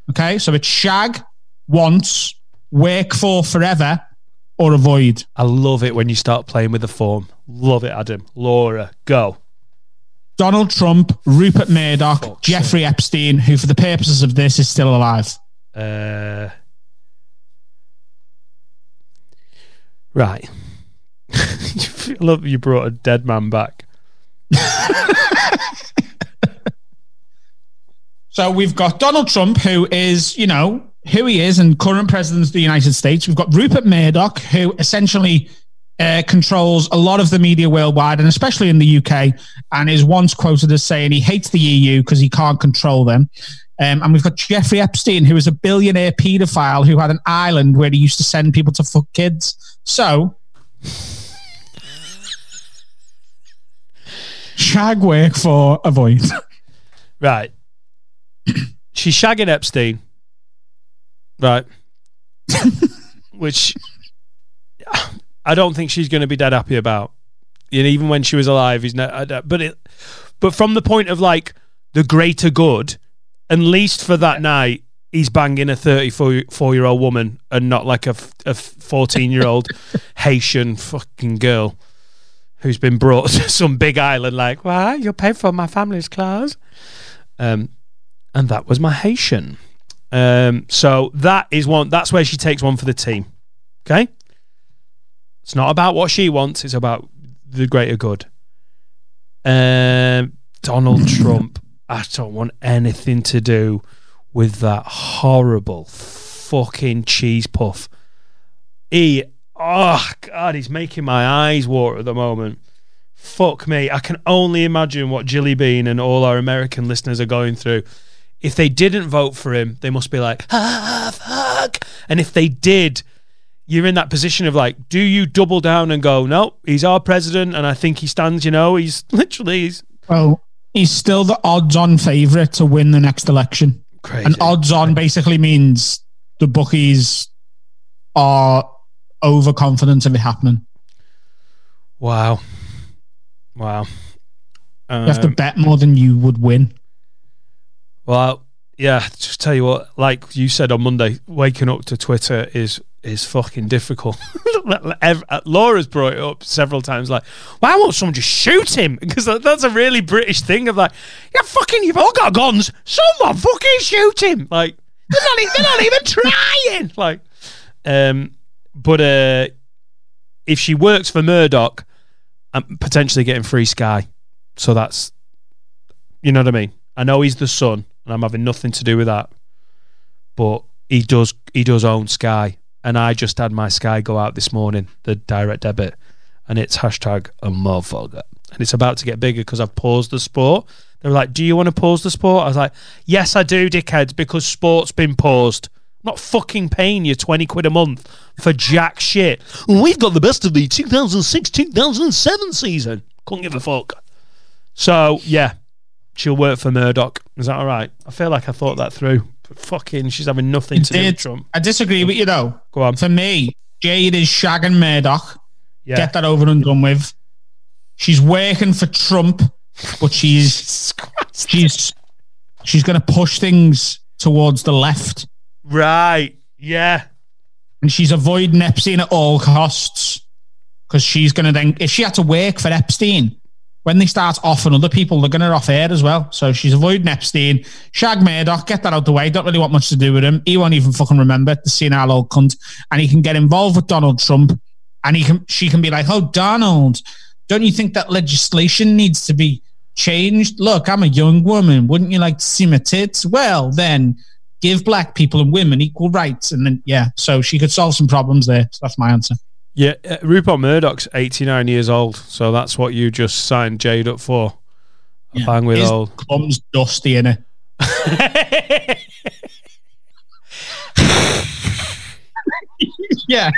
Okay. 0.09 0.37
So 0.37 0.53
it's 0.53 0.67
shag 0.67 1.21
once, 1.67 2.35
work 2.71 3.13
for 3.13 3.43
forever, 3.43 4.01
or 4.57 4.73
avoid. 4.73 5.23
I 5.35 5.43
love 5.43 5.83
it 5.83 5.95
when 5.95 6.09
you 6.09 6.15
start 6.15 6.45
playing 6.45 6.71
with 6.71 6.81
the 6.81 6.87
form. 6.87 7.29
Love 7.47 7.83
it, 7.83 7.91
Adam. 7.91 8.25
Laura, 8.35 8.91
go. 9.05 9.37
Donald 10.35 10.71
Trump, 10.71 11.17
Rupert 11.25 11.69
Murdoch, 11.69 12.41
Jeffrey 12.41 12.83
Epstein, 12.83 13.37
who 13.37 13.55
for 13.57 13.67
the 13.67 13.75
purposes 13.75 14.23
of 14.23 14.35
this 14.35 14.59
is 14.59 14.67
still 14.67 14.95
alive. 14.95 15.37
Uh, 15.75 16.49
right. 20.13 20.49
I 21.33 22.15
love 22.19 22.45
you 22.45 22.57
brought 22.57 22.87
a 22.87 22.91
dead 22.91 23.25
man 23.25 23.49
back. 23.49 23.82
So 28.33 28.49
we've 28.49 28.75
got 28.75 28.99
Donald 28.99 29.27
Trump, 29.27 29.59
who 29.59 29.87
is, 29.91 30.35
you 30.39 30.47
know, 30.47 30.83
who 31.11 31.27
he 31.27 31.39
is 31.39 31.59
and 31.59 31.77
current 31.77 32.09
president 32.09 32.47
of 32.47 32.51
the 32.51 32.61
United 32.61 32.93
States. 32.93 33.27
We've 33.27 33.37
got 33.37 33.53
Rupert 33.53 33.85
Murdoch, 33.85 34.39
who 34.39 34.73
essentially 34.79 35.51
uh, 35.99 36.23
controls 36.27 36.89
a 36.91 36.97
lot 36.97 37.19
of 37.19 37.29
the 37.29 37.37
media 37.37 37.69
worldwide 37.69 38.17
and 38.17 38.27
especially 38.27 38.69
in 38.69 38.79
the 38.79 38.97
UK, 38.97 39.35
and 39.71 39.87
is 39.87 40.03
once 40.03 40.33
quoted 40.33 40.71
as 40.71 40.81
saying 40.81 41.11
he 41.11 41.19
hates 41.19 41.49
the 41.49 41.59
EU 41.59 42.01
because 42.01 42.19
he 42.19 42.27
can't 42.27 42.59
control 42.59 43.05
them. 43.05 43.29
Um, 43.79 44.01
and 44.01 44.11
we've 44.11 44.23
got 44.23 44.35
Jeffrey 44.35 44.81
Epstein, 44.81 45.25
who 45.25 45.35
is 45.35 45.45
a 45.45 45.51
billionaire 45.51 46.13
paedophile 46.13 46.87
who 46.87 46.97
had 46.97 47.11
an 47.11 47.19
island 47.27 47.77
where 47.77 47.91
he 47.91 47.97
used 47.97 48.17
to 48.17 48.23
send 48.23 48.55
people 48.55 48.73
to 48.73 48.83
fuck 48.83 49.05
kids. 49.13 49.77
So, 49.83 50.35
shag 54.55 54.99
work 54.99 55.35
for 55.35 55.79
a 55.83 55.87
avoid. 55.87 56.21
Right. 57.19 57.51
She's 58.93 59.15
shagging 59.15 59.47
Epstein. 59.47 59.99
Right. 61.39 61.65
Which 63.31 63.73
I 65.45 65.55
don't 65.55 65.75
think 65.75 65.91
she's 65.91 66.09
going 66.09 66.21
to 66.21 66.27
be 66.27 66.35
dead 66.35 66.53
happy 66.53 66.75
about. 66.75 67.11
And 67.71 67.87
even 67.87 68.07
when 68.07 68.23
she 68.23 68.35
was 68.35 68.47
alive, 68.47 68.83
he's 68.83 68.95
not. 68.95 69.47
But 69.47 69.61
it, 69.61 69.77
but 70.39 70.53
from 70.53 70.73
the 70.73 70.81
point 70.81 71.09
of 71.09 71.19
like 71.19 71.53
the 71.93 72.03
greater 72.03 72.49
good, 72.49 72.97
at 73.49 73.59
least 73.59 74.03
for 74.03 74.15
that 74.17 74.41
night, 74.41 74.83
he's 75.11 75.29
banging 75.29 75.69
a 75.69 75.75
thirty-four 75.75 76.75
year 76.75 76.85
old 76.85 77.01
woman 77.01 77.39
and 77.49 77.69
not 77.69 77.85
like 77.85 78.05
a 78.05 78.13
fourteen 78.13 79.31
year 79.31 79.45
old 79.45 79.67
Haitian 80.17 80.75
fucking 80.75 81.37
girl 81.37 81.75
who's 82.64 82.78
been 82.78 82.97
brought 82.97 83.30
to 83.30 83.49
some 83.49 83.78
big 83.78 83.97
island. 83.97 84.36
Like, 84.36 84.66
why 84.66 84.95
you'll 84.95 85.14
pay 85.14 85.34
for 85.34 85.51
my 85.51 85.68
family's 85.68 86.07
clothes? 86.07 86.57
Um, 87.38 87.70
and 88.34 88.49
that 88.49 88.68
was 88.68 88.80
my 88.80 88.91
Haitian. 88.91 89.57
Um, 90.11 90.66
so 90.70 91.11
that 91.14 91.47
is 91.51 91.68
one. 91.68 91.89
That's 91.89 92.11
where 92.11 92.26
she 92.26 92.38
takes 92.38 92.64
one 92.64 92.78
for 92.78 92.86
the 92.86 92.93
team. 92.93 93.26
Okay. 93.86 94.07
It's 95.43 95.55
not 95.55 95.70
about 95.70 95.93
what 95.93 96.09
she 96.09 96.30
wants. 96.30 96.64
It's 96.64 96.74
about 96.74 97.09
the 97.47 97.68
greater 97.68 97.97
good. 97.97 98.26
Um, 99.45 100.38
Donald 100.61 101.07
Trump. 101.18 101.59
I 101.89 102.05
don't 102.14 102.34
want 102.34 102.51
anything 102.61 103.22
to 103.24 103.41
do 103.41 103.82
with 104.32 104.55
that 104.61 104.84
horrible 104.86 105.86
fucking 105.86 107.03
cheese 107.03 107.45
puff. 107.45 107.89
He, 108.89 109.26
oh 109.55 110.09
god, 110.21 110.55
he's 110.55 110.69
making 110.69 111.03
my 111.03 111.25
eyes 111.25 111.67
water 111.67 111.99
at 111.99 112.05
the 112.05 112.13
moment. 112.13 112.59
Fuck 113.13 113.67
me. 113.67 113.89
I 113.89 113.99
can 113.99 114.17
only 114.25 114.63
imagine 114.65 115.09
what 115.09 115.25
Jilly 115.25 115.53
Bean 115.53 115.87
and 115.87 115.99
all 116.01 116.23
our 116.23 116.37
American 116.37 116.87
listeners 116.87 117.21
are 117.21 117.25
going 117.25 117.55
through. 117.55 117.83
If 118.41 118.55
they 118.55 118.67
didn't 118.67 119.07
vote 119.07 119.35
for 119.35 119.53
him, 119.53 119.77
they 119.79 119.89
must 119.89 120.11
be 120.11 120.19
like, 120.19 120.45
ah, 120.51 121.13
fuck. 121.13 121.87
And 122.09 122.19
if 122.19 122.33
they 122.33 122.49
did, 122.49 123.01
you're 123.65 123.85
in 123.85 123.95
that 123.95 124.09
position 124.09 124.45
of 124.45 124.55
like, 124.55 124.89
do 124.89 124.99
you 124.99 125.25
double 125.25 125.61
down 125.61 125.89
and 125.91 126.03
go, 126.03 126.25
no, 126.25 126.55
he's 126.65 126.83
our 126.83 126.99
president, 126.99 127.55
and 127.55 127.65
I 127.65 127.73
think 127.73 127.99
he 127.99 128.07
stands. 128.07 128.43
You 128.43 128.51
know, 128.51 128.75
he's 128.75 129.05
literally 129.13 129.61
he's 129.61 129.83
Well, 130.09 130.43
he's 130.73 130.91
still 130.91 131.23
the 131.23 131.39
odds-on 131.45 131.97
favourite 131.99 132.51
to 132.53 132.65
win 132.65 132.91
the 132.91 132.99
next 132.99 133.29
election. 133.29 133.85
crazy. 134.01 134.25
And 134.25 134.35
odds-on 134.41 134.93
basically 134.93 135.37
means 135.37 136.03
the 136.39 136.47
bookies 136.47 137.29
are 138.17 138.69
overconfident 139.24 140.05
of 140.05 140.13
it 140.15 140.19
happening. 140.19 140.65
wow, 141.99 142.39
wow. 143.55 143.86
You 144.89 144.95
have 145.07 145.21
to 145.21 145.28
Um, 145.28 145.34
bet 145.34 145.57
more 145.57 145.78
than 145.78 145.95
you 145.97 146.17
would 146.17 146.39
win. 146.39 146.74
Well, 148.05 148.43
yeah. 148.78 149.07
Just 149.17 149.39
tell 149.39 149.53
you 149.55 149.63
what, 149.63 149.89
like 149.97 150.36
you 150.36 150.49
said 150.49 150.71
on 150.71 150.82
Monday, 150.82 151.19
waking 151.26 151.69
up 151.69 151.86
to 151.86 151.97
Twitter 151.97 152.49
is 152.53 152.80
is 153.01 153.26
fucking 153.26 153.67
difficult. 153.67 154.17
Uh, 154.65 155.41
Laura's 155.43 155.88
brought 155.88 156.13
it 156.13 156.19
up 156.19 156.41
several 156.41 156.82
times. 156.82 157.09
Like, 157.09 157.26
why 157.59 157.76
won't 157.76 157.93
someone 157.93 158.13
just 158.13 158.30
shoot 158.30 158.78
him? 158.78 158.95
Because 159.01 159.26
that- 159.26 159.43
that's 159.43 159.63
a 159.65 159.69
really 159.69 159.99
British 159.99 160.39
thing 160.39 160.69
of 160.69 160.78
like, 160.78 160.93
yeah, 161.36 161.41
fucking, 161.43 161.84
you've 161.84 161.97
all 161.97 162.13
got 162.13 162.32
guns. 162.34 162.71
Someone 162.86 163.36
fucking 163.36 163.80
shoot 163.82 164.24
him. 164.24 164.47
Like, 164.49 164.78
they're 165.09 165.21
not, 165.21 165.53
they're 165.53 165.63
not 165.63 165.82
even 165.82 165.99
trying. 166.05 166.91
Like, 166.95 167.19
um, 167.84 168.36
but 168.76 169.01
uh, 169.01 169.47
if 170.45 170.59
she 170.59 170.76
works 170.76 171.09
for 171.09 171.21
Murdoch, 171.21 171.86
I'm 172.53 172.78
potentially 172.78 173.24
getting 173.24 173.43
free 173.43 173.65
Sky. 173.65 174.07
So 174.55 174.74
that's, 174.74 175.11
you 176.21 176.32
know 176.32 176.41
what 176.41 176.47
I 176.47 176.51
mean. 176.51 176.74
I 176.95 177.03
know 177.03 177.21
he's 177.21 177.38
the 177.38 177.47
son, 177.47 177.86
and 178.05 178.13
I'm 178.13 178.21
having 178.21 178.43
nothing 178.43 178.71
to 178.71 178.84
do 178.84 178.97
with 178.97 179.07
that. 179.07 179.32
But 180.36 180.63
he 180.89 181.01
does 181.01 181.34
he 181.53 181.63
does 181.63 181.84
own 181.84 182.07
Sky, 182.07 182.57
and 182.84 182.97
I 182.97 183.13
just 183.13 183.38
had 183.38 183.51
my 183.51 183.69
Sky 183.69 184.01
go 184.01 184.17
out 184.17 184.36
this 184.36 184.53
morning, 184.53 184.88
the 185.03 185.15
direct 185.15 185.61
debit, 185.61 185.95
and 186.47 186.59
it's 186.59 186.78
hashtag 186.78 187.30
a 187.41 187.49
motherfucker, 187.49 188.21
and 188.51 188.61
it's 188.61 188.74
about 188.74 188.97
to 188.97 189.05
get 189.05 189.19
bigger 189.19 189.41
because 189.41 189.59
I've 189.59 189.76
paused 189.76 190.11
the 190.11 190.19
sport. 190.19 190.67
They 190.99 191.09
were 191.09 191.15
like, 191.15 191.34
"Do 191.34 191.43
you 191.43 191.55
want 191.55 191.67
to 191.67 191.71
pause 191.71 192.03
the 192.03 192.11
sport?" 192.11 192.43
I 192.43 192.47
was 192.47 192.57
like, 192.57 192.74
"Yes, 193.05 193.36
I 193.36 193.43
do, 193.43 193.69
dickheads, 193.69 194.15
because 194.15 194.45
sport's 194.45 194.91
been 194.91 195.15
paused." 195.15 195.69
I'm 196.03 196.09
not 196.09 196.19
fucking 196.19 196.69
paying 196.69 197.05
you 197.05 197.15
20 197.15 197.45
quid 197.45 197.65
a 197.65 197.69
month 197.69 198.07
for 198.41 198.51
jack 198.51 198.99
shit. 198.99 199.41
We've 199.67 199.99
got 199.99 200.13
the 200.13 200.19
best 200.19 200.43
of 200.43 200.53
the 200.53 200.67
2006 200.67 201.49
2007 201.49 202.53
season. 202.53 203.03
Couldn't 203.25 203.43
give 203.43 203.55
a 203.55 203.59
fuck. 203.59 204.03
So, 204.73 205.19
yeah, 205.23 205.53
she'll 206.15 206.35
work 206.35 206.59
for 206.59 206.71
Murdoch. 206.71 207.21
Is 207.37 207.45
that 207.45 207.57
all 207.57 207.65
right? 207.65 207.89
I 208.05 208.11
feel 208.11 208.29
like 208.29 208.49
I 208.49 208.51
thought 208.51 208.75
that 208.77 208.91
through. 208.91 209.27
But 209.47 209.59
fucking, 209.59 210.09
she's 210.09 210.25
having 210.25 210.51
nothing 210.51 210.83
to 210.83 210.93
do 210.93 210.99
with 210.99 211.17
Trump. 211.17 211.47
I 211.53 211.59
disagree 211.59 212.03
with 212.03 212.17
you 212.17 212.25
though. 212.25 212.59
Go 212.71 212.81
on. 212.81 212.95
For 212.95 213.09
me, 213.09 213.55
Jade 213.79 214.15
is 214.15 214.27
shagging 214.27 214.77
Murdoch. 214.77 215.39
Yeah. 215.85 215.97
Get 215.97 216.13
that 216.13 216.25
over 216.25 216.47
and 216.47 216.63
done 216.63 216.81
with. 216.81 217.13
She's 217.95 218.21
working 218.21 218.73
for 218.73 218.87
Trump, 218.87 219.41
but 219.99 220.11
she's 220.11 220.93
she's 221.33 221.93
she's 222.63 222.83
going 222.83 222.99
to 222.99 223.13
push 223.13 223.39
things 223.39 223.99
towards 224.17 224.63
the 224.63 224.73
left, 224.73 225.27
Right. 225.64 226.36
Yeah. 226.57 227.03
and 227.82 227.91
she's 227.91 228.11
avoiding 228.11 228.61
Epstein 228.61 228.99
at 229.01 229.09
all 229.11 229.39
costs 229.39 230.22
because 230.88 231.03
she's 231.03 231.34
going 231.34 231.45
to 231.45 231.51
then 231.51 231.76
if 231.80 231.89
she 231.91 232.03
had 232.03 232.14
to 232.16 232.22
work 232.22 232.59
for 232.59 232.70
Epstein. 232.70 233.36
When 233.84 233.97
they 233.97 234.05
start 234.05 234.39
offering 234.45 234.76
other 234.76 234.88
people, 234.88 235.20
they're 235.20 235.30
going 235.30 235.41
to 235.41 235.47
off 235.51 235.68
air 235.68 235.91
as 235.91 236.01
well. 236.01 236.32
So 236.32 236.53
she's 236.53 236.72
avoiding 236.72 237.09
Epstein. 237.09 237.66
Shag 237.91 238.22
Murdoch, 238.22 238.66
get 238.66 238.82
that 238.84 238.93
out 238.93 239.03
the 239.03 239.11
way. 239.11 239.30
Don't 239.30 239.43
really 239.43 239.59
want 239.59 239.74
much 239.74 239.89
to 239.89 239.97
do 239.97 240.14
with 240.14 240.24
him. 240.24 240.41
He 240.45 240.55
won't 240.55 240.74
even 240.74 240.93
fucking 240.93 241.18
remember 241.18 241.57
the 241.61 241.70
senile 241.70 242.09
old 242.09 242.30
cunt. 242.30 242.55
And 242.91 243.01
he 243.01 243.09
can 243.09 243.22
get 243.22 243.36
involved 243.36 243.76
with 243.76 243.88
Donald 243.88 244.20
Trump. 244.20 244.57
And 245.03 245.18
he 245.18 245.26
can, 245.26 245.45
she 245.49 245.68
can 245.68 245.82
be 245.82 245.89
like, 245.89 246.05
"Oh, 246.07 246.30
Donald, 246.32 247.01
don't 247.49 247.61
you 247.64 247.74
think 247.74 247.93
that 247.95 248.09
legislation 248.09 248.95
needs 248.95 249.26
to 249.26 249.34
be 249.34 249.61
changed? 249.95 250.61
Look, 250.61 250.88
I'm 250.88 251.03
a 251.03 251.07
young 251.07 251.43
woman. 251.43 251.88
Wouldn't 251.88 252.11
you 252.11 252.20
like 252.20 252.38
to 252.38 252.45
see 252.45 252.66
my 252.66 252.78
tits? 252.78 253.26
Well, 253.26 253.70
then 253.70 254.18
give 254.64 254.84
black 254.84 255.14
people 255.14 255.41
and 255.41 255.51
women 255.53 255.82
equal 255.82 256.09
rights." 256.09 256.51
And 256.51 256.66
then, 256.66 256.82
yeah, 256.86 257.07
so 257.16 257.41
she 257.41 257.59
could 257.59 257.72
solve 257.72 257.93
some 257.93 258.07
problems 258.07 258.47
there. 258.47 258.68
So 258.72 258.80
that's 258.82 258.97
my 258.97 259.11
answer. 259.11 259.36
Yeah. 259.76 259.93
Uh, 260.07 260.18
Rupert 260.24 260.59
Murdoch's 260.59 261.07
89 261.14 261.68
years 261.68 261.89
old. 261.89 262.16
So 262.16 262.51
that's 262.51 262.78
what 262.78 262.93
you 262.93 263.11
just 263.11 263.45
signed 263.45 263.80
Jade 263.80 264.07
up 264.07 264.20
for. 264.20 264.57
Yeah. 265.34 265.45
bang 265.45 265.66
with 265.66 265.80
His 265.80 265.89
old. 265.89 266.16
Clum's 266.16 266.59
dusty 266.74 267.16
in 267.16 267.26
it. 267.26 267.39
yeah. 273.28 273.49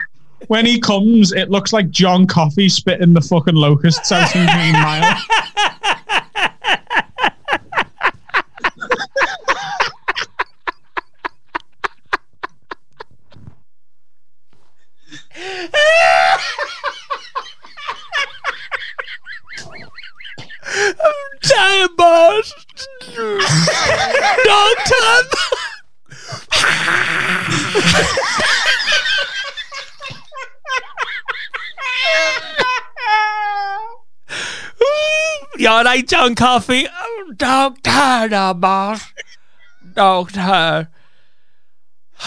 When 0.48 0.66
he 0.66 0.80
comes, 0.80 1.32
it 1.34 1.50
looks 1.50 1.74
like 1.74 1.90
John 1.90 2.28
Coffey 2.28 2.70
spitting 2.70 3.14
the 3.14 3.22
fucking 3.22 3.56
locusts 3.56 4.12
out 4.14 4.36
in 4.36 4.46
Green 4.46 4.74
Mile. 4.74 5.20
Time 21.42 21.96
boss. 21.96 22.54
Dog 24.46 24.78
time. 24.86 25.26
You 35.58 35.70
all 35.70 35.84
right, 35.86 35.95
John 36.08 36.36
Coffey? 36.36 36.88
Oh, 36.88 37.34
doctor, 37.36 38.30
no, 38.30 38.54
boss. 38.54 39.12
Doctor. 39.94 40.90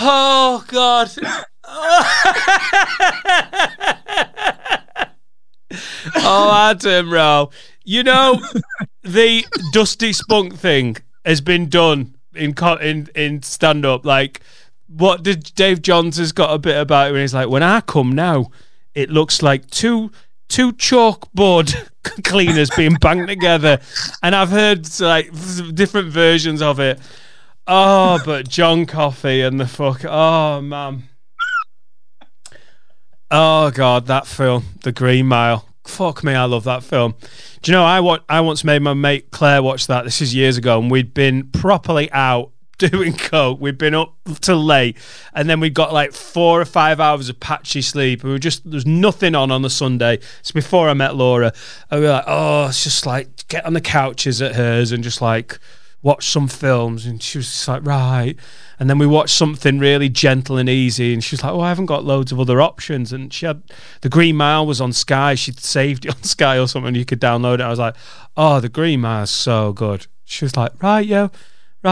Oh, 0.00 0.64
God. 0.66 1.10
oh, 6.16 6.70
Adam, 6.70 7.08
bro. 7.10 7.50
You 7.84 8.02
know, 8.02 8.40
the 9.02 9.44
Dusty 9.72 10.12
Spunk 10.12 10.56
thing 10.56 10.96
has 11.24 11.40
been 11.40 11.68
done 11.68 12.16
in 12.34 12.54
in 12.80 13.08
in 13.14 13.42
stand 13.42 13.86
up. 13.86 14.04
Like, 14.04 14.40
what 14.88 15.22
did 15.22 15.54
Dave 15.54 15.82
Johns 15.82 16.16
has 16.16 16.32
got 16.32 16.52
a 16.52 16.58
bit 16.58 16.76
about 16.76 17.10
it 17.10 17.12
when 17.12 17.20
he's 17.20 17.34
like, 17.34 17.48
when 17.48 17.62
I 17.62 17.80
come 17.80 18.12
now, 18.12 18.50
it 18.94 19.10
looks 19.10 19.42
like 19.42 19.70
two 19.70 20.10
two 20.48 20.72
chalkboard 20.72 21.88
cleaners 22.24 22.70
being 22.70 22.94
banged 22.94 23.28
together, 23.28 23.80
and 24.22 24.34
I've 24.34 24.50
heard 24.50 24.88
like 25.00 25.30
different 25.74 26.08
versions 26.08 26.62
of 26.62 26.80
it. 26.80 26.98
Oh, 27.66 28.20
but 28.24 28.48
John 28.48 28.86
Coffey 28.86 29.42
and 29.42 29.60
the 29.60 29.66
fuck. 29.66 30.04
Oh 30.04 30.60
man. 30.60 31.04
Oh 33.30 33.70
god, 33.70 34.06
that 34.06 34.26
film, 34.26 34.64
The 34.82 34.92
Green 34.92 35.26
Mile. 35.26 35.66
Fuck 35.84 36.22
me, 36.24 36.34
I 36.34 36.44
love 36.44 36.64
that 36.64 36.82
film. 36.82 37.14
Do 37.62 37.70
you 37.70 37.76
know 37.76 37.84
I 37.84 38.00
wa- 38.00 38.20
I 38.28 38.40
once 38.40 38.64
made 38.64 38.82
my 38.82 38.94
mate 38.94 39.30
Claire 39.30 39.62
watch 39.62 39.86
that. 39.86 40.04
This 40.04 40.20
is 40.20 40.34
years 40.34 40.56
ago, 40.56 40.78
and 40.80 40.90
we'd 40.90 41.14
been 41.14 41.48
properly 41.50 42.10
out 42.12 42.52
doing 42.78 43.16
coke. 43.16 43.60
We'd 43.60 43.78
been 43.78 43.94
up 43.94 44.14
till 44.40 44.64
late, 44.64 44.96
and 45.34 45.50
then 45.50 45.60
we 45.60 45.70
got 45.70 45.92
like 45.92 46.12
four 46.12 46.60
or 46.60 46.64
five 46.64 47.00
hours 47.00 47.28
of 47.28 47.38
patchy 47.40 47.82
sleep. 47.82 48.24
We 48.24 48.30
were 48.30 48.38
just 48.38 48.68
there's 48.70 48.86
nothing 48.86 49.34
on 49.34 49.50
on 49.50 49.62
the 49.62 49.70
Sunday. 49.70 50.18
It's 50.40 50.52
before 50.52 50.88
I 50.88 50.94
met 50.94 51.16
Laura, 51.16 51.52
and 51.90 52.00
we 52.00 52.06
were 52.06 52.12
like, 52.12 52.24
oh, 52.26 52.68
it's 52.68 52.84
just 52.84 53.04
like 53.04 53.46
get 53.48 53.66
on 53.66 53.74
the 53.74 53.80
couches 53.80 54.40
at 54.40 54.54
hers 54.54 54.92
and 54.92 55.04
just 55.04 55.20
like 55.20 55.58
watch 56.02 56.28
some 56.28 56.48
films. 56.48 57.06
And 57.06 57.22
she 57.22 57.38
was 57.38 57.46
just 57.46 57.68
like, 57.68 57.84
right. 57.84 58.36
And 58.78 58.88
then 58.88 58.98
we 58.98 59.06
watched 59.06 59.34
something 59.34 59.78
really 59.78 60.08
gentle 60.08 60.56
and 60.56 60.68
easy, 60.68 61.12
and 61.12 61.22
she 61.22 61.34
was 61.34 61.42
like, 61.42 61.52
"Oh, 61.52 61.60
I 61.60 61.68
haven't 61.68 61.86
got 61.86 62.04
loads 62.04 62.30
of 62.30 62.38
other 62.38 62.60
options." 62.60 63.12
And 63.12 63.32
she 63.32 63.44
had 63.46 63.62
the 64.02 64.08
Green 64.08 64.36
Mile 64.36 64.64
was 64.64 64.80
on 64.80 64.92
Sky. 64.92 65.34
She'd 65.34 65.58
saved 65.58 66.04
it 66.04 66.14
on 66.14 66.22
Sky 66.22 66.58
or 66.58 66.68
something. 66.68 66.94
You 66.94 67.04
could 67.04 67.20
download 67.20 67.54
it. 67.54 67.62
I 67.62 67.70
was 67.70 67.80
like, 67.80 67.96
"Oh, 68.36 68.60
the 68.60 68.68
Green 68.68 69.00
Mile's 69.00 69.30
so 69.30 69.72
good." 69.72 70.06
She 70.24 70.44
was 70.44 70.56
like, 70.56 70.80
"Right, 70.80 71.04
yo, 71.04 71.30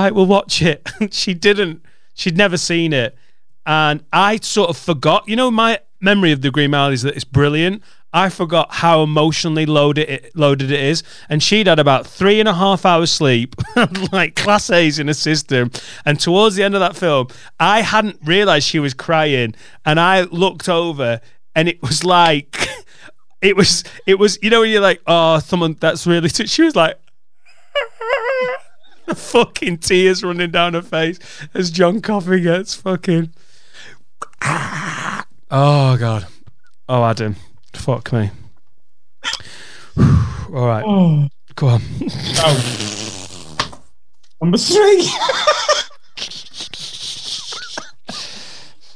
right, 0.03 0.15
we'll 0.15 0.27
watch 0.27 0.63
it." 0.63 0.89
She 1.11 1.35
didn't. 1.35 1.83
She'd 2.15 2.37
never 2.37 2.57
seen 2.57 2.93
it, 2.93 3.17
and 3.65 4.03
I 4.13 4.37
sort 4.39 4.71
of 4.71 4.77
forgot. 4.77 5.29
You 5.29 5.37
know, 5.37 5.51
my 5.51 5.81
memory 6.01 6.33
of 6.33 6.43
the 6.43 6.51
Green 6.51 6.71
Mile 6.71 6.91
is 6.91 7.03
that 7.03 7.15
it's 7.15 7.25
brilliant. 7.25 7.83
I 8.17 8.31
forgot 8.31 8.73
how 8.73 9.03
emotionally 9.03 9.67
loaded 9.67 10.09
it, 10.09 10.35
loaded 10.35 10.71
it 10.71 10.81
is. 10.81 11.03
And 11.29 11.43
she'd 11.43 11.67
had 11.67 11.79
about 11.79 12.07
three 12.07 12.41
and 12.41 12.49
a 12.49 12.55
half 12.55 12.87
hours 12.87 13.11
sleep, 13.11 13.55
like 14.13 14.37
class 14.37 14.71
A's 14.71 14.99
in 14.99 15.11
a 15.11 15.15
system. 15.15 15.71
And 16.07 16.19
towards 16.19 16.57
the 16.57 16.63
end 16.63 16.75
of 16.75 16.81
that 16.81 16.97
film, 16.97 17.29
I 17.61 17.83
hadn't 17.83 18.19
realized 18.25 18.67
she 18.67 18.79
was 18.79 18.95
crying. 18.95 19.55
And 19.85 20.01
I 20.01 20.23
looked 20.23 20.67
over 20.67 21.21
and 21.55 21.69
it 21.69 21.83
was 21.83 22.05
like, 22.05 22.57
it 23.43 23.55
was, 23.55 23.85
it 24.07 24.19
was, 24.19 24.39
you 24.41 24.49
know, 24.49 24.61
when 24.61 24.71
you're 24.71 24.81
like, 24.81 25.03
oh, 25.07 25.39
someone 25.41 25.77
that's 25.79 26.07
really, 26.07 26.31
t-. 26.31 26.47
she 26.47 26.63
was 26.63 26.75
like, 26.75 26.99
fucking 29.15 29.79
tears 29.79 30.23
running 30.23 30.51
down 30.51 30.75
her 30.75 30.83
face 30.83 31.19
as 31.55 31.71
John 31.71 32.01
Coffey 32.01 32.41
gets 32.41 32.75
fucking. 32.75 33.33
Oh, 35.49 35.97
God. 35.97 36.27
Oh, 36.89 37.05
Adam. 37.05 37.37
Fuck 37.73 38.13
me. 38.13 38.31
All 40.53 40.67
right. 40.67 40.85
Oh. 40.87 41.29
Go 41.55 41.69
on. 41.69 41.81
Oh. 42.39 43.81
Number 44.43 44.59
three. 44.59 45.09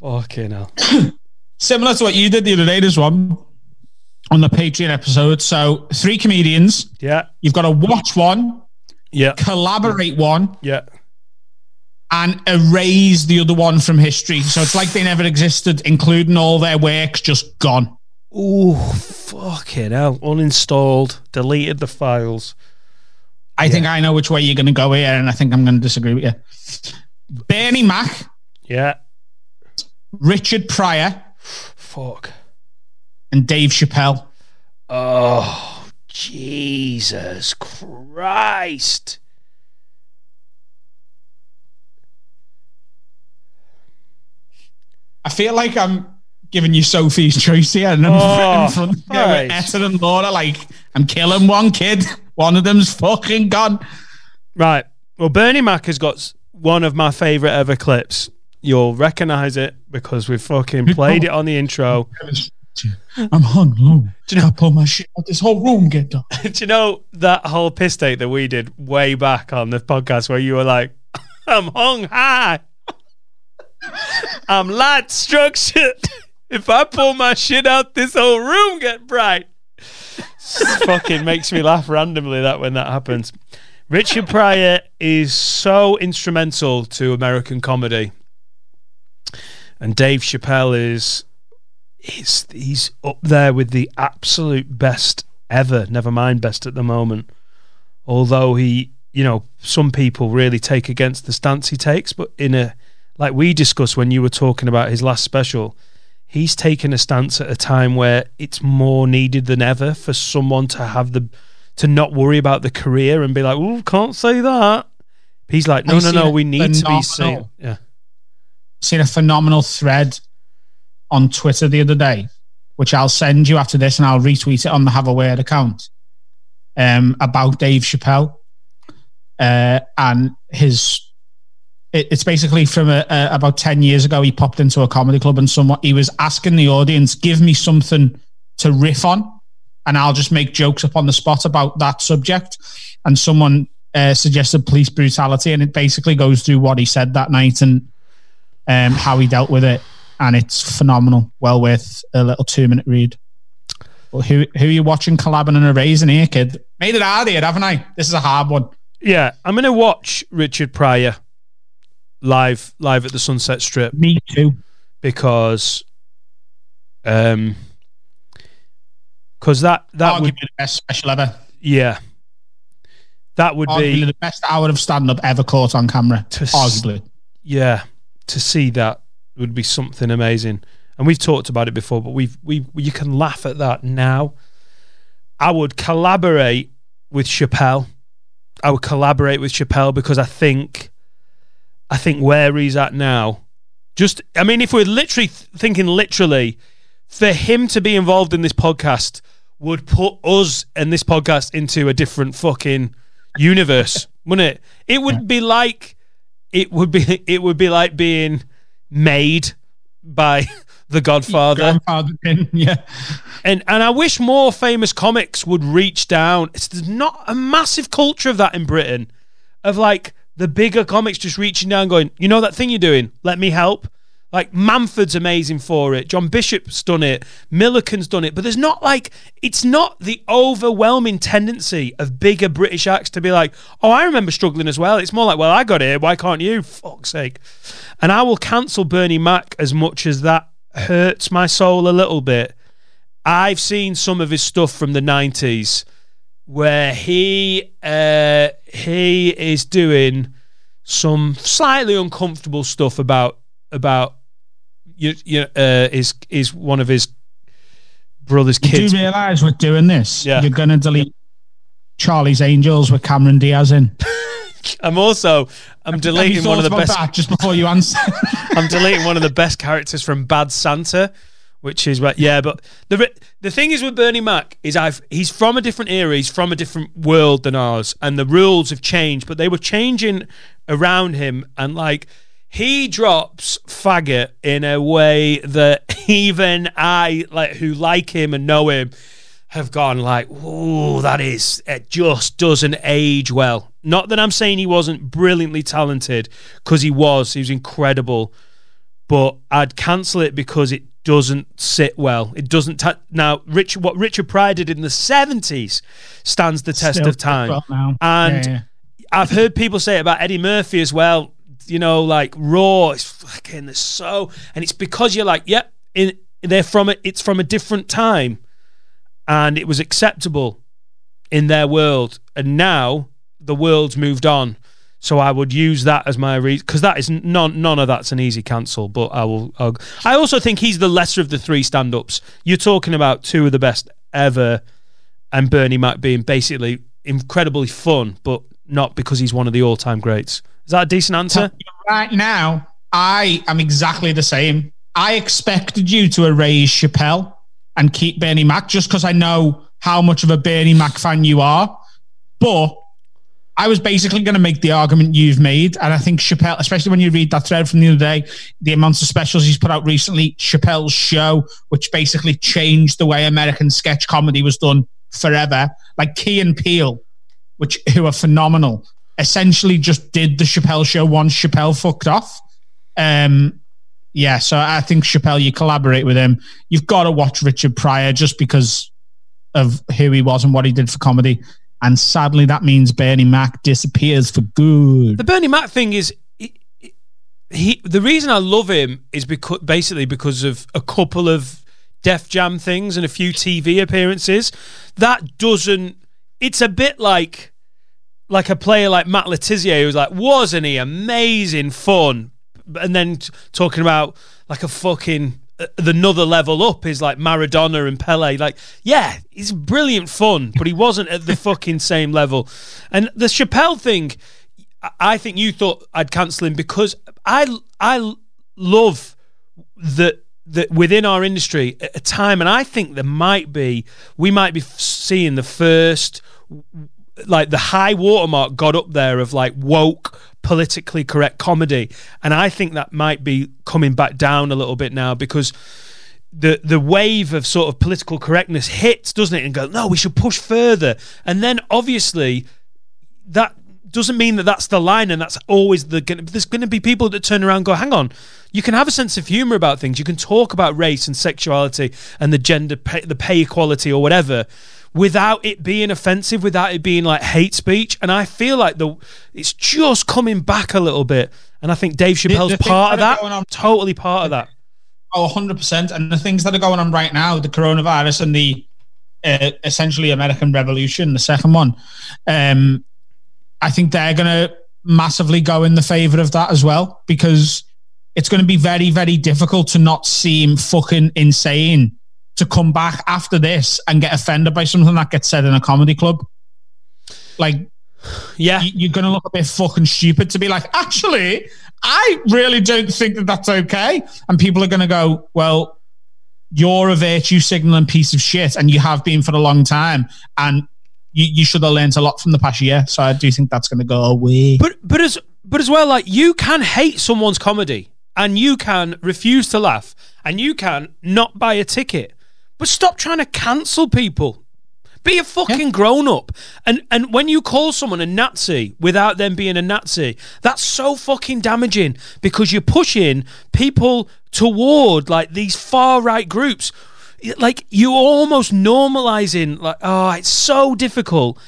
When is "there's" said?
216.66-216.88, 228.42-228.56, 446.00-446.44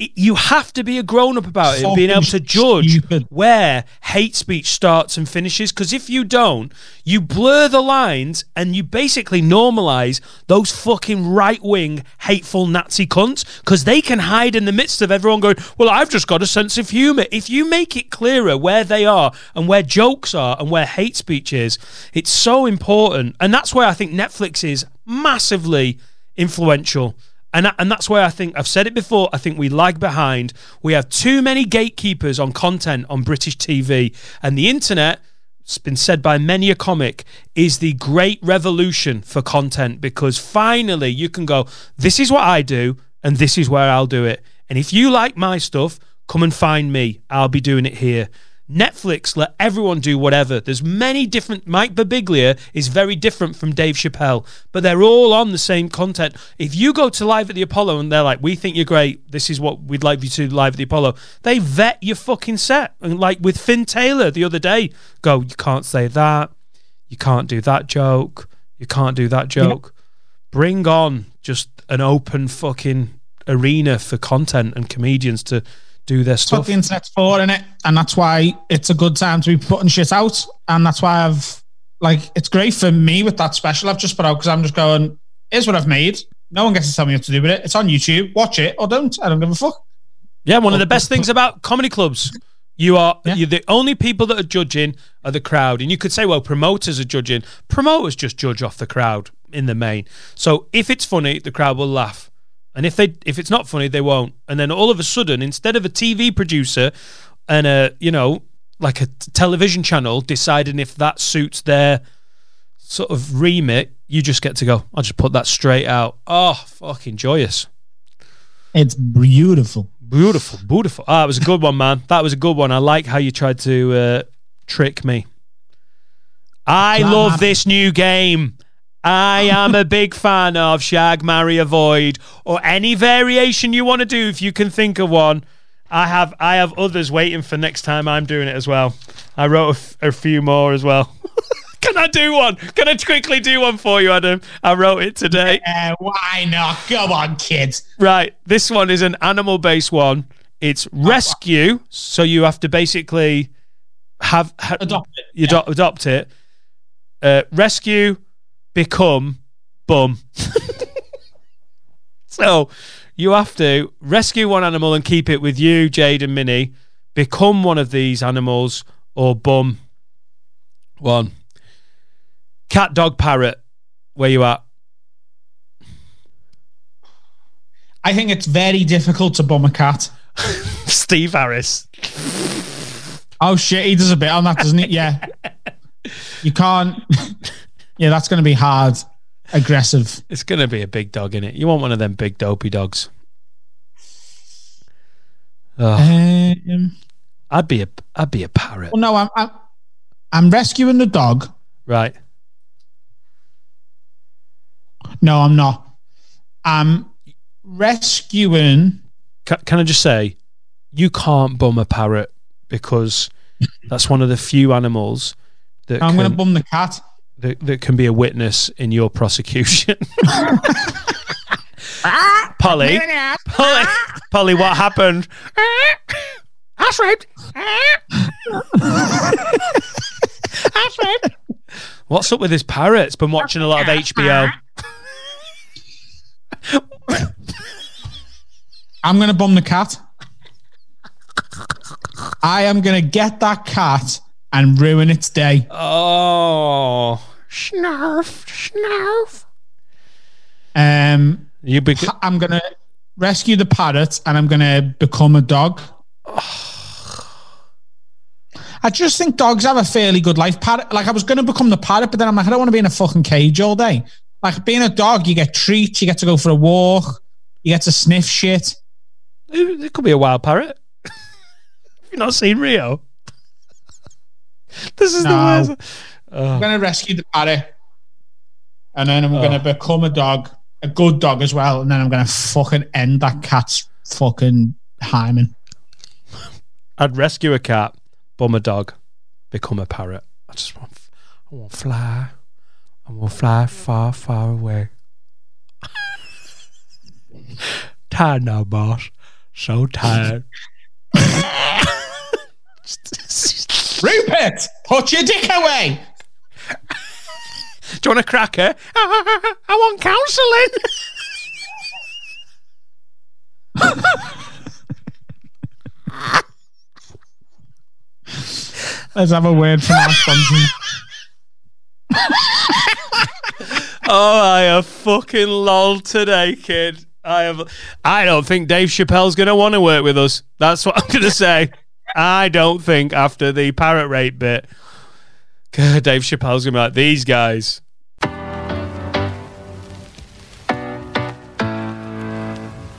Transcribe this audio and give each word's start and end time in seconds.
you 0.00 0.34
have 0.34 0.72
to 0.72 0.82
be 0.82 0.98
a 0.98 1.02
grown 1.02 1.36
up 1.36 1.46
about 1.46 1.78
it 1.78 1.84
and 1.84 1.94
being 1.94 2.08
able 2.10 2.22
to 2.22 2.40
judge 2.40 2.90
stupid. 2.92 3.26
where 3.28 3.84
hate 4.04 4.34
speech 4.34 4.68
starts 4.68 5.18
and 5.18 5.28
finishes. 5.28 5.72
Because 5.72 5.92
if 5.92 6.08
you 6.08 6.24
don't, 6.24 6.72
you 7.04 7.20
blur 7.20 7.68
the 7.68 7.82
lines 7.82 8.44
and 8.56 8.74
you 8.74 8.82
basically 8.82 9.42
normalize 9.42 10.20
those 10.46 10.72
fucking 10.72 11.28
right 11.28 11.62
wing, 11.62 12.04
hateful 12.22 12.66
Nazi 12.66 13.06
cunts 13.06 13.60
because 13.60 13.84
they 13.84 14.00
can 14.00 14.20
hide 14.20 14.56
in 14.56 14.64
the 14.64 14.72
midst 14.72 15.02
of 15.02 15.12
everyone 15.12 15.40
going, 15.40 15.56
Well, 15.76 15.90
I've 15.90 16.10
just 16.10 16.26
got 16.26 16.42
a 16.42 16.46
sense 16.46 16.78
of 16.78 16.90
humor. 16.90 17.26
If 17.30 17.50
you 17.50 17.68
make 17.68 17.94
it 17.96 18.10
clearer 18.10 18.56
where 18.56 18.84
they 18.84 19.04
are 19.04 19.32
and 19.54 19.68
where 19.68 19.82
jokes 19.82 20.34
are 20.34 20.56
and 20.58 20.70
where 20.70 20.86
hate 20.86 21.16
speech 21.16 21.52
is, 21.52 21.78
it's 22.14 22.30
so 22.30 22.64
important. 22.64 23.36
And 23.38 23.52
that's 23.52 23.74
where 23.74 23.86
I 23.86 23.92
think 23.92 24.12
Netflix 24.12 24.64
is 24.64 24.86
massively 25.04 25.98
influential. 26.36 27.16
And, 27.52 27.72
and 27.78 27.90
that's 27.90 28.08
why 28.08 28.22
I 28.22 28.30
think 28.30 28.56
I've 28.56 28.68
said 28.68 28.86
it 28.86 28.94
before. 28.94 29.28
I 29.32 29.38
think 29.38 29.58
we 29.58 29.68
lag 29.68 29.98
behind. 29.98 30.52
We 30.82 30.92
have 30.92 31.08
too 31.08 31.42
many 31.42 31.64
gatekeepers 31.64 32.38
on 32.38 32.52
content 32.52 33.06
on 33.08 33.22
British 33.22 33.56
TV, 33.56 34.16
and 34.42 34.56
the 34.56 34.68
internet. 34.68 35.20
It's 35.62 35.78
been 35.78 35.94
said 35.94 36.20
by 36.20 36.36
many 36.36 36.70
a 36.72 36.74
comic 36.74 37.22
is 37.54 37.78
the 37.78 37.92
great 37.92 38.40
revolution 38.42 39.20
for 39.22 39.40
content 39.40 40.00
because 40.00 40.36
finally 40.36 41.10
you 41.10 41.28
can 41.28 41.46
go. 41.46 41.68
This 41.96 42.18
is 42.18 42.32
what 42.32 42.42
I 42.42 42.62
do, 42.62 42.96
and 43.22 43.36
this 43.36 43.56
is 43.56 43.70
where 43.70 43.88
I'll 43.88 44.06
do 44.06 44.24
it. 44.24 44.42
And 44.68 44.78
if 44.78 44.92
you 44.92 45.10
like 45.10 45.36
my 45.36 45.58
stuff, 45.58 46.00
come 46.26 46.42
and 46.42 46.52
find 46.52 46.92
me. 46.92 47.20
I'll 47.30 47.48
be 47.48 47.60
doing 47.60 47.86
it 47.86 47.98
here. 47.98 48.28
Netflix 48.70 49.36
let 49.36 49.54
everyone 49.58 50.00
do 50.00 50.16
whatever. 50.16 50.60
There's 50.60 50.82
many 50.82 51.26
different. 51.26 51.66
Mike 51.66 51.94
Birbiglia 51.94 52.58
is 52.72 52.88
very 52.88 53.16
different 53.16 53.56
from 53.56 53.74
Dave 53.74 53.96
Chappelle, 53.96 54.46
but 54.70 54.82
they're 54.82 55.02
all 55.02 55.32
on 55.32 55.50
the 55.50 55.58
same 55.58 55.88
content. 55.88 56.36
If 56.58 56.74
you 56.74 56.92
go 56.92 57.08
to 57.08 57.24
live 57.24 57.50
at 57.50 57.56
the 57.56 57.62
Apollo 57.62 57.98
and 57.98 58.12
they're 58.12 58.22
like, 58.22 58.40
"We 58.40 58.54
think 58.54 58.76
you're 58.76 58.84
great. 58.84 59.30
This 59.32 59.50
is 59.50 59.60
what 59.60 59.82
we'd 59.82 60.04
like 60.04 60.22
you 60.22 60.28
to 60.28 60.48
do 60.48 60.54
live 60.54 60.74
at 60.74 60.76
the 60.76 60.84
Apollo," 60.84 61.16
they 61.42 61.58
vet 61.58 61.98
your 62.00 62.16
fucking 62.16 62.58
set. 62.58 62.94
And 63.00 63.18
like 63.18 63.38
with 63.40 63.58
Fin 63.58 63.84
Taylor 63.84 64.30
the 64.30 64.44
other 64.44 64.58
day, 64.58 64.90
go, 65.20 65.40
you 65.40 65.56
can't 65.56 65.84
say 65.84 66.06
that. 66.06 66.50
You 67.08 67.16
can't 67.16 67.48
do 67.48 67.60
that 67.62 67.88
joke. 67.88 68.48
You 68.78 68.86
can't 68.86 69.16
do 69.16 69.26
that 69.28 69.48
joke. 69.48 69.92
Bring 70.52 70.86
on 70.86 71.26
just 71.42 71.68
an 71.88 72.00
open 72.00 72.46
fucking 72.46 73.10
arena 73.48 73.98
for 73.98 74.16
content 74.16 74.74
and 74.76 74.88
comedians 74.88 75.42
to 75.44 75.62
do 76.06 76.18
their 76.24 76.32
That's 76.34 76.50
what 76.50 76.56
stuff. 76.58 76.66
the 76.66 76.72
internet's 76.72 77.08
for, 77.10 77.38
innit? 77.38 77.64
And 77.84 77.96
that's 77.96 78.16
why 78.16 78.54
it's 78.68 78.90
a 78.90 78.94
good 78.94 79.16
time 79.16 79.40
to 79.42 79.56
be 79.56 79.64
putting 79.64 79.88
shit 79.88 80.12
out. 80.12 80.44
And 80.68 80.84
that's 80.84 81.00
why 81.02 81.24
I've, 81.26 81.62
like, 82.00 82.20
it's 82.34 82.48
great 82.48 82.74
for 82.74 82.90
me 82.90 83.22
with 83.22 83.36
that 83.36 83.54
special 83.54 83.88
I've 83.88 83.98
just 83.98 84.16
put 84.16 84.26
out 84.26 84.34
because 84.34 84.48
I'm 84.48 84.62
just 84.62 84.74
going, 84.74 85.18
here's 85.50 85.66
what 85.66 85.76
I've 85.76 85.86
made. 85.86 86.18
No 86.50 86.64
one 86.64 86.72
gets 86.72 86.88
to 86.90 86.96
tell 86.96 87.06
me 87.06 87.14
what 87.14 87.22
to 87.24 87.32
do 87.32 87.42
with 87.42 87.50
it. 87.52 87.64
It's 87.64 87.76
on 87.76 87.86
YouTube. 87.88 88.34
Watch 88.34 88.58
it 88.58 88.74
or 88.78 88.88
don't. 88.88 89.16
I 89.22 89.28
don't 89.28 89.38
give 89.40 89.50
a 89.50 89.54
fuck. 89.54 89.84
Yeah, 90.44 90.58
one 90.58 90.72
of 90.72 90.80
the 90.80 90.86
best 90.86 91.08
things 91.08 91.28
about 91.28 91.62
comedy 91.62 91.88
clubs. 91.88 92.36
You 92.76 92.96
are 92.96 93.20
Yeah. 93.26 93.34
you're 93.34 93.46
the 93.46 93.62
only 93.68 93.94
people 93.94 94.26
that 94.28 94.40
are 94.40 94.42
judging 94.42 94.96
are 95.22 95.30
the 95.30 95.40
crowd. 95.40 95.82
And 95.82 95.90
you 95.90 95.98
could 95.98 96.12
say, 96.12 96.24
well, 96.24 96.40
promoters 96.40 96.98
are 96.98 97.04
judging. 97.04 97.42
Promoters 97.68 98.16
just 98.16 98.38
judge 98.38 98.62
off 98.62 98.78
the 98.78 98.86
crowd 98.86 99.30
in 99.52 99.66
the 99.66 99.74
main. 99.74 100.06
So 100.34 100.66
if 100.72 100.88
it's 100.88 101.04
funny, 101.04 101.38
the 101.38 101.52
crowd 101.52 101.76
will 101.76 101.88
laugh. 101.88 102.29
And 102.74 102.86
if 102.86 102.96
they 102.96 103.14
if 103.26 103.38
it's 103.38 103.50
not 103.50 103.68
funny, 103.68 103.88
they 103.88 104.00
won't. 104.00 104.34
And 104.48 104.58
then 104.58 104.70
all 104.70 104.90
of 104.90 105.00
a 105.00 105.02
sudden, 105.02 105.42
instead 105.42 105.76
of 105.76 105.84
a 105.84 105.88
TV 105.88 106.34
producer 106.34 106.92
and 107.48 107.66
a 107.66 107.94
you 107.98 108.10
know 108.10 108.42
like 108.78 109.00
a 109.00 109.06
t- 109.06 109.30
television 109.32 109.82
channel 109.82 110.20
deciding 110.20 110.78
if 110.78 110.94
that 110.94 111.18
suits 111.20 111.60
their 111.62 112.00
sort 112.78 113.10
of 113.10 113.40
remit, 113.40 113.92
you 114.06 114.22
just 114.22 114.42
get 114.42 114.56
to 114.56 114.64
go. 114.64 114.84
I'll 114.94 115.02
just 115.02 115.16
put 115.16 115.32
that 115.32 115.46
straight 115.46 115.86
out. 115.86 116.18
Oh, 116.26 116.54
fucking 116.66 117.16
joyous. 117.16 117.66
It's 118.74 118.94
beautiful. 118.94 119.90
Beautiful, 120.08 120.58
beautiful. 120.66 121.04
Ah, 121.06 121.24
it 121.24 121.26
was 121.28 121.38
a 121.38 121.42
good 121.42 121.62
one, 121.62 121.76
man. 121.76 122.02
That 122.08 122.22
was 122.22 122.32
a 122.32 122.36
good 122.36 122.56
one. 122.56 122.72
I 122.72 122.78
like 122.78 123.06
how 123.06 123.18
you 123.18 123.30
tried 123.30 123.60
to 123.60 123.92
uh, 123.92 124.22
trick 124.66 125.04
me. 125.04 125.26
I 126.66 126.98
love 127.02 127.38
this 127.38 127.66
new 127.66 127.92
game. 127.92 128.56
I 129.02 129.42
am 129.42 129.74
a 129.74 129.84
big 129.84 130.14
fan 130.14 130.56
of 130.56 130.82
Shag, 130.82 131.22
Marry, 131.22 131.56
Avoid, 131.58 132.18
or 132.44 132.60
any 132.64 132.94
variation 132.94 133.72
you 133.72 133.84
want 133.84 134.00
to 134.00 134.06
do 134.06 134.28
if 134.28 134.42
you 134.42 134.52
can 134.52 134.68
think 134.68 134.98
of 134.98 135.08
one. 135.08 135.44
I 135.90 136.06
have 136.06 136.34
I 136.38 136.56
have 136.56 136.78
others 136.78 137.10
waiting 137.10 137.42
for 137.42 137.56
next 137.56 137.82
time 137.82 138.06
I'm 138.06 138.26
doing 138.26 138.46
it 138.46 138.54
as 138.54 138.68
well. 138.68 138.94
I 139.36 139.46
wrote 139.46 139.68
a, 139.68 139.70
f- 139.70 139.96
a 140.02 140.12
few 140.12 140.42
more 140.42 140.72
as 140.72 140.84
well. 140.84 141.16
can 141.80 141.96
I 141.96 142.06
do 142.08 142.32
one? 142.34 142.56
Can 142.56 142.86
I 142.88 142.96
quickly 142.96 143.40
do 143.40 143.60
one 143.60 143.76
for 143.78 144.00
you, 144.02 144.12
Adam? 144.12 144.40
I 144.62 144.74
wrote 144.74 145.02
it 145.02 145.16
today. 145.16 145.60
Uh, 145.66 145.94
why 145.98 146.46
not? 146.48 146.78
Go 146.88 147.06
on, 147.12 147.36
kids. 147.36 147.82
Right. 147.98 148.34
This 148.46 148.70
one 148.70 148.90
is 148.90 149.02
an 149.02 149.16
animal 149.22 149.58
based 149.58 149.90
one. 149.90 150.26
It's 150.60 150.86
rescue. 150.92 151.80
So 151.88 152.22
you 152.22 152.42
have 152.42 152.60
to 152.60 152.68
basically 152.68 153.48
have, 154.20 154.52
ha- 154.60 154.76
Adopt 154.80 155.08
it. 155.16 155.24
You 155.32 155.46
do- 155.46 155.62
adopt 155.66 156.06
it. 156.06 156.28
Uh, 157.22 157.42
rescue, 157.50 158.16
become, 158.74 159.38
bum. 159.86 160.18
so 162.26 162.68
you 163.16 163.30
have 163.30 163.54
to 163.56 163.92
rescue 164.00 164.48
one 164.48 164.64
animal 164.64 164.94
and 164.94 165.04
keep 165.04 165.28
it 165.28 165.40
with 165.40 165.58
you, 165.58 165.88
Jade 165.88 166.22
and 166.22 166.34
Minnie. 166.34 166.72
Become 167.14 167.62
one 167.64 167.78
of 167.78 167.90
these 167.90 168.22
animals 168.22 168.84
or 169.14 169.34
bum 169.34 169.78
one. 170.98 171.32
Cat, 172.68 172.94
dog, 172.94 173.18
parrot. 173.18 173.60
Where 174.14 174.30
you 174.30 174.44
at? 174.44 174.62
I 178.02 178.14
think 178.14 178.30
it's 178.30 178.46
very 178.46 178.84
difficult 178.84 179.34
to 179.34 179.42
bum 179.42 179.64
a 179.64 179.70
cat. 179.70 180.10
Steve 180.86 181.32
Harris. 181.32 181.86
Oh 183.40 183.56
shit, 183.56 183.86
he 183.86 183.94
does 183.94 184.10
a 184.10 184.16
bit 184.16 184.30
on 184.30 184.44
that, 184.44 184.58
doesn't 184.58 184.78
he? 184.78 184.86
Yeah. 184.88 185.26
You 186.42 186.50
can't. 186.50 186.98
Yeah, 188.00 188.08
that's 188.08 188.28
going 188.28 188.38
to 188.38 188.42
be 188.44 188.54
hard. 188.54 188.96
Aggressive. 189.52 190.22
It's 190.30 190.42
gonna 190.42 190.68
be 190.68 190.80
a 190.80 190.86
big 190.88 191.12
dog 191.12 191.34
in 191.34 191.42
it. 191.44 191.54
You 191.54 191.66
want 191.66 191.82
one 191.82 191.90
of 191.92 191.98
them 191.98 192.14
big 192.14 192.38
dopey 192.38 192.70
dogs. 192.70 193.08
Oh, 195.76 195.92
Um, 195.94 196.96
I'd 197.50 197.66
be 197.68 197.82
a 197.82 197.88
I'd 198.14 198.30
be 198.30 198.42
a 198.44 198.48
parrot. 198.48 198.92
well, 198.92 199.00
no, 199.00 199.16
I'm, 199.16 199.28
I'm 199.36 199.50
I'm 200.32 200.50
rescuing 200.50 200.98
the 200.98 201.06
dog. 201.06 201.48
Right. 201.84 202.14
No, 205.20 205.40
I'm 205.40 205.56
not. 205.56 205.84
I'm 206.64 207.06
rescuing. 207.64 209.00
Can, 209.46 209.58
can 209.66 209.78
I 209.80 209.82
just 209.82 210.00
say, 210.00 210.36
you 210.92 211.10
can't 211.10 211.58
bum 211.58 211.78
a 211.78 211.84
parrot 211.84 212.32
because 212.68 213.30
that's 213.88 214.08
one 214.08 214.22
of 214.22 214.28
the 214.28 214.36
few 214.36 214.72
animals 214.72 215.34
that 215.88 216.02
I'm 216.02 216.16
going 216.16 216.30
to 216.30 216.36
bum 216.36 216.54
the 216.54 216.62
cat. 216.62 217.00
That, 217.40 217.60
that 217.60 217.80
can 217.80 217.96
be 217.96 218.06
a 218.06 218.12
witness 218.12 218.68
in 218.70 218.92
your 218.92 219.10
prosecution. 219.10 219.96
Polly, 222.58 223.00
Polly, 223.46 223.84
Polly, 224.30 224.54
what 224.54 224.76
happened? 224.76 225.26
That's 226.78 226.98
raped. 227.00 227.26
That's 230.74 230.98
raped. 231.02 231.36
What's 232.08 232.32
up 232.32 232.40
with 232.40 232.50
this 232.50 232.62
parrot? 232.62 233.06
It's 233.06 233.16
been 233.16 233.30
watching 233.30 233.62
a 233.62 233.66
lot 233.66 233.82
of 233.82 233.86
HBO. 233.88 234.52
I'm 239.02 239.16
going 239.16 239.28
to 239.28 239.34
bum 239.34 239.54
the 239.54 239.62
cat. 239.62 239.98
I 242.42 242.62
am 242.62 242.80
going 242.80 243.02
to 243.02 243.08
get 243.08 243.40
that 243.40 243.64
cat 243.64 244.20
and 244.52 244.80
ruin 244.80 245.10
its 245.10 245.30
day. 245.30 245.66
Oh, 245.70 247.22
snarf, 247.50 248.46
snarf. 248.46 249.44
Um, 250.74 251.50
You 251.62 251.80
be 251.80 251.96
I'm 252.22 252.38
going 252.38 252.52
to 252.52 252.62
rescue 253.16 253.56
the 253.56 253.66
parrot 253.66 254.20
and 254.24 254.38
I'm 254.38 254.46
going 254.46 254.60
to 254.60 254.94
become 254.98 255.36
a 255.36 255.42
dog. 255.42 255.80
I 258.82 258.88
just 258.90 259.18
think 259.18 259.36
dogs 259.36 259.64
have 259.64 259.76
a 259.76 259.84
fairly 259.84 260.20
good 260.20 260.38
life. 260.38 260.58
Parrot, 260.60 260.90
like 260.92 261.06
I 261.06 261.10
was 261.12 261.22
going 261.22 261.36
to 261.36 261.44
become 261.44 261.68
the 261.70 261.76
parrot, 261.76 262.10
but 262.10 262.18
then 262.18 262.28
I'm 262.28 262.34
like, 262.36 262.46
I 262.46 262.50
don't 262.50 262.58
want 262.58 262.68
to 262.68 262.72
be 262.72 262.78
in 262.78 262.86
a 262.86 262.90
fucking 262.90 263.24
cage 263.24 263.60
all 263.60 263.76
day. 263.76 264.04
Like 264.42 264.64
being 264.64 264.80
a 264.82 264.88
dog, 264.88 265.26
you 265.26 265.34
get 265.34 265.52
treats, 265.52 266.00
you 266.00 266.06
get 266.06 266.16
to 266.18 266.26
go 266.26 266.38
for 266.38 266.48
a 266.48 266.54
walk, 266.54 267.22
you 267.62 267.74
get 267.74 267.82
to 267.82 267.92
sniff 267.92 268.24
shit. 268.24 268.74
It 269.50 269.82
it 269.84 269.92
could 269.92 270.04
be 270.04 270.12
a 270.12 270.18
wild 270.18 270.42
parrot. 270.42 270.78
You've 272.10 272.20
not 272.20 272.32
seen 272.34 272.58
Rio. 272.58 273.02
This 274.96 275.14
is 275.14 275.24
No. 275.24 275.30
the 275.30 275.68
worst. 275.74 275.92
I'm 276.32 276.60
going 276.60 276.72
to 276.78 276.78
rescue 276.78 277.14
the 277.16 277.24
parrot, 277.32 277.74
and 278.94 279.08
then 279.08 279.24
I'm 279.24 279.34
Oh. 279.34 279.40
going 279.40 279.52
to 279.52 279.58
become 279.58 280.04
a 280.04 280.10
dog, 280.10 280.50
a 280.82 280.88
good 280.88 281.18
dog 281.20 281.42
as 281.42 281.52
well, 281.52 281.80
and 281.82 281.90
then 281.90 282.00
I'm 282.00 282.08
going 282.08 282.24
to 282.24 282.30
fucking 282.30 282.84
end 282.94 283.20
that 283.20 283.42
cat's 283.42 283.88
fucking 284.06 284.74
hymen. 285.02 285.54
I'd 286.98 287.16
rescue 287.16 287.52
a 287.54 287.58
cat, 287.58 287.94
bum 288.36 288.54
a 288.54 288.60
dog, 288.60 288.92
become 289.50 289.78
a 289.78 289.86
parrot. 289.86 290.22
I 290.48 290.52
just 290.54 290.76
want, 290.78 290.92
I 291.50 291.54
want 291.54 291.72
to 291.72 291.76
fly. 291.76 292.28
I 293.08 293.12
want 293.12 293.32
fly 293.32 293.66
far, 293.66 294.12
far 294.12 294.50
away. 294.52 294.88
Tired 298.10 298.44
now, 298.44 298.64
boss. 298.64 299.10
So 299.54 299.86
tired. 299.86 300.44
Rupert, 304.02 304.66
put 304.86 305.12
your 305.12 305.22
dick 305.22 305.44
away. 305.50 306.00
Do 308.00 308.08
you 308.08 308.14
want 308.14 308.26
a 308.26 308.28
cracker? 308.28 308.74
I 308.94 309.52
want 309.68 310.00
counselling. 310.00 310.68
Let's 319.14 319.32
have 319.32 319.44
a 319.44 319.52
word 319.52 319.82
from 319.82 319.96
our 319.96 320.10
sponsor. 320.10 320.66
oh, 324.08 324.40
I 324.42 324.60
have 324.62 324.86
fucking 324.86 325.48
lol 325.48 326.00
today, 326.00 326.56
kid. 326.56 327.04
I 327.22 327.42
have. 327.42 327.70
I 328.04 328.24
don't 328.24 328.46
think 328.46 328.68
Dave 328.68 328.88
Chappelle's 328.88 329.34
going 329.34 329.48
to 329.48 329.54
want 329.54 329.74
to 329.74 329.80
work 329.80 330.04
with 330.04 330.16
us. 330.16 330.42
That's 330.58 330.86
what 330.86 330.96
I'm 330.96 331.08
going 331.08 331.24
to 331.24 331.30
say. 331.30 331.70
I 332.14 332.48
don't 332.48 332.82
think 332.82 333.12
after 333.12 333.52
the 333.52 333.72
parrot 333.72 334.08
rape 334.08 334.38
bit, 334.38 334.66
God, 335.72 336.02
Dave 336.02 336.22
Chappelle's 336.22 336.64
going 336.64 336.72
to 336.74 336.78
be 336.78 336.78
like 336.78 336.94
these 336.94 337.24
guys. 337.24 337.82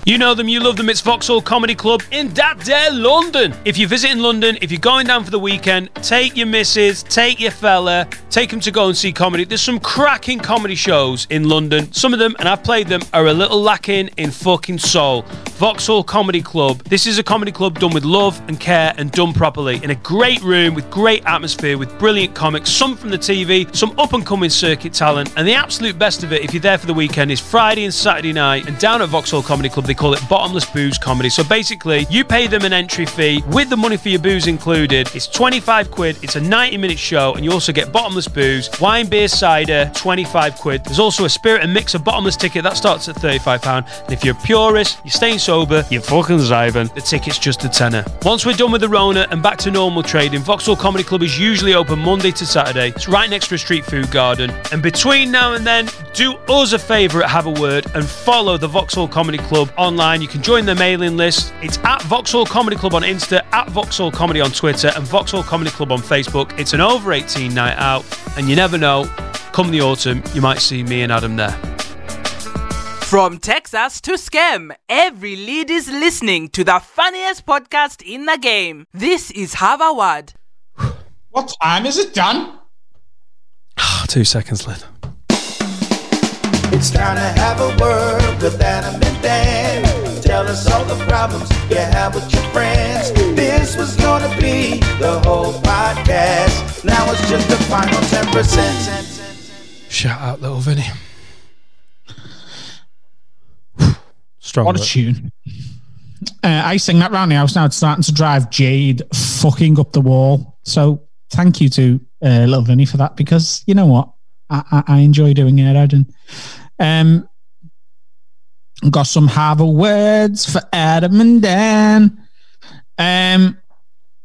You 0.04 0.18
know 0.18 0.34
them, 0.34 0.48
you 0.48 0.60
love 0.60 0.78
them. 0.78 0.90
It's 0.90 1.00
Vauxhall 1.00 1.44
Comedy 1.44 1.76
Club 1.76 2.02
in 2.10 2.30
that 2.30 2.60
there 2.62 2.92
London. 2.92 3.54
If 3.66 3.78
you're 3.78 3.88
visiting 3.88 4.18
London, 4.18 4.58
if 4.60 4.72
you're 4.72 4.80
going 4.80 5.06
down 5.06 5.24
for 5.24 5.30
the 5.30 5.38
weekend, 5.38 5.94
take 5.96 6.36
your 6.36 6.48
missus, 6.48 7.04
take 7.04 7.40
your 7.40 7.52
fella, 7.52 8.08
take 8.32 8.50
them 8.50 8.60
to 8.62 8.72
go 8.72 8.88
and 8.88 8.98
see 8.98 9.12
comedy. 9.12 9.44
There's 9.44 9.62
some 9.62 9.80
cracking 9.80 10.40
comedy 10.40 10.74
shows 10.74 11.28
in 11.30 11.48
London. 11.48 11.94
Some 11.94 12.14
of 12.14 12.20
them, 12.20 12.36
and 12.40 12.50
I've 12.50 12.64
played 12.64 12.88
them, 12.88 13.02
are 13.14 13.28
a 13.28 13.34
little 13.34 13.62
lacking 13.62 14.08
in 14.18 14.32
fucking 14.32 14.80
soul. 14.80 15.22
Vauxhall 15.62 16.04
Comedy 16.04 16.42
Club. 16.42 16.80
This 16.86 17.06
is 17.06 17.20
a 17.20 17.24
comedy 17.24 17.52
club 17.52 17.78
done 17.78 17.94
with 17.94 18.04
love 18.04 18.42
and 18.48 18.60
care 18.60 18.96
and 18.98 19.12
done 19.12 19.34
properly 19.34 19.80
in 19.84 19.92
a 19.92 19.96
great 19.96 20.42
room 20.42 20.74
with 20.74 20.90
great 20.90 21.24
atmosphere 21.28 21.78
with 21.78 21.96
brilliant 22.00 22.34
comics, 22.34 22.72
some 22.72 22.96
from 22.96 23.12
the 23.12 23.20
TV, 23.20 23.74
some 23.76 23.94
up 24.00 24.14
and 24.14 24.26
coming 24.26 24.50
circuit 24.50 24.94
talent, 24.94 25.32
and 25.38 25.48
the 25.48 25.54
absolute 25.54 26.00
best 26.00 26.24
of 26.24 26.34
it, 26.34 26.44
if 26.44 26.56
you're 26.56 26.62
there 26.62 26.80
for 26.80 26.88
the 26.88 26.94
weekend, 26.94 27.30
is 27.30 27.40
Friday 27.40 27.84
and 27.84 27.94
Saturday 27.94 28.34
night. 28.34 28.68
And 28.68 28.76
down 28.80 29.04
at 29.04 29.10
Vauxhall 29.10 29.44
Comedy 29.44 29.70
Club, 29.70 29.86
they 29.86 29.94
call 30.02 30.14
it 30.16 30.28
bottomless 30.28 30.66
booze 30.66 30.98
comedy. 30.98 31.30
So 31.30 31.44
basically, 31.44 32.08
you 32.10 32.26
pay 32.26 32.48
them 32.48 32.66
an 32.66 32.74
entry 32.74 33.06
fee 33.06 33.44
with 33.50 33.70
the 33.70 33.78
money 33.78 33.98
for 33.98 34.10
your 34.10 34.20
booze 34.20 34.48
included. 34.48 35.08
It's 35.14 35.28
25 35.28 35.92
quid. 35.92 36.18
It's 36.24 36.36
a 36.36 36.42
90 36.42 36.78
minute 36.78 36.98
show, 36.98 37.36
and 37.36 37.46
you 37.46 37.52
also 37.52 37.72
get 37.72 37.92
bottomless 37.92 38.28
booze, 38.28 38.68
wine, 38.82 39.06
beer, 39.06 39.28
cider, 39.28 39.92
25 39.94 40.56
quid. 40.56 40.84
There's 40.86 40.98
also 40.98 41.26
a 41.26 41.30
spirit 41.30 41.62
and 41.62 41.72
mix 41.72 41.94
of 41.94 42.04
bottomless 42.04 42.36
ticket 42.36 42.64
that 42.64 42.78
starts 42.78 43.10
at 43.10 43.16
35 43.18 43.62
pound. 43.62 43.86
And 44.06 44.12
if 44.12 44.26
you're 44.26 44.36
a 44.36 44.40
purist, 44.40 45.00
you're 45.04 45.12
staying 45.12 45.38
sober, 45.38 45.86
you're 45.92 46.02
fucking 46.02 46.40
driving. 46.40 46.90
The 46.96 47.02
ticket's 47.02 47.38
just 47.38 47.64
a 47.64 47.70
tenner. 47.70 48.04
Once 48.24 48.44
we're 48.44 48.54
done 48.54 48.72
with 48.72 48.82
the 48.82 48.90
Rona 48.90 49.28
and 49.30 49.44
back 49.44 49.60
to 49.60 49.70
normal 49.70 50.02
trading, 50.02 50.40
Vauxhall 50.40 50.76
Comedy 50.76 51.04
Club 51.04 51.22
is 51.22 51.38
usually 51.38 51.76
open 51.76 52.00
Monday 52.00 52.32
to 52.32 52.46
Saturday. 52.48 52.88
It's 52.90 53.08
right 53.08 53.30
next 53.30 53.50
to 53.50 53.56
a 53.56 53.60
street 53.60 53.86
food 53.86 54.10
garden. 54.10 54.50
And 54.72 54.82
between 54.82 55.30
now 55.30 55.54
and 55.54 55.64
then, 55.64 55.90
do 56.16 56.34
us 56.50 56.74
a 56.74 56.80
favour 56.80 57.22
Have 57.22 57.46
a 57.46 57.52
Word 57.52 57.86
and 57.94 58.04
follow 58.04 58.58
the 58.58 58.68
Vauxhall 58.68 59.08
Comedy 59.08 59.38
Club 59.38 59.72
online. 59.82 60.22
You 60.22 60.28
can 60.28 60.42
join 60.42 60.66
the 60.66 60.76
mailing 60.76 61.18
list. 61.18 61.54
It's 61.62 61.78
at 61.80 62.02
Vauxhall 62.04 62.46
Comedy 62.46 62.76
Club 62.76 62.94
on 62.94 63.02
Insta, 63.02 63.44
at 63.52 63.68
Vauxhall 63.70 64.12
Comedy 64.12 64.40
on 64.40 64.52
Twitter, 64.52 64.92
and 64.96 65.04
Vauxhall 65.06 65.44
Comedy 65.44 65.72
Club 65.72 65.92
on 65.92 66.00
Facebook. 66.00 66.58
It's 66.60 66.74
an 66.74 66.82
over 66.82 67.12
18 67.12 67.54
night 67.54 67.76
out, 67.78 68.06
and 68.38 68.48
you 68.48 68.56
never 68.56 68.78
know, 68.78 69.06
come 69.52 69.72
the 69.72 69.82
autumn, 69.82 70.24
you 70.34 70.42
might 70.42 70.60
see 70.60 70.84
me 70.84 71.02
and 71.02 71.12
Adam 71.12 71.36
there. 71.36 71.52
From 73.12 73.40
Texas 73.40 74.00
to 74.02 74.12
Scam, 74.12 74.72
every 74.88 75.36
lead 75.36 75.70
is 75.70 75.90
listening 75.90 76.48
to 76.50 76.64
the 76.64 76.80
funniest 76.80 77.46
podcast 77.46 78.02
in 78.02 78.26
the 78.26 78.38
game. 78.38 78.86
This 78.94 79.32
is 79.32 79.56
Have 79.56 79.82
a 79.82 79.92
What 81.32 81.54
time 81.62 81.86
is 81.86 81.98
it, 81.98 82.14
Dan? 82.14 82.54
Two 84.08 84.24
seconds 84.24 84.68
left. 84.68 84.86
It's 86.74 86.90
time 86.90 87.16
to 87.18 87.42
have 87.42 87.60
a 87.60 87.68
word 87.84 88.42
with 88.42 88.62
Adam 88.62 88.96
and 88.96 89.22
Dan. 89.22 89.84
Tell 90.22 90.48
us 90.48 90.72
all 90.72 90.86
the 90.86 90.96
problems 91.06 91.50
you 91.70 91.76
have 91.76 92.16
with 92.16 92.34
your 92.34 92.44
friends. 92.54 93.12
This 93.36 93.76
was 93.76 93.98
gonna 93.98 94.34
be 94.40 94.80
the 95.00 95.20
whole 95.26 95.52
podcast. 95.62 96.86
Now 96.86 97.12
it's 97.12 97.30
just 97.30 97.50
the 97.50 97.58
final 97.66 98.00
10%. 98.00 99.90
Shout 99.90 100.22
out, 100.22 100.42
little 100.42 100.60
Vinny. 100.60 100.86
Strong. 104.40 104.66
What 104.66 104.78
a 104.78 104.80
work. 104.80 104.88
tune. 104.88 105.32
Uh, 106.44 106.62
I 106.66 106.78
sing 106.78 107.00
that 107.00 107.12
round 107.12 107.32
the 107.32 107.36
house 107.36 107.54
now. 107.54 107.66
It's 107.66 107.76
starting 107.76 108.04
to 108.04 108.14
drive 108.14 108.50
Jade 108.50 109.02
fucking 109.14 109.78
up 109.78 109.92
the 109.92 110.02
wall. 110.02 110.58
So 110.64 111.04
thank 111.32 111.60
you 111.60 111.68
to 111.70 112.00
uh, 112.24 112.46
Little 112.46 112.64
Vinny 112.64 112.86
for 112.86 112.96
that 112.98 113.18
because 113.18 113.62
you 113.68 113.76
know 113.76 113.88
what? 113.88 114.10
I, 114.50 114.64
I, 114.72 114.84
I 114.96 114.98
enjoy 115.00 115.34
doing 115.34 115.60
it, 115.60 115.76
Adam. 115.76 116.08
Um, 116.82 117.30
got 118.90 119.04
some 119.04 119.28
have 119.28 119.60
a 119.62 119.66
words 119.66 120.52
for 120.52 120.62
Adam 120.74 121.22
and 121.22 121.42
Dan. 121.42 122.28
Um, 122.98 123.58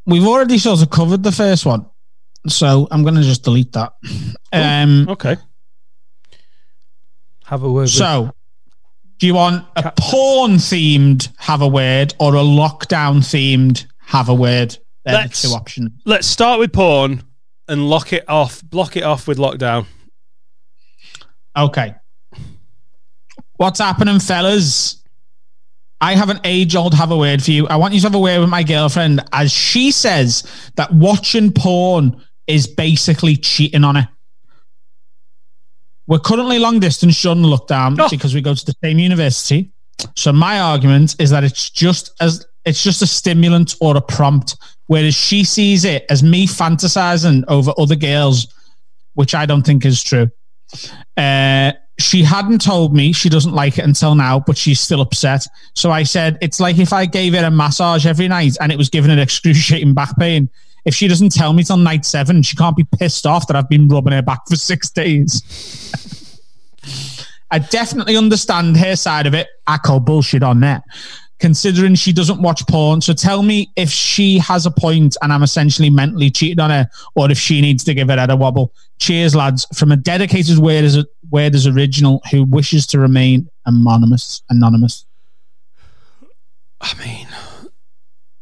we've 0.07 0.27
already 0.27 0.57
sort 0.59 0.81
of 0.83 0.89
covered 0.91 1.23
the 1.23 1.33
first 1.33 1.67
one, 1.67 1.85
so 2.49 2.89
I'm 2.91 3.03
going 3.03 3.17
to 3.17 3.23
just 3.23 3.43
delete 3.45 3.73
that. 3.73 3.93
Um, 4.53 5.07
Okay. 5.11 5.37
Have 7.45 7.63
a 7.63 7.71
word. 7.71 7.83
with- 7.83 7.91
so, 7.91 8.33
do 9.19 9.27
you 9.27 9.35
want 9.35 9.67
a 9.77 9.93
porn 9.99 10.53
themed 10.53 11.29
have 11.37 11.61
a 11.63 11.69
word 11.69 12.15
or 12.19 12.35
a 12.35 12.41
lockdown 12.41 13.19
themed 13.19 13.87
have 13.99 14.29
a 14.29 14.35
word? 14.35 14.77
They're 15.05 15.15
Let's- 15.15 15.43
the 15.43 15.49
two 15.49 15.55
options. 15.55 15.91
let's 16.07 16.27
start 16.27 16.59
with 16.59 16.73
porn 16.73 17.23
and 17.69 17.89
lock 17.89 18.13
it 18.13 18.25
off. 18.29 18.63
Block 18.65 18.97
it 18.97 19.03
off 19.05 19.29
with 19.29 19.39
lockdown. 19.39 19.87
Okay. 21.57 21.95
What's 23.57 23.79
happening, 23.81 24.21
fellas? 24.21 25.03
I 26.01 26.15
have 26.15 26.29
an 26.29 26.41
age 26.45 26.77
old 26.77 26.93
have 26.95 27.11
a 27.11 27.17
word 27.17 27.43
for 27.43 27.51
you. 27.51 27.67
I 27.69 27.77
want 27.77 27.95
you 27.95 28.01
to 28.01 28.07
have 28.07 28.15
a 28.15 28.19
word 28.21 28.41
with 28.41 28.51
my 28.51 28.63
girlfriend 28.63 29.23
as 29.33 29.51
she 29.51 29.91
says 29.91 30.71
that 30.77 30.93
watching 30.93 31.53
porn 31.53 32.23
is 32.47 32.67
basically 32.67 33.37
cheating 33.37 33.83
on 33.83 33.97
her. 33.97 34.09
We're 36.07 36.19
currently 36.19 36.59
long 36.59 36.81
distance 36.81 37.21
the 37.43 37.49
lockdown 37.49 37.97
Oh. 37.99 38.09
because 38.09 38.35
we 38.35 38.41
go 38.43 38.55
to 38.55 38.65
the 38.65 38.75
same 38.85 38.99
university. 38.99 39.73
So 40.15 40.33
my 40.33 40.61
argument 40.61 41.17
is 41.19 41.31
that 41.31 41.43
it's 41.43 41.71
just 41.71 42.13
as 42.21 42.47
it's 42.67 42.83
just 42.83 43.01
a 43.01 43.07
stimulant 43.07 43.75
or 43.81 43.97
a 43.97 44.01
prompt, 44.01 44.57
whereas 44.89 45.15
she 45.15 45.45
sees 45.45 45.85
it 45.85 46.05
as 46.11 46.23
me 46.23 46.47
fantasizing 46.47 47.45
over 47.49 47.73
other 47.79 47.97
girls, 47.97 48.49
which 49.15 49.35
I 49.35 49.47
don't 49.47 49.63
think 49.65 49.85
is 49.85 50.03
true. 50.03 50.29
Uh, 51.17 51.73
she 51.99 52.23
hadn't 52.23 52.61
told 52.61 52.95
me 52.95 53.13
she 53.13 53.29
doesn't 53.29 53.53
like 53.53 53.79
it 53.79 53.85
until 53.85 54.15
now, 54.15 54.41
but 54.41 54.57
she's 54.57 54.81
still 54.81 55.01
upset. 55.01 55.47
So 55.75 55.91
I 55.91 56.03
said, 56.03 56.37
it's 56.43 56.61
like 56.61 56.79
if 56.79 56.93
I 56.93 57.07
gave 57.07 57.35
her 57.35 57.45
a 57.45 57.51
massage 57.51 58.07
every 58.07 58.29
night 58.29 58.57
and 58.61 58.71
it 58.71 58.79
was 58.79 58.91
giving 58.91 59.11
her 59.11 59.23
excruciating 59.23 59.95
back 59.95 60.17
pain. 60.19 60.49
If 60.85 60.95
she 60.95 61.09
doesn't 61.09 61.33
tell 61.33 61.53
me 61.53 61.65
till 61.65 61.79
night 61.79 62.05
seven, 62.05 62.43
she 62.43 62.55
can't 62.55 62.77
be 62.77 62.85
pissed 62.85 63.27
off 63.27 63.49
that 63.49 63.57
I've 63.57 63.69
been 63.69 63.89
rubbing 63.89 64.13
her 64.13 64.23
back 64.23 64.47
for 64.49 64.57
six 64.57 64.91
days. 64.91 65.43
I 67.51 67.59
definitely 67.59 68.17
understand 68.17 68.77
her 68.77 68.97
side 68.97 69.27
of 69.27 69.35
it. 69.35 69.49
I 69.67 69.79
call 69.79 70.01
bullshit 70.01 70.43
on 70.43 70.61
that. 70.61 70.83
Considering 71.39 71.95
she 71.95 72.13
doesn't 72.13 72.41
watch 72.41 72.67
porn. 72.67 73.01
So 73.01 73.13
tell 73.13 73.43
me 73.43 73.71
if 73.77 73.91
she 73.91 74.39
has 74.39 74.65
a 74.65 74.71
point 74.71 75.17
and 75.23 75.33
I'm 75.33 75.43
essentially 75.43 75.91
mentally 75.91 76.31
cheated 76.31 76.61
on 76.61 76.71
her, 76.71 76.89
or 77.15 77.31
if 77.31 77.39
she 77.39 77.61
needs 77.61 77.85
to 77.85 77.95
give 77.95 78.09
head 78.09 78.31
a 78.31 78.37
wobble. 78.37 78.73
Cheers, 78.99 79.35
lads. 79.35 79.67
From 79.75 79.93
a 79.93 79.97
dedicated 79.97 80.59
Word 80.59 80.85
Word 81.31 81.55
as 81.55 81.67
original 81.67 82.23
who 82.31 82.45
wishes 82.45 82.87
to 82.89 82.99
remain 82.99 83.51
anonymous. 83.65 84.43
Anonymous. 84.49 85.07
I 86.81 86.93
mean, 87.05 87.29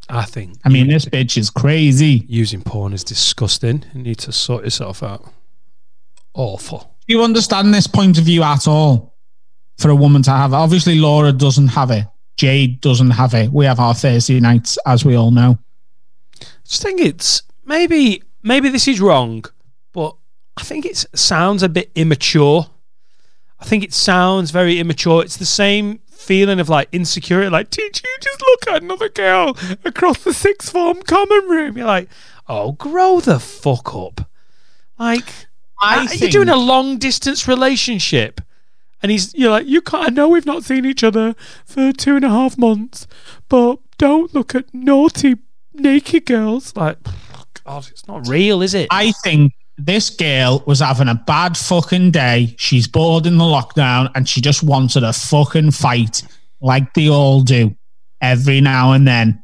I 0.08 0.24
think. 0.24 0.58
I 0.64 0.68
mean, 0.68 0.88
this 0.88 1.04
bitch 1.04 1.36
is 1.38 1.50
crazy. 1.50 2.24
using 2.28 2.62
porn 2.62 2.92
is 2.92 3.04
disgusting. 3.04 3.84
You 3.94 4.02
need 4.02 4.18
to 4.18 4.32
sort 4.32 4.64
yourself 4.64 5.02
out. 5.02 5.24
Awful. 6.34 6.94
Do 7.06 7.14
you 7.14 7.22
understand 7.22 7.72
this 7.72 7.86
point 7.86 8.18
of 8.18 8.24
view 8.24 8.42
at 8.42 8.66
all 8.66 9.14
for 9.78 9.90
a 9.90 9.94
woman 9.94 10.22
to 10.22 10.30
have? 10.30 10.52
it? 10.52 10.56
Obviously, 10.56 10.98
Laura 10.98 11.32
doesn't 11.32 11.68
have 11.68 11.90
it. 11.90 12.06
Jade 12.36 12.80
doesn't 12.80 13.10
have 13.10 13.34
it. 13.34 13.50
We 13.52 13.64
have 13.66 13.78
our 13.78 13.94
Thursday 13.94 14.40
nights, 14.40 14.78
as 14.86 15.04
we 15.04 15.14
all 15.14 15.30
know. 15.30 15.58
I 16.40 16.46
just 16.66 16.82
think 16.82 17.00
it's 17.00 17.42
maybe 17.64 18.22
maybe 18.42 18.68
this 18.68 18.88
is 18.88 19.00
wrong, 19.00 19.44
but 19.92 20.16
I 20.56 20.62
think 20.62 20.84
it 20.86 21.04
sounds 21.14 21.62
a 21.62 21.68
bit 21.68 21.90
immature. 21.94 22.66
I 23.64 23.66
think 23.66 23.82
it 23.82 23.94
sounds 23.94 24.50
very 24.50 24.78
immature. 24.78 25.22
It's 25.22 25.38
the 25.38 25.46
same 25.46 26.00
feeling 26.10 26.60
of 26.60 26.68
like 26.68 26.86
insecurity, 26.92 27.48
like 27.48 27.70
did 27.70 27.98
you 28.02 28.16
just 28.20 28.42
look 28.42 28.68
at 28.68 28.82
another 28.82 29.08
girl 29.08 29.56
across 29.86 30.22
the 30.22 30.34
sixth 30.34 30.70
form 30.70 31.02
common 31.02 31.48
room? 31.48 31.78
You're 31.78 31.86
like, 31.86 32.10
oh, 32.46 32.72
grow 32.72 33.20
the 33.20 33.40
fuck 33.40 33.94
up. 33.94 34.28
Like, 34.98 35.46
I 35.80 36.06
you're 36.12 36.28
doing 36.28 36.50
a 36.50 36.56
long 36.56 36.98
distance 36.98 37.48
relationship. 37.48 38.42
And 39.02 39.10
he's, 39.10 39.34
you're 39.34 39.50
like, 39.50 39.66
you 39.66 39.80
can't. 39.80 40.08
I 40.08 40.10
know 40.10 40.28
we've 40.28 40.44
not 40.44 40.62
seen 40.62 40.84
each 40.84 41.02
other 41.02 41.34
for 41.64 41.90
two 41.90 42.16
and 42.16 42.24
a 42.24 42.28
half 42.28 42.58
months, 42.58 43.06
but 43.48 43.78
don't 43.96 44.34
look 44.34 44.54
at 44.54 44.74
naughty 44.74 45.36
naked 45.72 46.26
girls. 46.26 46.76
Like, 46.76 46.98
God, 47.64 47.88
it's 47.90 48.06
not 48.06 48.28
real, 48.28 48.60
is 48.60 48.74
it? 48.74 48.88
I 48.90 49.12
think 49.12 49.54
this 49.76 50.10
girl 50.10 50.62
was 50.66 50.80
having 50.80 51.08
a 51.08 51.14
bad 51.14 51.56
fucking 51.56 52.12
day. 52.12 52.54
She's 52.58 52.86
bored 52.86 53.26
in 53.26 53.38
the 53.38 53.44
lockdown 53.44 54.10
and 54.14 54.28
she 54.28 54.40
just 54.40 54.62
wanted 54.62 55.02
a 55.02 55.12
fucking 55.12 55.72
fight 55.72 56.22
like 56.60 56.94
they 56.94 57.08
all 57.08 57.40
do 57.40 57.76
every 58.20 58.60
now 58.60 58.92
and 58.92 59.06
then. 59.06 59.42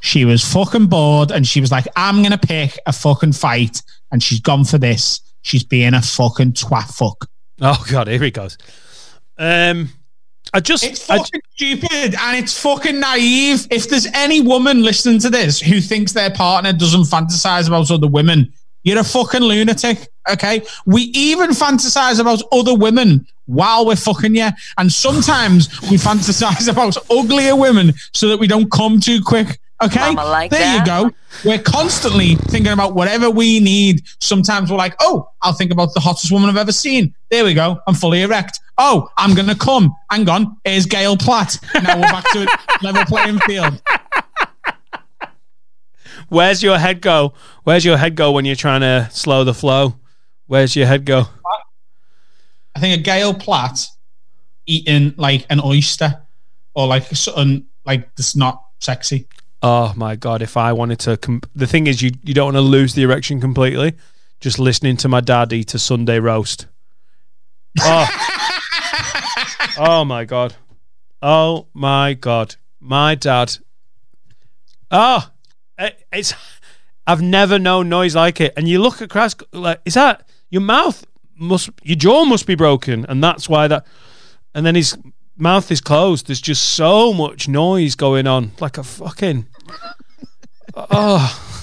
She 0.00 0.24
was 0.24 0.42
fucking 0.44 0.86
bored 0.86 1.30
and 1.30 1.46
she 1.46 1.60
was 1.60 1.70
like, 1.70 1.86
I'm 1.96 2.18
going 2.22 2.30
to 2.30 2.38
pick 2.38 2.78
a 2.86 2.92
fucking 2.92 3.32
fight. 3.32 3.82
And 4.12 4.22
she's 4.22 4.40
gone 4.40 4.64
for 4.64 4.78
this. 4.78 5.20
She's 5.42 5.62
being 5.62 5.94
a 5.94 6.02
fucking 6.02 6.52
twat 6.52 6.94
fuck. 6.96 7.28
Oh, 7.60 7.84
God, 7.90 8.08
here 8.08 8.22
he 8.22 8.30
goes. 8.30 8.56
Um, 9.38 9.90
I 10.54 10.60
just. 10.60 10.84
It's 10.84 11.04
fucking 11.04 11.24
I, 11.44 11.54
stupid 11.54 12.14
and 12.14 12.36
it's 12.38 12.60
fucking 12.60 12.98
naive. 12.98 13.66
If 13.70 13.88
there's 13.88 14.06
any 14.14 14.40
woman 14.40 14.82
listening 14.82 15.18
to 15.20 15.30
this 15.30 15.60
who 15.60 15.80
thinks 15.80 16.12
their 16.12 16.30
partner 16.30 16.72
doesn't 16.72 17.02
fantasize 17.02 17.68
about 17.68 17.90
other 17.90 18.08
women, 18.08 18.52
you're 18.82 18.98
a 18.98 19.04
fucking 19.04 19.42
lunatic. 19.42 20.08
Okay. 20.28 20.62
We 20.86 21.02
even 21.14 21.50
fantasize 21.50 22.20
about 22.20 22.42
other 22.52 22.74
women 22.74 23.26
while 23.46 23.86
we're 23.86 23.96
fucking 23.96 24.34
you. 24.34 24.48
And 24.78 24.92
sometimes 24.92 25.68
we 25.82 25.96
fantasize 25.96 26.70
about 26.70 26.96
uglier 27.10 27.56
women 27.56 27.92
so 28.12 28.28
that 28.28 28.38
we 28.38 28.46
don't 28.46 28.70
come 28.70 29.00
too 29.00 29.22
quick. 29.22 29.58
Okay. 29.82 30.14
Like 30.14 30.50
there 30.50 30.60
that. 30.60 30.86
you 30.86 31.10
go. 31.10 31.10
We're 31.44 31.62
constantly 31.62 32.34
thinking 32.34 32.72
about 32.72 32.94
whatever 32.94 33.30
we 33.30 33.60
need. 33.60 34.02
Sometimes 34.20 34.70
we're 34.70 34.76
like, 34.76 34.94
oh, 35.00 35.30
I'll 35.40 35.54
think 35.54 35.70
about 35.70 35.94
the 35.94 36.00
hottest 36.00 36.30
woman 36.30 36.50
I've 36.50 36.56
ever 36.58 36.72
seen. 36.72 37.14
There 37.30 37.44
we 37.44 37.54
go. 37.54 37.80
I'm 37.86 37.94
fully 37.94 38.22
erect. 38.22 38.60
Oh, 38.76 39.08
I'm 39.16 39.34
going 39.34 39.48
to 39.48 39.54
come. 39.54 39.94
Hang 40.10 40.28
on. 40.28 40.56
Here's 40.64 40.86
Gail 40.86 41.16
Platt. 41.16 41.56
Now 41.82 41.96
we're 41.96 42.02
back 42.02 42.24
to 42.32 42.46
level 42.82 43.04
playing 43.04 43.38
field. 43.40 43.80
Where's 46.28 46.62
your 46.62 46.78
head 46.78 47.00
go? 47.00 47.34
Where's 47.64 47.84
your 47.84 47.96
head 47.96 48.14
go 48.14 48.32
when 48.32 48.44
you're 48.44 48.56
trying 48.56 48.80
to 48.82 49.08
slow 49.10 49.44
the 49.44 49.54
flow? 49.54 49.96
Where's 50.46 50.76
your 50.76 50.86
head 50.86 51.04
go? 51.04 51.24
I 52.74 52.80
think 52.80 53.00
a 53.00 53.02
Gail 53.02 53.34
Platt 53.34 53.86
eating 54.66 55.14
like 55.16 55.46
an 55.50 55.60
oyster 55.60 56.22
or 56.74 56.86
like 56.86 57.04
something 57.06 57.66
like 57.84 58.14
that's 58.14 58.36
not 58.36 58.62
sexy. 58.78 59.26
Oh 59.62 59.92
my 59.96 60.16
god! 60.16 60.40
If 60.40 60.56
I 60.56 60.72
wanted 60.72 61.00
to, 61.00 61.16
com- 61.16 61.42
the 61.54 61.66
thing 61.66 61.86
is, 61.86 62.00
you 62.00 62.12
you 62.22 62.32
don't 62.32 62.46
want 62.46 62.56
to 62.56 62.62
lose 62.62 62.94
the 62.94 63.02
erection 63.02 63.40
completely. 63.40 63.94
Just 64.40 64.58
listening 64.58 64.96
to 64.98 65.08
my 65.08 65.20
dad 65.20 65.52
eat 65.52 65.74
a 65.74 65.78
Sunday 65.78 66.18
roast. 66.18 66.66
Oh, 67.80 68.08
oh 69.78 70.04
my 70.04 70.24
god! 70.24 70.54
Oh 71.20 71.66
my 71.74 72.14
god! 72.14 72.56
My 72.80 73.14
dad. 73.14 73.58
Oh, 74.90 75.28
Uh, 75.80 75.90
it's. 76.12 76.34
I've 77.06 77.22
never 77.22 77.58
known 77.58 77.88
noise 77.88 78.14
like 78.14 78.40
it. 78.40 78.52
And 78.56 78.68
you 78.68 78.78
look 78.78 79.00
across, 79.00 79.34
like, 79.52 79.80
is 79.84 79.94
that 79.94 80.28
your 80.50 80.62
mouth? 80.62 81.04
Must 81.36 81.70
your 81.82 81.96
jaw 81.96 82.24
must 82.24 82.46
be 82.46 82.54
broken, 82.54 83.06
and 83.08 83.24
that's 83.24 83.48
why 83.48 83.66
that. 83.66 83.86
And 84.54 84.66
then 84.66 84.74
his 84.74 84.96
mouth 85.36 85.70
is 85.70 85.80
closed. 85.80 86.26
There's 86.26 86.40
just 86.40 86.74
so 86.74 87.12
much 87.14 87.48
noise 87.48 87.94
going 87.94 88.26
on, 88.26 88.52
like 88.60 88.76
a 88.76 88.84
fucking 88.84 89.46
oh, 90.76 91.62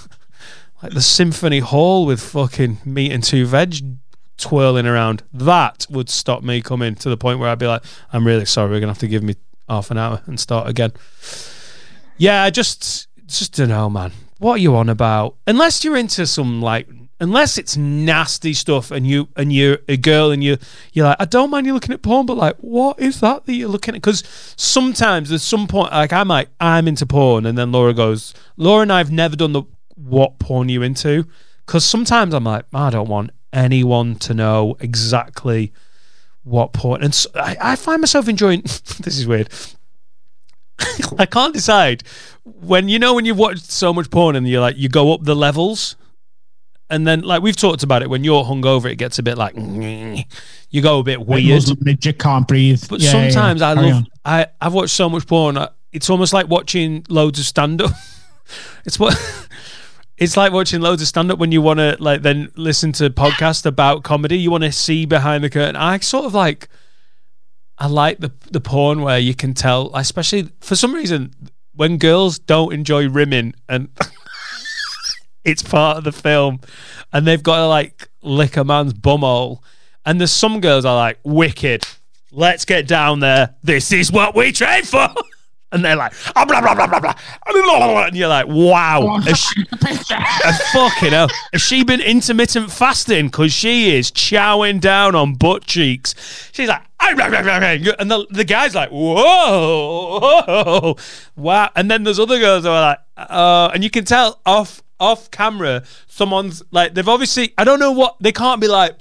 like 0.82 0.94
the 0.94 1.02
symphony 1.02 1.60
hall 1.60 2.06
with 2.06 2.20
fucking 2.20 2.80
meat 2.84 3.12
and 3.12 3.24
two 3.24 3.46
veg 3.46 3.76
twirling 4.38 4.88
around. 4.88 5.24
That 5.32 5.86
would 5.90 6.10
stop 6.10 6.44
me 6.44 6.62
coming 6.62 6.96
to 6.96 7.10
the 7.10 7.18
point 7.18 7.40
where 7.40 7.50
I'd 7.50 7.60
be 7.60 7.68
like, 7.68 7.84
I'm 8.12 8.26
really 8.26 8.46
sorry, 8.46 8.72
we're 8.72 8.80
gonna 8.80 8.94
have 8.94 9.00
to 9.00 9.08
give 9.08 9.24
me 9.24 9.36
half 9.70 9.92
an 9.92 9.98
hour 9.98 10.22
and 10.26 10.40
start 10.40 10.68
again. 10.68 10.94
Yeah, 12.18 12.44
I 12.44 12.50
just 12.50 13.07
just 13.28 13.56
don't 13.56 13.70
know, 13.70 13.90
man. 13.90 14.12
What 14.40 14.54
are 14.54 14.58
you 14.58 14.76
on 14.76 14.90
about? 14.90 15.36
Unless 15.46 15.84
you're 15.84 15.98
into 15.98 16.26
some 16.28 16.62
like 16.62 16.88
unless 17.20 17.58
it's 17.58 17.76
nasty 17.76 18.54
stuff 18.54 18.92
and 18.92 19.08
you 19.08 19.28
and 19.36 19.52
you're 19.52 19.80
a 19.88 19.98
girl 19.98 20.32
and 20.32 20.44
you 20.44 20.58
you're 20.94 21.06
like 21.06 21.18
I 21.20 21.26
don't 21.26 21.50
mind 21.50 21.66
you 21.66 21.74
looking 21.74 21.94
at 21.94 22.02
porn 22.02 22.26
but 22.26 22.38
like 22.38 22.58
what 22.58 23.00
is 23.00 23.20
that 23.22 23.46
that 23.46 23.54
you're 23.54 23.70
looking 23.70 23.96
at 23.96 24.02
because 24.02 24.24
sometimes 24.56 25.30
there's 25.30 25.44
some 25.44 25.68
point 25.68 25.92
like 25.92 26.14
I'm 26.14 26.28
like 26.28 26.50
I'm 26.60 26.88
into 26.88 27.06
porn 27.06 27.46
and 27.46 27.58
then 27.58 27.72
Laura 27.72 27.94
goes 27.94 28.34
Laura 28.56 28.84
and 28.84 28.94
I've 28.94 29.12
never 29.12 29.36
done 29.36 29.54
the 29.54 29.64
what 29.96 30.38
porn 30.38 30.70
you 30.70 30.84
into 30.84 31.26
because 31.66 31.84
sometimes 31.84 32.34
I'm 32.34 32.44
like 32.44 32.66
I 32.74 32.92
don't 32.92 33.10
want 33.10 33.32
anyone 33.52 34.16
to 34.16 34.34
know 34.34 34.78
exactly 34.80 35.74
what 36.44 36.72
porn 36.72 37.04
and 37.04 37.16
so 37.16 37.30
I, 37.34 37.58
I 37.60 37.76
find 37.76 38.02
myself 38.02 38.28
enjoying 38.28 38.62
this 39.00 39.18
is 39.18 39.26
weird 39.26 39.50
I 41.18 41.26
can't 41.26 41.54
decide 41.54 42.04
when 42.44 42.88
you 42.90 43.00
know 43.00 43.14
when 43.14 43.26
you've 43.26 43.38
watched 43.38 43.72
so 43.72 43.94
much 43.94 44.10
porn 44.10 44.36
and 44.36 44.48
you're 44.48 44.62
like 44.62 44.78
you 44.78 44.90
go 44.90 45.14
up 45.14 45.24
the 45.24 45.36
levels 45.36 45.96
and 46.90 47.06
then 47.06 47.22
like 47.22 47.42
we've 47.42 47.56
talked 47.56 47.84
about 47.84 48.02
it 48.04 48.10
when 48.10 48.24
you're 48.24 48.44
hungover 48.44 48.90
it 48.90 48.96
gets 48.96 49.20
a 49.20 49.24
bit 49.24 49.38
like 49.38 49.56
you 50.70 50.82
go 50.82 51.00
a 51.00 51.04
bit 51.04 51.26
weird 51.26 51.46
You 51.68 52.14
can't 52.14 52.48
breathe. 52.48 52.84
but 52.90 53.00
Yeah, 53.00 53.12
yeah, 53.14 53.30
sometimes 53.32 53.62
yeah. 53.62 53.70
i 53.70 53.74
Carry 53.76 53.88
love 53.88 53.96
on. 53.96 54.08
i 54.26 54.48
i've 54.62 54.74
watched 54.74 54.94
so 54.96 55.10
much 55.10 55.28
porn 55.28 55.58
it's 55.92 56.10
almost 56.10 56.32
like 56.34 56.48
watching 56.48 57.06
loads 57.10 57.40
of 57.40 57.46
stand-up 57.46 57.92
it's 58.86 58.98
what 59.00 59.16
it's 60.18 60.38
like 60.38 60.52
watching 60.54 60.80
loads 60.80 61.02
of 61.02 61.08
stand-up 61.08 61.38
when 61.40 61.52
you 61.52 61.62
want 61.62 61.80
to 61.80 61.98
like 62.00 62.22
then 62.22 62.50
listen 62.56 62.92
to 62.94 63.10
podcasts 63.10 63.66
about 63.66 64.04
comedy 64.04 64.38
you 64.38 64.52
want 64.52 64.64
to 64.64 64.72
see 64.72 65.06
behind 65.06 65.44
the 65.44 65.50
curtain 65.50 65.76
i 65.76 65.98
sort 66.00 66.26
of 66.26 66.34
like 66.34 66.70
I 67.80 67.88
like 67.88 68.20
the 68.20 68.32
the 68.50 68.62
porn 68.62 69.02
where 69.02 69.20
you 69.20 69.36
can 69.36 69.54
tell, 69.54 69.92
especially 69.96 70.50
for 70.62 70.76
some 70.76 70.94
reason, 70.94 71.34
when 71.76 71.98
girls 71.98 72.40
don't 72.40 72.74
enjoy 72.74 73.08
rimming 73.08 73.54
and 73.70 73.90
it's 75.46 75.62
part 75.62 75.98
of 75.98 76.04
the 76.04 76.12
film, 76.12 76.60
and 77.14 77.28
they've 77.28 77.44
got 77.44 77.58
to 77.58 77.68
like 77.68 78.10
lick 78.22 78.58
a 78.58 78.64
man's 78.64 78.94
bumhole, 78.94 79.60
and 80.06 80.20
there's 80.20 80.32
some 80.32 80.60
girls 80.60 80.86
are 80.86 80.96
like 80.96 81.20
wicked. 81.24 81.86
Let's 82.32 82.66
get 82.66 82.88
down 82.88 83.20
there. 83.20 83.56
This 83.64 83.92
is 83.92 84.12
what 84.12 84.36
we 84.36 84.52
train 84.52 84.84
for. 84.84 85.08
and 85.72 85.84
they're 85.84 85.96
like, 85.96 86.14
oh, 86.36 86.46
blah, 86.46 86.62
blah, 86.62 86.74
blah, 86.74 86.88
blah, 86.88 87.00
blah, 87.00 88.06
and 88.06 88.16
you're 88.16 88.30
like, 88.30 88.48
wow, 88.48 89.02
oh, 89.04 89.20
has 89.20 89.38
she, 89.38 89.66
uh, 89.72 90.58
fucking 90.72 91.12
hell, 91.12 91.28
has 91.52 91.62
she 91.62 91.84
been 91.84 92.00
intermittent 92.00 92.72
fasting? 92.72 93.28
Because 93.28 93.52
she 93.52 93.96
is 93.96 94.12
chowing 94.12 94.80
down 94.80 95.14
on 95.14 95.36
butt 95.36 95.66
cheeks. 95.66 96.16
She's 96.54 96.70
like, 96.70 96.84
and 98.00 98.12
the, 98.12 98.28
the 98.30 98.44
guy's 98.44 98.76
like 98.76 98.90
whoa, 98.90 100.20
whoa 100.20 100.98
wow 101.36 101.70
and 101.76 101.90
then 101.90 102.04
there's 102.04 102.20
other 102.20 102.40
girls 102.40 102.64
who 102.64 102.70
are 102.70 102.82
like 102.82 103.00
uh, 103.18 103.72
and 103.74 103.84
you 103.84 103.90
can 103.90 104.06
tell 104.06 104.40
off 104.46 104.82
off 105.00 105.30
camera 105.32 105.84
someone's 106.08 106.64
like 106.72 106.94
they've 106.94 107.08
obviously 107.08 107.54
I 107.58 107.64
don't 107.64 107.80
know 107.80 107.92
what 107.92 108.16
they 108.20 108.32
can't 108.32 108.60
be 108.60 108.68
like 108.68 108.96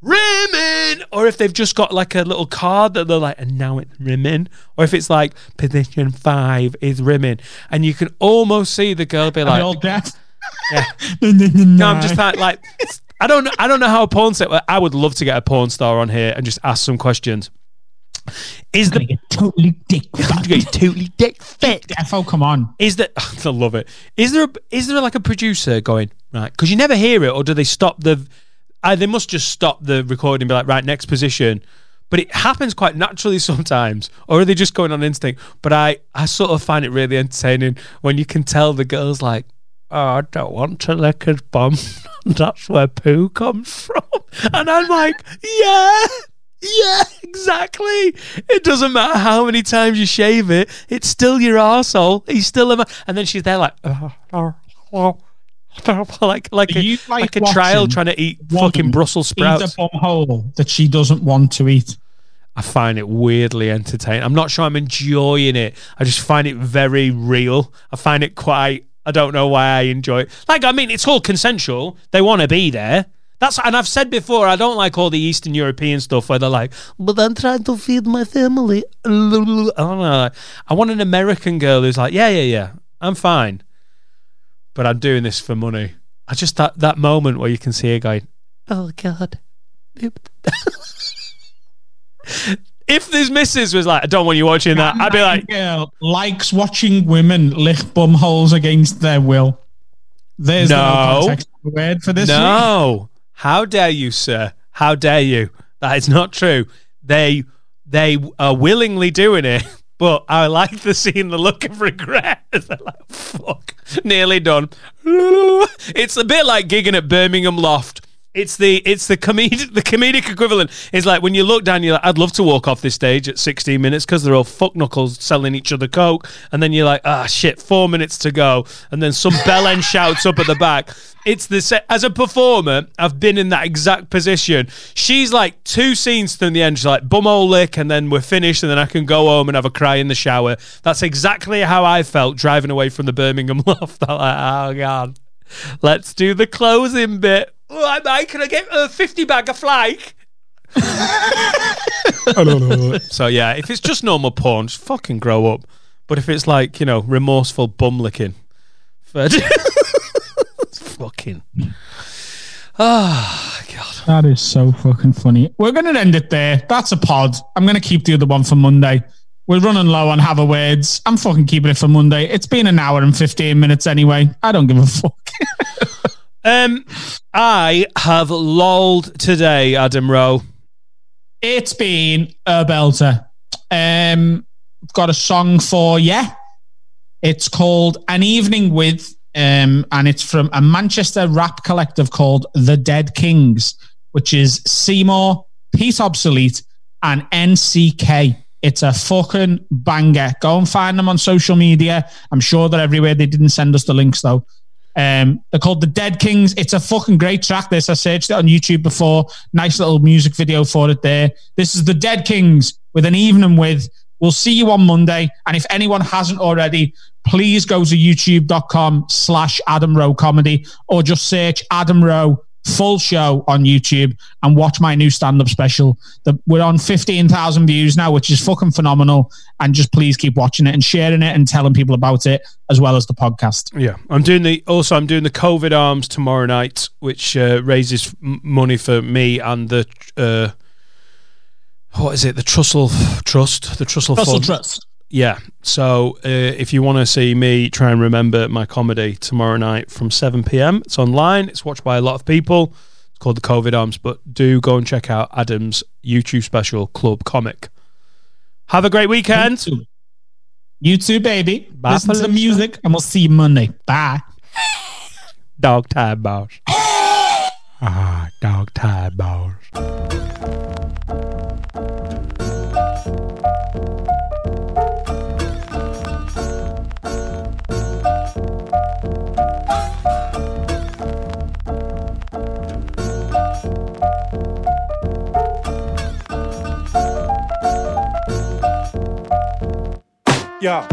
rimming 0.00 1.02
or 1.12 1.26
if 1.26 1.38
they've 1.38 1.52
just 1.52 1.74
got 1.74 1.92
like 1.92 2.14
a 2.14 2.22
little 2.22 2.46
card 2.46 2.94
that 2.94 3.08
they're 3.08 3.18
like 3.18 3.36
and 3.38 3.56
now 3.58 3.78
it's 3.78 3.98
rimming 3.98 4.48
or 4.76 4.84
if 4.84 4.92
it's 4.92 5.08
like 5.08 5.32
position 5.56 6.10
five 6.10 6.76
is 6.80 7.00
rimming 7.00 7.40
and 7.70 7.84
you 7.84 7.94
can 7.94 8.08
almost 8.18 8.74
see 8.74 8.94
the 8.94 9.06
girl 9.06 9.30
be 9.30 9.44
like 9.44 9.58
they 9.58 9.62
all 9.62 9.74
deaf? 9.74 10.12
Yeah. 10.72 10.84
no, 11.22 11.30
no, 11.30 11.46
no, 11.46 11.64
no, 11.64 11.86
I'm 11.86 12.02
just 12.02 12.16
like, 12.16 12.36
like 12.36 12.60
I 13.20 13.26
don't 13.26 13.44
know. 13.44 13.50
I 13.58 13.68
don't 13.68 13.80
know 13.80 13.88
how 13.88 14.02
a 14.02 14.08
porn 14.08 14.34
set. 14.34 14.48
I 14.68 14.78
would 14.78 14.94
love 14.94 15.14
to 15.16 15.24
get 15.24 15.36
a 15.36 15.42
porn 15.42 15.70
star 15.70 15.98
on 15.98 16.08
here 16.08 16.32
and 16.36 16.44
just 16.44 16.58
ask 16.64 16.84
some 16.84 16.98
questions. 16.98 17.50
Is 18.72 18.90
the 18.90 19.18
totally 19.28 19.72
dick 19.88 20.10
totally 20.16 21.10
dick 21.18 21.42
fit? 21.42 21.86
Defo, 21.88 22.26
come 22.26 22.42
on. 22.42 22.74
Is 22.78 22.96
that 22.96 23.12
I 23.46 23.48
love 23.50 23.74
it? 23.74 23.88
Is 24.16 24.32
there 24.32 24.44
a, 24.44 24.52
is 24.70 24.86
there 24.86 25.00
like 25.00 25.14
a 25.14 25.20
producer 25.20 25.80
going 25.80 26.10
right? 26.32 26.50
Because 26.50 26.70
you 26.70 26.76
never 26.76 26.96
hear 26.96 27.22
it, 27.24 27.30
or 27.30 27.44
do 27.44 27.54
they 27.54 27.64
stop 27.64 28.02
the? 28.02 28.26
Uh, 28.82 28.96
they 28.96 29.06
must 29.06 29.30
just 29.30 29.48
stop 29.48 29.82
the 29.82 30.04
recording 30.04 30.42
and 30.42 30.48
be 30.48 30.54
like, 30.54 30.66
right, 30.66 30.84
next 30.84 31.06
position. 31.06 31.62
But 32.10 32.20
it 32.20 32.34
happens 32.34 32.74
quite 32.74 32.96
naturally 32.96 33.38
sometimes, 33.38 34.10
or 34.28 34.40
are 34.40 34.44
they 34.44 34.54
just 34.54 34.74
going 34.74 34.92
on 34.92 35.02
instinct? 35.02 35.40
But 35.62 35.72
I, 35.72 35.98
I 36.14 36.26
sort 36.26 36.50
of 36.50 36.62
find 36.62 36.84
it 36.84 36.90
really 36.90 37.16
entertaining 37.16 37.76
when 38.02 38.18
you 38.18 38.26
can 38.26 38.42
tell 38.42 38.72
the 38.72 38.84
girl's 38.84 39.22
like, 39.22 39.46
oh, 39.94 40.16
I 40.16 40.20
don't 40.22 40.52
want 40.52 40.80
to 40.80 40.94
lick 40.94 41.24
his 41.24 41.40
bum. 41.40 41.76
That's 42.26 42.68
where 42.68 42.88
poo 42.88 43.28
comes 43.30 43.86
from. 43.86 44.02
And 44.52 44.68
I'm 44.68 44.88
like, 44.88 45.22
yeah, 45.42 46.06
yeah, 46.60 47.02
exactly. 47.22 48.14
It 48.48 48.64
doesn't 48.64 48.92
matter 48.92 49.18
how 49.18 49.44
many 49.46 49.62
times 49.62 49.98
you 49.98 50.06
shave 50.06 50.50
it, 50.50 50.68
it's 50.88 51.08
still 51.08 51.40
your 51.40 51.56
arsehole. 51.56 52.28
He's 52.28 52.46
still 52.46 52.72
a 52.72 52.76
man. 52.76 52.86
And 53.06 53.16
then 53.16 53.24
she's 53.24 53.44
there 53.44 53.58
like, 53.58 53.74
oh, 53.84 54.12
oh, 54.32 54.54
oh. 54.92 55.18
like 56.20 56.48
like 56.52 56.76
a, 56.76 56.82
you, 56.82 56.98
like, 57.08 57.34
like, 57.34 57.36
a 57.36 57.52
child 57.52 57.90
trying 57.90 58.06
to 58.06 58.20
eat 58.20 58.38
fucking 58.50 58.90
Brussels 58.90 59.28
sprouts. 59.28 59.76
Eat 59.78 59.88
a 59.92 59.98
hole 59.98 60.52
that 60.56 60.68
she 60.68 60.88
doesn't 60.88 61.22
want 61.22 61.52
to 61.52 61.68
eat. 61.68 61.96
I 62.56 62.62
find 62.62 62.98
it 62.98 63.08
weirdly 63.08 63.70
entertaining. 63.70 64.22
I'm 64.22 64.34
not 64.34 64.50
sure 64.50 64.64
I'm 64.64 64.76
enjoying 64.76 65.56
it. 65.56 65.76
I 65.98 66.04
just 66.04 66.20
find 66.20 66.46
it 66.46 66.56
very 66.56 67.10
real. 67.10 67.72
I 67.90 67.96
find 67.96 68.22
it 68.22 68.36
quite. 68.36 68.86
I 69.06 69.10
don't 69.10 69.32
know 69.32 69.48
why 69.48 69.66
I 69.66 69.82
enjoy 69.82 70.22
it. 70.22 70.44
Like, 70.48 70.64
I 70.64 70.72
mean, 70.72 70.90
it's 70.90 71.06
all 71.06 71.20
consensual. 71.20 71.96
They 72.10 72.20
want 72.20 72.42
to 72.42 72.48
be 72.48 72.70
there. 72.70 73.06
That's 73.40 73.58
and 73.58 73.76
I've 73.76 73.88
said 73.88 74.10
before 74.10 74.46
I 74.46 74.56
don't 74.56 74.76
like 74.76 74.96
all 74.96 75.10
the 75.10 75.18
Eastern 75.18 75.54
European 75.54 76.00
stuff 76.00 76.28
where 76.28 76.38
they're 76.38 76.48
like, 76.48 76.72
but 76.98 77.18
I'm 77.18 77.34
trying 77.34 77.64
to 77.64 77.76
feed 77.76 78.06
my 78.06 78.24
family. 78.24 78.84
I 79.04 79.08
don't 79.08 79.74
know. 79.76 80.30
I 80.66 80.74
want 80.74 80.92
an 80.92 81.00
American 81.00 81.58
girl 81.58 81.82
who's 81.82 81.98
like, 81.98 82.14
yeah, 82.14 82.28
yeah, 82.28 82.42
yeah, 82.42 82.72
I'm 83.00 83.14
fine, 83.14 83.62
but 84.72 84.86
I'm 84.86 84.98
doing 84.98 85.24
this 85.24 85.40
for 85.40 85.54
money. 85.54 85.94
I 86.26 86.34
just 86.34 86.56
that 86.56 86.78
that 86.78 86.96
moment 86.96 87.38
where 87.38 87.50
you 87.50 87.58
can 87.58 87.72
see 87.72 87.92
her 87.92 87.98
going, 87.98 88.28
oh 88.68 88.92
god. 88.96 89.40
if 92.86 93.10
this 93.10 93.30
missus 93.30 93.74
was 93.74 93.86
like, 93.86 94.02
I 94.02 94.06
don't 94.06 94.26
want 94.26 94.36
you 94.38 94.46
watching 94.46 94.76
that, 94.76 94.96
I'd 95.00 95.12
be 95.12 95.20
like, 95.22 95.46
girl 95.46 95.92
likes 96.00 96.52
watching 96.52 97.06
women 97.06 97.50
lick 97.50 97.94
bum 97.94 98.14
holes 98.14 98.52
against 98.52 99.00
their 99.00 99.20
will. 99.20 99.60
There's 100.38 100.68
No. 100.70 101.34
the 101.62 101.70
word 101.70 102.02
for 102.02 102.12
this. 102.12 102.28
week. 102.28 102.36
No. 102.38 103.08
How 103.32 103.64
dare 103.64 103.90
you, 103.90 104.10
sir? 104.10 104.52
How 104.72 104.94
dare 104.94 105.20
you? 105.20 105.50
That 105.80 105.96
is 105.96 106.08
not 106.08 106.32
true. 106.32 106.66
They 107.02 107.44
they 107.86 108.18
are 108.38 108.56
willingly 108.56 109.10
doing 109.10 109.44
it, 109.44 109.62
but 109.98 110.24
I 110.28 110.46
like 110.48 110.80
the 110.80 110.94
scene, 110.94 111.28
the 111.28 111.38
look 111.38 111.64
of 111.64 111.80
regret 111.80 112.42
they're 112.50 112.78
like, 112.80 113.08
fuck, 113.08 113.74
nearly 114.04 114.40
done. 114.40 114.70
It's 115.94 116.16
a 116.16 116.24
bit 116.24 116.46
like 116.46 116.66
gigging 116.66 116.94
at 116.94 117.08
Birmingham 117.08 117.56
Loft. 117.58 118.06
It's 118.34 118.56
the 118.56 118.78
it's 118.78 119.06
the 119.06 119.16
comedic 119.16 119.72
the 119.74 119.82
comedic 119.82 120.28
equivalent. 120.30 120.70
is 120.92 121.06
like 121.06 121.22
when 121.22 121.34
you 121.34 121.44
look 121.44 121.62
down, 121.62 121.84
you're 121.84 121.94
like, 121.94 122.04
I'd 122.04 122.18
love 122.18 122.32
to 122.32 122.42
walk 122.42 122.66
off 122.66 122.80
this 122.80 122.94
stage 122.96 123.28
at 123.28 123.38
16 123.38 123.80
minutes 123.80 124.04
because 124.04 124.24
they're 124.24 124.34
all 124.34 124.42
fuck 124.42 124.74
knuckles 124.74 125.22
selling 125.22 125.54
each 125.54 125.72
other 125.72 125.86
coke, 125.86 126.28
and 126.50 126.60
then 126.60 126.72
you're 126.72 126.84
like, 126.84 127.00
ah 127.04 127.26
shit, 127.26 127.62
four 127.62 127.88
minutes 127.88 128.18
to 128.18 128.32
go, 128.32 128.66
and 128.90 129.00
then 129.00 129.12
some 129.12 129.32
bellend 129.44 129.84
shouts 129.84 130.26
up 130.26 130.40
at 130.40 130.48
the 130.48 130.56
back. 130.56 130.90
It's 131.24 131.46
the 131.46 131.62
se- 131.62 131.84
as 131.88 132.02
a 132.02 132.10
performer, 132.10 132.88
I've 132.98 133.18
been 133.18 133.38
in 133.38 133.48
that 133.50 133.64
exact 133.64 134.10
position. 134.10 134.66
She's 134.94 135.32
like 135.32 135.62
two 135.64 135.94
scenes 135.94 136.34
from 136.36 136.52
the 136.52 136.62
end. 136.62 136.78
She's 136.78 136.86
like 136.86 137.08
bumhole 137.08 137.48
lick, 137.48 137.76
and 137.76 137.88
then 137.88 138.10
we're 138.10 138.20
finished, 138.20 138.64
and 138.64 138.70
then 138.70 138.80
I 138.80 138.86
can 138.86 139.06
go 139.06 139.26
home 139.26 139.48
and 139.48 139.54
have 139.54 139.64
a 139.64 139.70
cry 139.70 139.96
in 139.96 140.08
the 140.08 140.14
shower. 140.16 140.56
That's 140.82 141.02
exactly 141.02 141.60
how 141.60 141.84
I 141.84 142.02
felt 142.02 142.36
driving 142.36 142.72
away 142.72 142.88
from 142.88 143.06
the 143.06 143.12
Birmingham 143.12 143.62
loft. 143.66 144.02
I'm 144.08 144.18
like, 144.18 144.74
oh 144.74 144.76
god, 144.76 145.18
let's 145.82 146.12
do 146.12 146.34
the 146.34 146.48
closing 146.48 147.20
bit. 147.20 147.53
All 147.74 147.82
right, 147.82 148.04
mate, 148.04 148.28
can 148.28 148.40
I 148.40 148.46
get 148.46 148.68
a 148.70 148.88
50 148.88 149.24
bag 149.24 149.48
of 149.48 149.58
flake? 149.58 150.14
so 153.10 153.26
yeah, 153.26 153.54
if 153.54 153.68
it's 153.68 153.80
just 153.80 154.04
normal 154.04 154.30
porn, 154.30 154.68
just 154.68 154.80
fucking 154.80 155.18
grow 155.18 155.46
up. 155.46 155.66
But 156.06 156.18
if 156.18 156.28
it's 156.28 156.46
like 156.46 156.78
you 156.78 156.86
know 156.86 157.00
remorseful 157.00 157.66
bum 157.66 157.98
licking, 157.98 158.36
fucking. 160.72 161.42
Ah, 162.78 163.64
God. 163.74 163.96
That 164.06 164.24
is 164.24 164.40
so 164.40 164.70
fucking 164.70 165.14
funny. 165.14 165.52
We're 165.58 165.72
going 165.72 165.92
to 165.92 165.98
end 165.98 166.14
it 166.14 166.30
there. 166.30 166.62
That's 166.68 166.92
a 166.92 166.96
pod. 166.96 167.34
I'm 167.56 167.64
going 167.64 167.74
to 167.74 167.80
keep 167.80 168.04
the 168.04 168.14
other 168.14 168.26
one 168.26 168.44
for 168.44 168.54
Monday. 168.54 169.02
We're 169.48 169.60
running 169.60 169.88
low 169.88 170.10
on 170.10 170.20
have 170.20 170.38
a 170.38 170.44
words. 170.44 171.02
I'm 171.06 171.16
fucking 171.16 171.46
keeping 171.46 171.72
it 171.72 171.76
for 171.76 171.88
Monday. 171.88 172.26
It's 172.26 172.46
been 172.46 172.68
an 172.68 172.78
hour 172.78 173.02
and 173.02 173.16
15 173.16 173.58
minutes 173.58 173.88
anyway. 173.88 174.30
I 174.44 174.52
don't 174.52 174.68
give 174.68 174.78
a 174.78 174.86
fuck. 174.86 175.18
Um, 176.44 176.84
I 177.32 177.86
have 177.96 178.30
lolled 178.30 179.18
today, 179.18 179.76
Adam 179.76 180.10
Rowe. 180.10 180.42
It's 181.40 181.72
been 181.72 182.34
a 182.44 182.64
belter. 182.66 183.26
Um, 183.70 184.46
I've 184.82 184.92
got 184.92 185.08
a 185.08 185.14
song 185.14 185.58
for 185.58 185.98
you. 185.98 186.20
It's 187.22 187.48
called 187.48 188.04
An 188.08 188.22
Evening 188.22 188.74
With, 188.74 189.14
um, 189.34 189.86
and 189.90 190.06
it's 190.06 190.22
from 190.22 190.50
a 190.52 190.60
Manchester 190.60 191.26
rap 191.28 191.64
collective 191.64 192.10
called 192.10 192.46
The 192.52 192.76
Dead 192.76 193.14
Kings, 193.14 193.74
which 194.12 194.34
is 194.34 194.62
Seymour, 194.66 195.46
Pete 195.74 196.00
Obsolete, 196.00 196.62
and 197.02 197.22
NCK. 197.30 198.36
It's 198.60 198.82
a 198.82 198.92
fucking 198.92 199.66
banger. 199.70 200.32
Go 200.40 200.58
and 200.58 200.68
find 200.68 200.98
them 200.98 201.08
on 201.08 201.16
social 201.16 201.56
media. 201.56 202.08
I'm 202.30 202.40
sure 202.40 202.68
they're 202.68 202.80
everywhere. 202.80 203.14
They 203.14 203.26
didn't 203.26 203.50
send 203.50 203.74
us 203.74 203.84
the 203.84 203.94
links 203.94 204.20
though. 204.20 204.46
Um, 204.96 205.42
they're 205.50 205.60
called 205.60 205.80
The 205.80 205.86
Dead 205.86 206.20
Kings. 206.20 206.54
It's 206.56 206.72
a 206.72 206.80
fucking 206.80 207.18
great 207.18 207.42
track. 207.42 207.70
This 207.70 207.88
I 207.88 207.94
searched 207.94 208.30
it 208.30 208.34
on 208.34 208.46
YouTube 208.46 208.82
before. 208.82 209.26
Nice 209.52 209.78
little 209.78 209.98
music 209.98 210.34
video 210.34 210.64
for 210.64 210.90
it 210.90 211.02
there. 211.02 211.30
This 211.56 211.74
is 211.74 211.84
The 211.84 211.94
Dead 211.94 212.24
Kings 212.24 212.78
with 212.92 213.04
an 213.04 213.14
evening 213.14 213.56
with. 213.56 213.88
We'll 214.20 214.32
see 214.32 214.52
you 214.52 214.70
on 214.70 214.86
Monday. 214.86 215.28
And 215.46 215.56
if 215.56 215.66
anyone 215.70 216.00
hasn't 216.00 216.40
already, 216.40 216.94
please 217.26 217.64
go 217.64 217.84
to 217.84 217.94
youtube.com 217.96 219.06
slash 219.10 219.60
Adam 219.66 219.96
Rowe 219.96 220.14
comedy 220.14 220.66
or 220.88 221.02
just 221.02 221.26
search 221.26 221.62
Adam 221.70 222.02
Rowe 222.02 222.42
full 222.64 222.98
show 222.98 223.44
on 223.46 223.64
YouTube 223.64 224.16
and 224.42 224.56
watch 224.56 224.80
my 224.80 224.94
new 224.94 225.10
stand-up 225.10 225.48
special. 225.48 225.98
The, 226.24 226.38
we're 226.46 226.62
on 226.62 226.78
15,000 226.78 227.66
views 227.66 227.96
now, 227.96 228.10
which 228.10 228.30
is 228.30 228.44
fucking 228.44 228.70
phenomenal. 228.72 229.30
And 229.60 229.74
just 229.74 229.92
please 229.92 230.16
keep 230.16 230.34
watching 230.36 230.66
it 230.66 230.74
and 230.74 230.82
sharing 230.82 231.22
it 231.22 231.34
and 231.34 231.46
telling 231.46 231.74
people 231.74 231.94
about 231.94 232.26
it 232.26 232.42
as 232.70 232.80
well 232.80 232.96
as 232.96 233.06
the 233.06 233.14
podcast. 233.14 233.78
Yeah, 233.78 233.96
I'm 234.10 234.22
doing 234.22 234.42
the 234.42 234.62
also 234.66 234.96
I'm 234.96 235.06
doing 235.06 235.22
the 235.22 235.30
COVID 235.30 235.76
arms 235.76 236.08
tomorrow 236.08 236.46
night, 236.46 236.88
which 237.00 237.36
uh, 237.36 237.62
raises 237.62 238.14
m- 238.22 238.40
money 238.42 238.76
for 238.76 239.00
me 239.02 239.38
and 239.38 239.68
the 239.68 239.86
uh, 240.16 240.50
what 242.00 242.14
is 242.14 242.24
it? 242.24 242.34
The 242.36 242.42
Trussell 242.42 242.90
Trust, 243.24 243.78
the 243.78 243.84
Trussell 243.84 244.16
Russell 244.16 244.34
Fund. 244.34 244.44
Trust. 244.44 244.86
Yeah. 245.14 245.38
So 245.62 246.16
uh, 246.24 246.28
if 246.28 246.72
you 246.72 246.82
want 246.82 246.98
to 246.98 247.06
see 247.06 247.36
me 247.36 247.70
try 247.70 247.92
and 247.92 248.00
remember 248.00 248.48
my 248.48 248.66
comedy 248.66 249.14
tomorrow 249.14 249.56
night 249.56 249.88
from 249.88 250.10
7 250.10 250.42
p.m., 250.42 250.82
it's 250.84 250.98
online. 250.98 251.48
It's 251.48 251.64
watched 251.64 251.84
by 251.84 251.98
a 251.98 252.00
lot 252.00 252.16
of 252.16 252.24
people. 252.24 252.74
It's 253.10 253.20
called 253.20 253.36
the 253.36 253.40
COVID 253.40 253.78
Arms, 253.78 253.96
but 253.96 254.18
do 254.34 254.60
go 254.60 254.76
and 254.76 254.84
check 254.84 255.10
out 255.10 255.28
Adam's 255.32 255.84
YouTube 256.04 256.42
special, 256.42 256.88
Club 256.88 257.22
Comic. 257.22 257.68
Have 258.66 258.84
a 258.84 258.90
great 258.90 259.08
weekend. 259.08 259.64
You 260.80 260.96
too, 260.96 261.20
baby. 261.20 261.68
Bye, 261.72 261.92
Listen 261.92 262.14
to 262.14 262.18
the 262.18 262.24
Felicia. 262.24 262.34
music 262.46 262.78
and 262.82 262.92
we'll 262.92 263.00
see 263.00 263.20
you 263.20 263.28
Monday. 263.28 263.70
Bye. 263.86 264.20
Dog 265.60 265.88
time 265.90 266.22
balls. 266.22 266.50
ah, 266.68 268.30
dog 268.40 268.74
time 268.74 269.16
balls. 269.16 270.73
Yeah. 290.64 290.88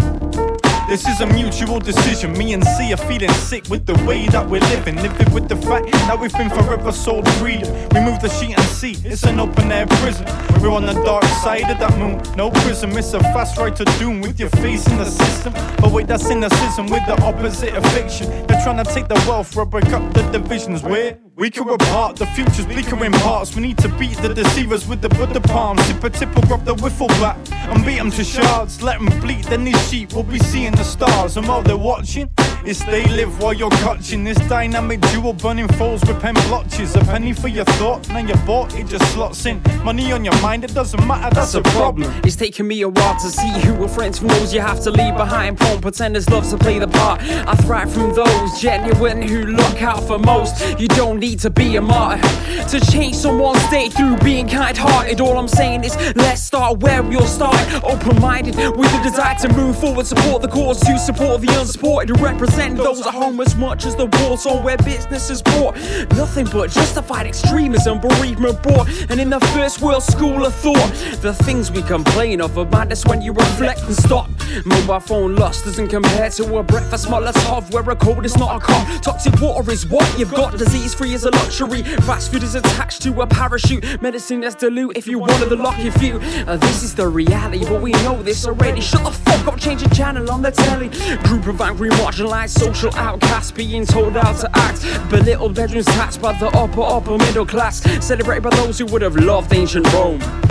This 0.89 1.07
is 1.07 1.21
a 1.21 1.27
mutual 1.27 1.79
decision. 1.79 2.33
Me 2.33 2.51
and 2.51 2.61
C 2.61 2.91
are 2.91 2.97
feeling 2.97 3.31
sick 3.31 3.69
with 3.69 3.85
the 3.85 3.93
way 4.05 4.27
that 4.27 4.45
we're 4.45 4.59
living. 4.59 4.97
Living 4.97 5.33
with 5.33 5.47
the 5.47 5.55
fact 5.55 5.89
that 5.89 6.19
we've 6.19 6.33
been 6.33 6.49
forever 6.49 6.91
sold 6.91 7.25
freedom. 7.35 7.73
Remove 7.95 8.19
the 8.19 8.27
sheet 8.27 8.57
and 8.57 8.67
see 8.67 8.97
it's 9.05 9.23
an 9.23 9.39
open 9.39 9.71
air 9.71 9.87
prison. 9.87 10.25
We're 10.61 10.73
on 10.73 10.85
the 10.85 11.01
dark 11.05 11.23
side 11.41 11.71
of 11.71 11.79
that 11.79 11.97
moon. 11.97 12.21
No 12.35 12.51
prism, 12.51 12.97
it's 12.97 13.13
a 13.13 13.21
fast 13.31 13.57
ride 13.57 13.77
to 13.77 13.85
doom 13.97 14.19
with 14.19 14.41
your 14.41 14.49
face 14.49 14.85
in 14.87 14.97
the 14.97 15.05
system. 15.05 15.53
But 15.77 15.93
wait, 15.93 16.07
that's 16.07 16.27
cynicism 16.27 16.87
with 16.87 17.05
the 17.05 17.17
opposite 17.23 17.73
of 17.73 17.85
fiction. 17.93 18.27
They're 18.47 18.61
trying 18.61 18.83
to 18.83 18.93
take 18.93 19.07
the 19.07 19.23
wealth, 19.25 19.55
rub 19.55 19.71
break 19.71 19.93
up 19.93 20.13
the 20.13 20.23
divisions. 20.31 20.83
We're 20.83 21.17
weaker 21.35 21.67
apart, 21.69 22.15
the 22.15 22.25
future's 22.27 22.65
bleaker 22.65 23.03
in 23.03 23.11
parts. 23.11 23.55
We 23.55 23.61
need 23.61 23.77
to 23.79 23.89
beat 23.97 24.17
the 24.17 24.33
deceivers 24.33 24.87
with 24.87 25.01
the 25.01 25.09
Buddha 25.09 25.39
palms. 25.41 25.83
Sip 25.85 26.03
a 26.03 26.09
tip 26.09 26.37
or 26.37 26.41
grab 26.47 26.65
the 26.65 26.75
wiffle 26.75 27.07
bat 27.19 27.37
and 27.51 27.85
beat 27.85 27.97
them 27.97 28.11
to 28.11 28.23
shards. 28.23 28.81
Let 28.81 28.99
them 28.99 29.19
bleed, 29.19 29.45
then 29.45 29.63
these 29.63 29.89
sheep 29.89 30.13
will 30.13 30.23
be 30.23 30.39
seeing 30.39 30.73
the 30.73 30.83
stars. 30.83 31.37
And 31.37 31.47
while 31.47 31.61
they're 31.61 31.77
watching, 31.77 32.29
it's 32.65 32.83
they 32.83 33.05
live 33.05 33.41
while 33.41 33.53
you're 33.53 33.71
clutching. 33.71 34.23
This 34.23 34.37
dynamic 34.49 35.01
duo 35.11 35.33
burning 35.33 35.67
foes 35.69 36.01
with 36.05 36.19
pen 36.19 36.35
blotches. 36.47 36.95
A 36.95 36.99
penny 36.99 37.33
for 37.33 37.47
your 37.47 37.65
thought, 37.65 38.07
now 38.09 38.19
you're 38.19 38.37
bought, 38.45 38.75
it 38.75 38.87
just 38.87 39.05
slots 39.13 39.45
in. 39.45 39.61
Money 39.83 40.11
on 40.11 40.25
your 40.25 40.39
mind, 40.41 40.63
it 40.63 40.73
doesn't 40.73 41.05
matter, 41.07 41.33
that's 41.33 41.55
a 41.55 41.61
problem. 41.61 42.11
It's 42.23 42.35
taken 42.35 42.67
me 42.67 42.81
a 42.81 42.89
while 42.89 43.19
to 43.19 43.29
see 43.29 43.51
who 43.61 43.73
were 43.75 43.87
friends 43.87 44.19
from 44.19 44.27
those 44.27 44.53
you 44.53 44.61
have 44.61 44.81
to 44.81 44.91
leave 44.91 45.15
behind. 45.15 45.57
Porn 45.57 45.81
pretenders 45.81 46.29
love 46.29 46.49
to 46.49 46.57
play 46.57 46.79
the 46.79 46.87
part. 46.87 47.21
I 47.21 47.55
thrive 47.55 47.91
from 47.91 48.13
those 48.13 48.61
genuine 48.61 49.21
who 49.21 49.45
look 49.45 49.81
out 49.81 50.03
for 50.03 50.19
most. 50.19 50.79
You 50.79 50.87
don't 50.89 51.20
need 51.21 51.39
to 51.39 51.51
be 51.51 51.75
a 51.75 51.81
martyr 51.81 52.27
to 52.67 52.79
change 52.91 53.15
someone's 53.15 53.63
day 53.69 53.89
through 53.89 54.17
being 54.17 54.47
kind 54.47 54.75
hearted. 54.75 55.21
All 55.21 55.37
I'm 55.37 55.47
saying 55.47 55.83
is 55.83 55.95
let's 56.15 56.41
start 56.41 56.79
where 56.79 57.03
we 57.03 57.15
all 57.15 57.27
started. 57.27 57.83
Open 57.83 58.19
minded 58.19 58.55
with 58.55 58.91
the 58.91 59.01
desire 59.03 59.35
to 59.41 59.53
move 59.53 59.79
forward, 59.79 60.07
support 60.07 60.41
the 60.41 60.47
cause, 60.47 60.79
to 60.79 60.97
support 60.97 61.41
the 61.41 61.59
unsupported, 61.59 62.15
to 62.15 62.23
represent 62.23 62.75
those 62.75 63.05
at 63.05 63.13
home 63.13 63.39
as 63.39 63.55
much 63.55 63.85
as 63.85 63.95
the 63.95 64.07
war 64.07 64.31
on 64.51 64.63
where 64.63 64.77
business 64.77 65.29
is 65.29 65.43
brought. 65.43 65.75
Nothing 66.15 66.45
but 66.45 66.71
justified 66.71 67.27
extremism, 67.27 67.99
bereavement 67.99 68.63
brought. 68.63 68.89
And 69.11 69.19
in 69.19 69.29
the 69.29 69.39
first 69.53 69.79
world 69.79 70.01
school 70.01 70.43
of 70.43 70.55
thought, 70.55 70.91
the 71.21 71.35
things 71.43 71.71
we 71.71 71.83
complain 71.83 72.41
of 72.41 72.57
are 72.57 72.65
madness 72.65 73.05
when 73.05 73.21
you 73.21 73.33
reflect 73.33 73.81
and 73.83 73.95
stop. 73.95 74.27
Mobile 74.65 74.99
phone 74.99 75.35
lost 75.35 75.65
doesn't 75.65 75.89
compare 75.89 76.29
to 76.31 76.57
a 76.57 76.63
breakfast 76.63 77.07
Molotov 77.07 77.71
where 77.71 77.87
a 77.87 77.95
cold 77.95 78.25
is 78.25 78.35
not 78.37 78.55
a 78.55 78.59
cough. 78.59 79.01
Toxic 79.01 79.39
water 79.39 79.69
is 79.71 79.85
what 79.85 80.07
you've 80.17 80.33
got. 80.33 80.57
Disease 80.57 80.93
free 80.93 81.10
is 81.13 81.25
a 81.25 81.31
luxury. 81.31 81.83
Fast 82.07 82.31
food 82.31 82.43
is 82.43 82.55
attached 82.55 83.01
to 83.01 83.21
a 83.21 83.27
parachute. 83.27 84.01
Medicine 84.01 84.41
that's 84.41 84.55
dilute 84.55 84.97
if 84.97 85.07
you 85.07 85.23
of 85.23 85.49
the 85.49 85.55
lucky 85.55 85.89
few. 85.89 86.17
Uh, 86.47 86.57
this 86.57 86.83
is 86.83 86.95
the 86.95 87.07
reality, 87.07 87.63
but 87.65 87.81
we 87.81 87.91
know 88.03 88.21
this 88.21 88.45
already. 88.45 88.81
Shut 88.81 89.03
the 89.03 89.11
fuck 89.11 89.47
up, 89.47 89.59
change 89.59 89.83
the 89.83 89.93
channel 89.95 90.29
on 90.31 90.41
the 90.41 90.51
telly. 90.51 90.89
Group 91.27 91.47
of 91.47 91.61
angry, 91.61 91.89
marginalized 91.91 92.57
social 92.59 92.93
outcasts 92.95 93.51
being 93.51 93.85
told 93.85 94.13
how 94.13 94.33
to 94.33 94.49
act. 94.53 94.81
Belittled 95.09 95.55
bedrooms 95.55 95.85
taxed 95.85 96.21
by 96.21 96.37
the 96.39 96.47
upper, 96.47 96.81
upper 96.81 97.17
middle 97.17 97.45
class. 97.45 97.81
Celebrated 98.05 98.43
by 98.43 98.49
those 98.51 98.79
who 98.79 98.85
would 98.87 99.01
have 99.01 99.15
loved 99.15 99.53
ancient 99.53 99.91
Rome. 99.93 100.50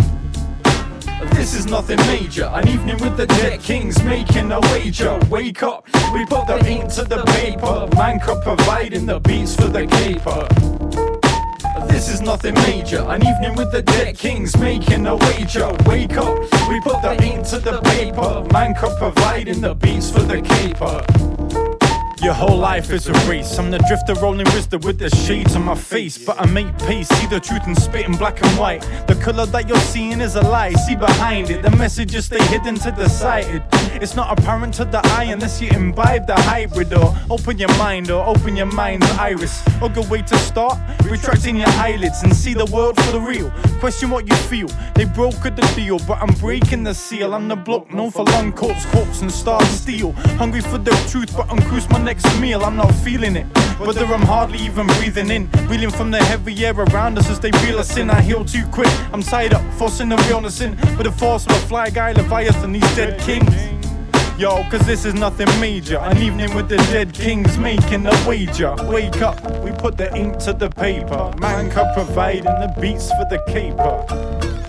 This 1.40 1.54
is 1.54 1.64
nothing 1.64 1.96
major. 2.00 2.44
An 2.52 2.68
evening 2.68 2.98
with 2.98 3.16
the 3.16 3.26
dead 3.26 3.60
kings 3.60 4.04
making 4.04 4.52
a 4.52 4.60
wager. 4.60 5.18
Wake 5.30 5.62
up, 5.62 5.86
we 6.12 6.26
put 6.26 6.46
the 6.46 6.62
ink 6.68 6.92
to 6.92 7.02
the 7.02 7.24
paper. 7.24 7.88
Man 7.96 8.20
could 8.20 8.42
providing 8.42 9.06
the 9.06 9.20
beats 9.20 9.56
for 9.56 9.68
the 9.68 9.86
caper. 9.86 10.46
This 11.88 12.10
is 12.10 12.20
nothing 12.20 12.52
major. 12.56 13.00
An 13.08 13.26
evening 13.26 13.56
with 13.56 13.72
the 13.72 13.80
dead 13.80 14.18
kings 14.18 14.54
making 14.58 15.06
a 15.06 15.16
wager. 15.16 15.74
Wake 15.86 16.18
up, 16.18 16.38
we 16.68 16.78
put 16.82 17.00
the 17.00 17.16
ink 17.24 17.46
to 17.48 17.58
the 17.58 17.80
paper. 17.84 18.46
Man 18.52 18.74
could 18.74 18.94
providing 18.98 19.62
the 19.62 19.74
beats 19.74 20.10
for 20.10 20.20
the 20.20 20.42
caper. 20.42 21.69
Your 22.22 22.34
whole 22.34 22.58
life 22.58 22.90
is 22.92 23.06
a 23.08 23.14
race. 23.26 23.58
I'm 23.58 23.70
the 23.70 23.78
drifter 23.78 24.12
rolling 24.20 24.44
wisdom 24.52 24.82
with 24.82 24.98
the 24.98 25.08
shades 25.08 25.56
on 25.56 25.64
my 25.64 25.74
face. 25.74 26.18
But 26.18 26.38
I 26.38 26.44
make 26.44 26.66
peace, 26.80 27.08
see 27.08 27.26
the 27.26 27.40
truth 27.40 27.66
and 27.66 27.74
spit 27.74 28.04
in 28.04 28.14
black 28.14 28.42
and 28.44 28.58
white. 28.58 28.82
The 29.06 29.14
color 29.14 29.46
that 29.46 29.66
you're 29.66 29.78
seeing 29.78 30.20
is 30.20 30.36
a 30.36 30.42
lie. 30.42 30.72
See 30.72 30.96
behind 30.96 31.48
it, 31.48 31.62
the 31.62 31.70
messages 31.70 32.26
stay 32.26 32.42
hidden 32.48 32.74
to 32.80 32.90
the 32.90 33.08
sighted. 33.08 33.62
It's 34.02 34.16
not 34.16 34.38
apparent 34.38 34.74
to 34.74 34.84
the 34.84 35.00
eye 35.16 35.24
unless 35.24 35.62
you 35.62 35.70
imbibe 35.70 36.26
the 36.26 36.34
hybrid 36.34 36.92
or 36.92 37.16
open 37.30 37.58
your 37.58 37.74
mind 37.78 38.10
or 38.10 38.26
open 38.26 38.54
your 38.54 38.66
mind's 38.66 39.10
iris. 39.12 39.62
A 39.80 39.88
good 39.88 40.10
way 40.10 40.20
to 40.20 40.36
start, 40.36 40.78
retracting 41.04 41.56
your 41.56 41.70
eyelids 41.70 42.22
and 42.22 42.36
see 42.36 42.52
the 42.52 42.66
world 42.66 43.00
for 43.00 43.12
the 43.12 43.20
real. 43.20 43.50
Question 43.80 44.10
what 44.10 44.28
you 44.28 44.36
feel. 44.36 44.68
They 44.94 45.06
brokered 45.06 45.56
the 45.56 45.66
deal, 45.74 45.98
but 46.00 46.18
I'm 46.20 46.34
breaking 46.34 46.84
the 46.84 46.92
seal. 46.92 47.32
I'm 47.32 47.48
the 47.48 47.56
block 47.56 47.90
known 47.94 48.10
for 48.10 48.24
long 48.24 48.52
coats, 48.52 48.84
coats, 48.86 49.22
and 49.22 49.32
star 49.32 49.64
steel. 49.64 50.12
Hungry 50.36 50.60
for 50.60 50.76
the 50.76 50.92
truth, 51.08 51.34
but 51.34 51.50
uncruise 51.50 51.88
my 51.88 52.09
next 52.10 52.40
meal. 52.40 52.64
I'm 52.64 52.74
not 52.74 52.92
feeling 53.06 53.36
it. 53.36 53.46
Whether 53.78 54.04
I'm 54.04 54.22
hardly 54.22 54.58
even 54.58 54.88
breathing 54.98 55.30
in, 55.30 55.48
reeling 55.68 55.92
from 55.92 56.10
the 56.10 56.18
heavy 56.18 56.66
air 56.66 56.74
around 56.74 57.16
us 57.18 57.30
as 57.30 57.38
they 57.38 57.52
reel 57.62 57.78
us 57.78 57.96
in. 57.96 58.10
I 58.10 58.20
heal 58.20 58.44
too 58.44 58.66
quick. 58.72 58.92
I'm 59.12 59.22
tied 59.22 59.54
up, 59.54 59.62
forcing 59.74 60.08
the 60.08 60.16
realness 60.28 60.60
in. 60.60 60.72
With 60.96 61.04
the 61.04 61.12
force 61.12 61.46
of 61.46 61.52
a 61.52 61.66
fly 61.68 61.88
guy, 61.88 62.10
Leviathan, 62.10 62.72
these 62.72 62.96
dead 62.96 63.20
kings. 63.20 63.54
Yo, 64.36 64.64
cause 64.70 64.84
this 64.86 65.04
is 65.04 65.14
nothing 65.14 65.48
major. 65.60 65.98
An 65.98 66.18
evening 66.18 66.52
with 66.56 66.68
the 66.68 66.78
dead 66.94 67.12
kings 67.14 67.56
making 67.58 68.04
a 68.06 68.24
wager. 68.26 68.74
Wake 68.86 69.22
up, 69.22 69.38
we 69.62 69.70
put 69.70 69.96
the 69.96 70.12
ink 70.16 70.38
to 70.38 70.52
the 70.52 70.68
paper. 70.68 71.32
Man 71.38 71.70
cup 71.70 71.94
providing 71.94 72.42
the 72.42 72.74
beats 72.80 73.08
for 73.10 73.26
the 73.30 73.40
caper. 73.46 74.59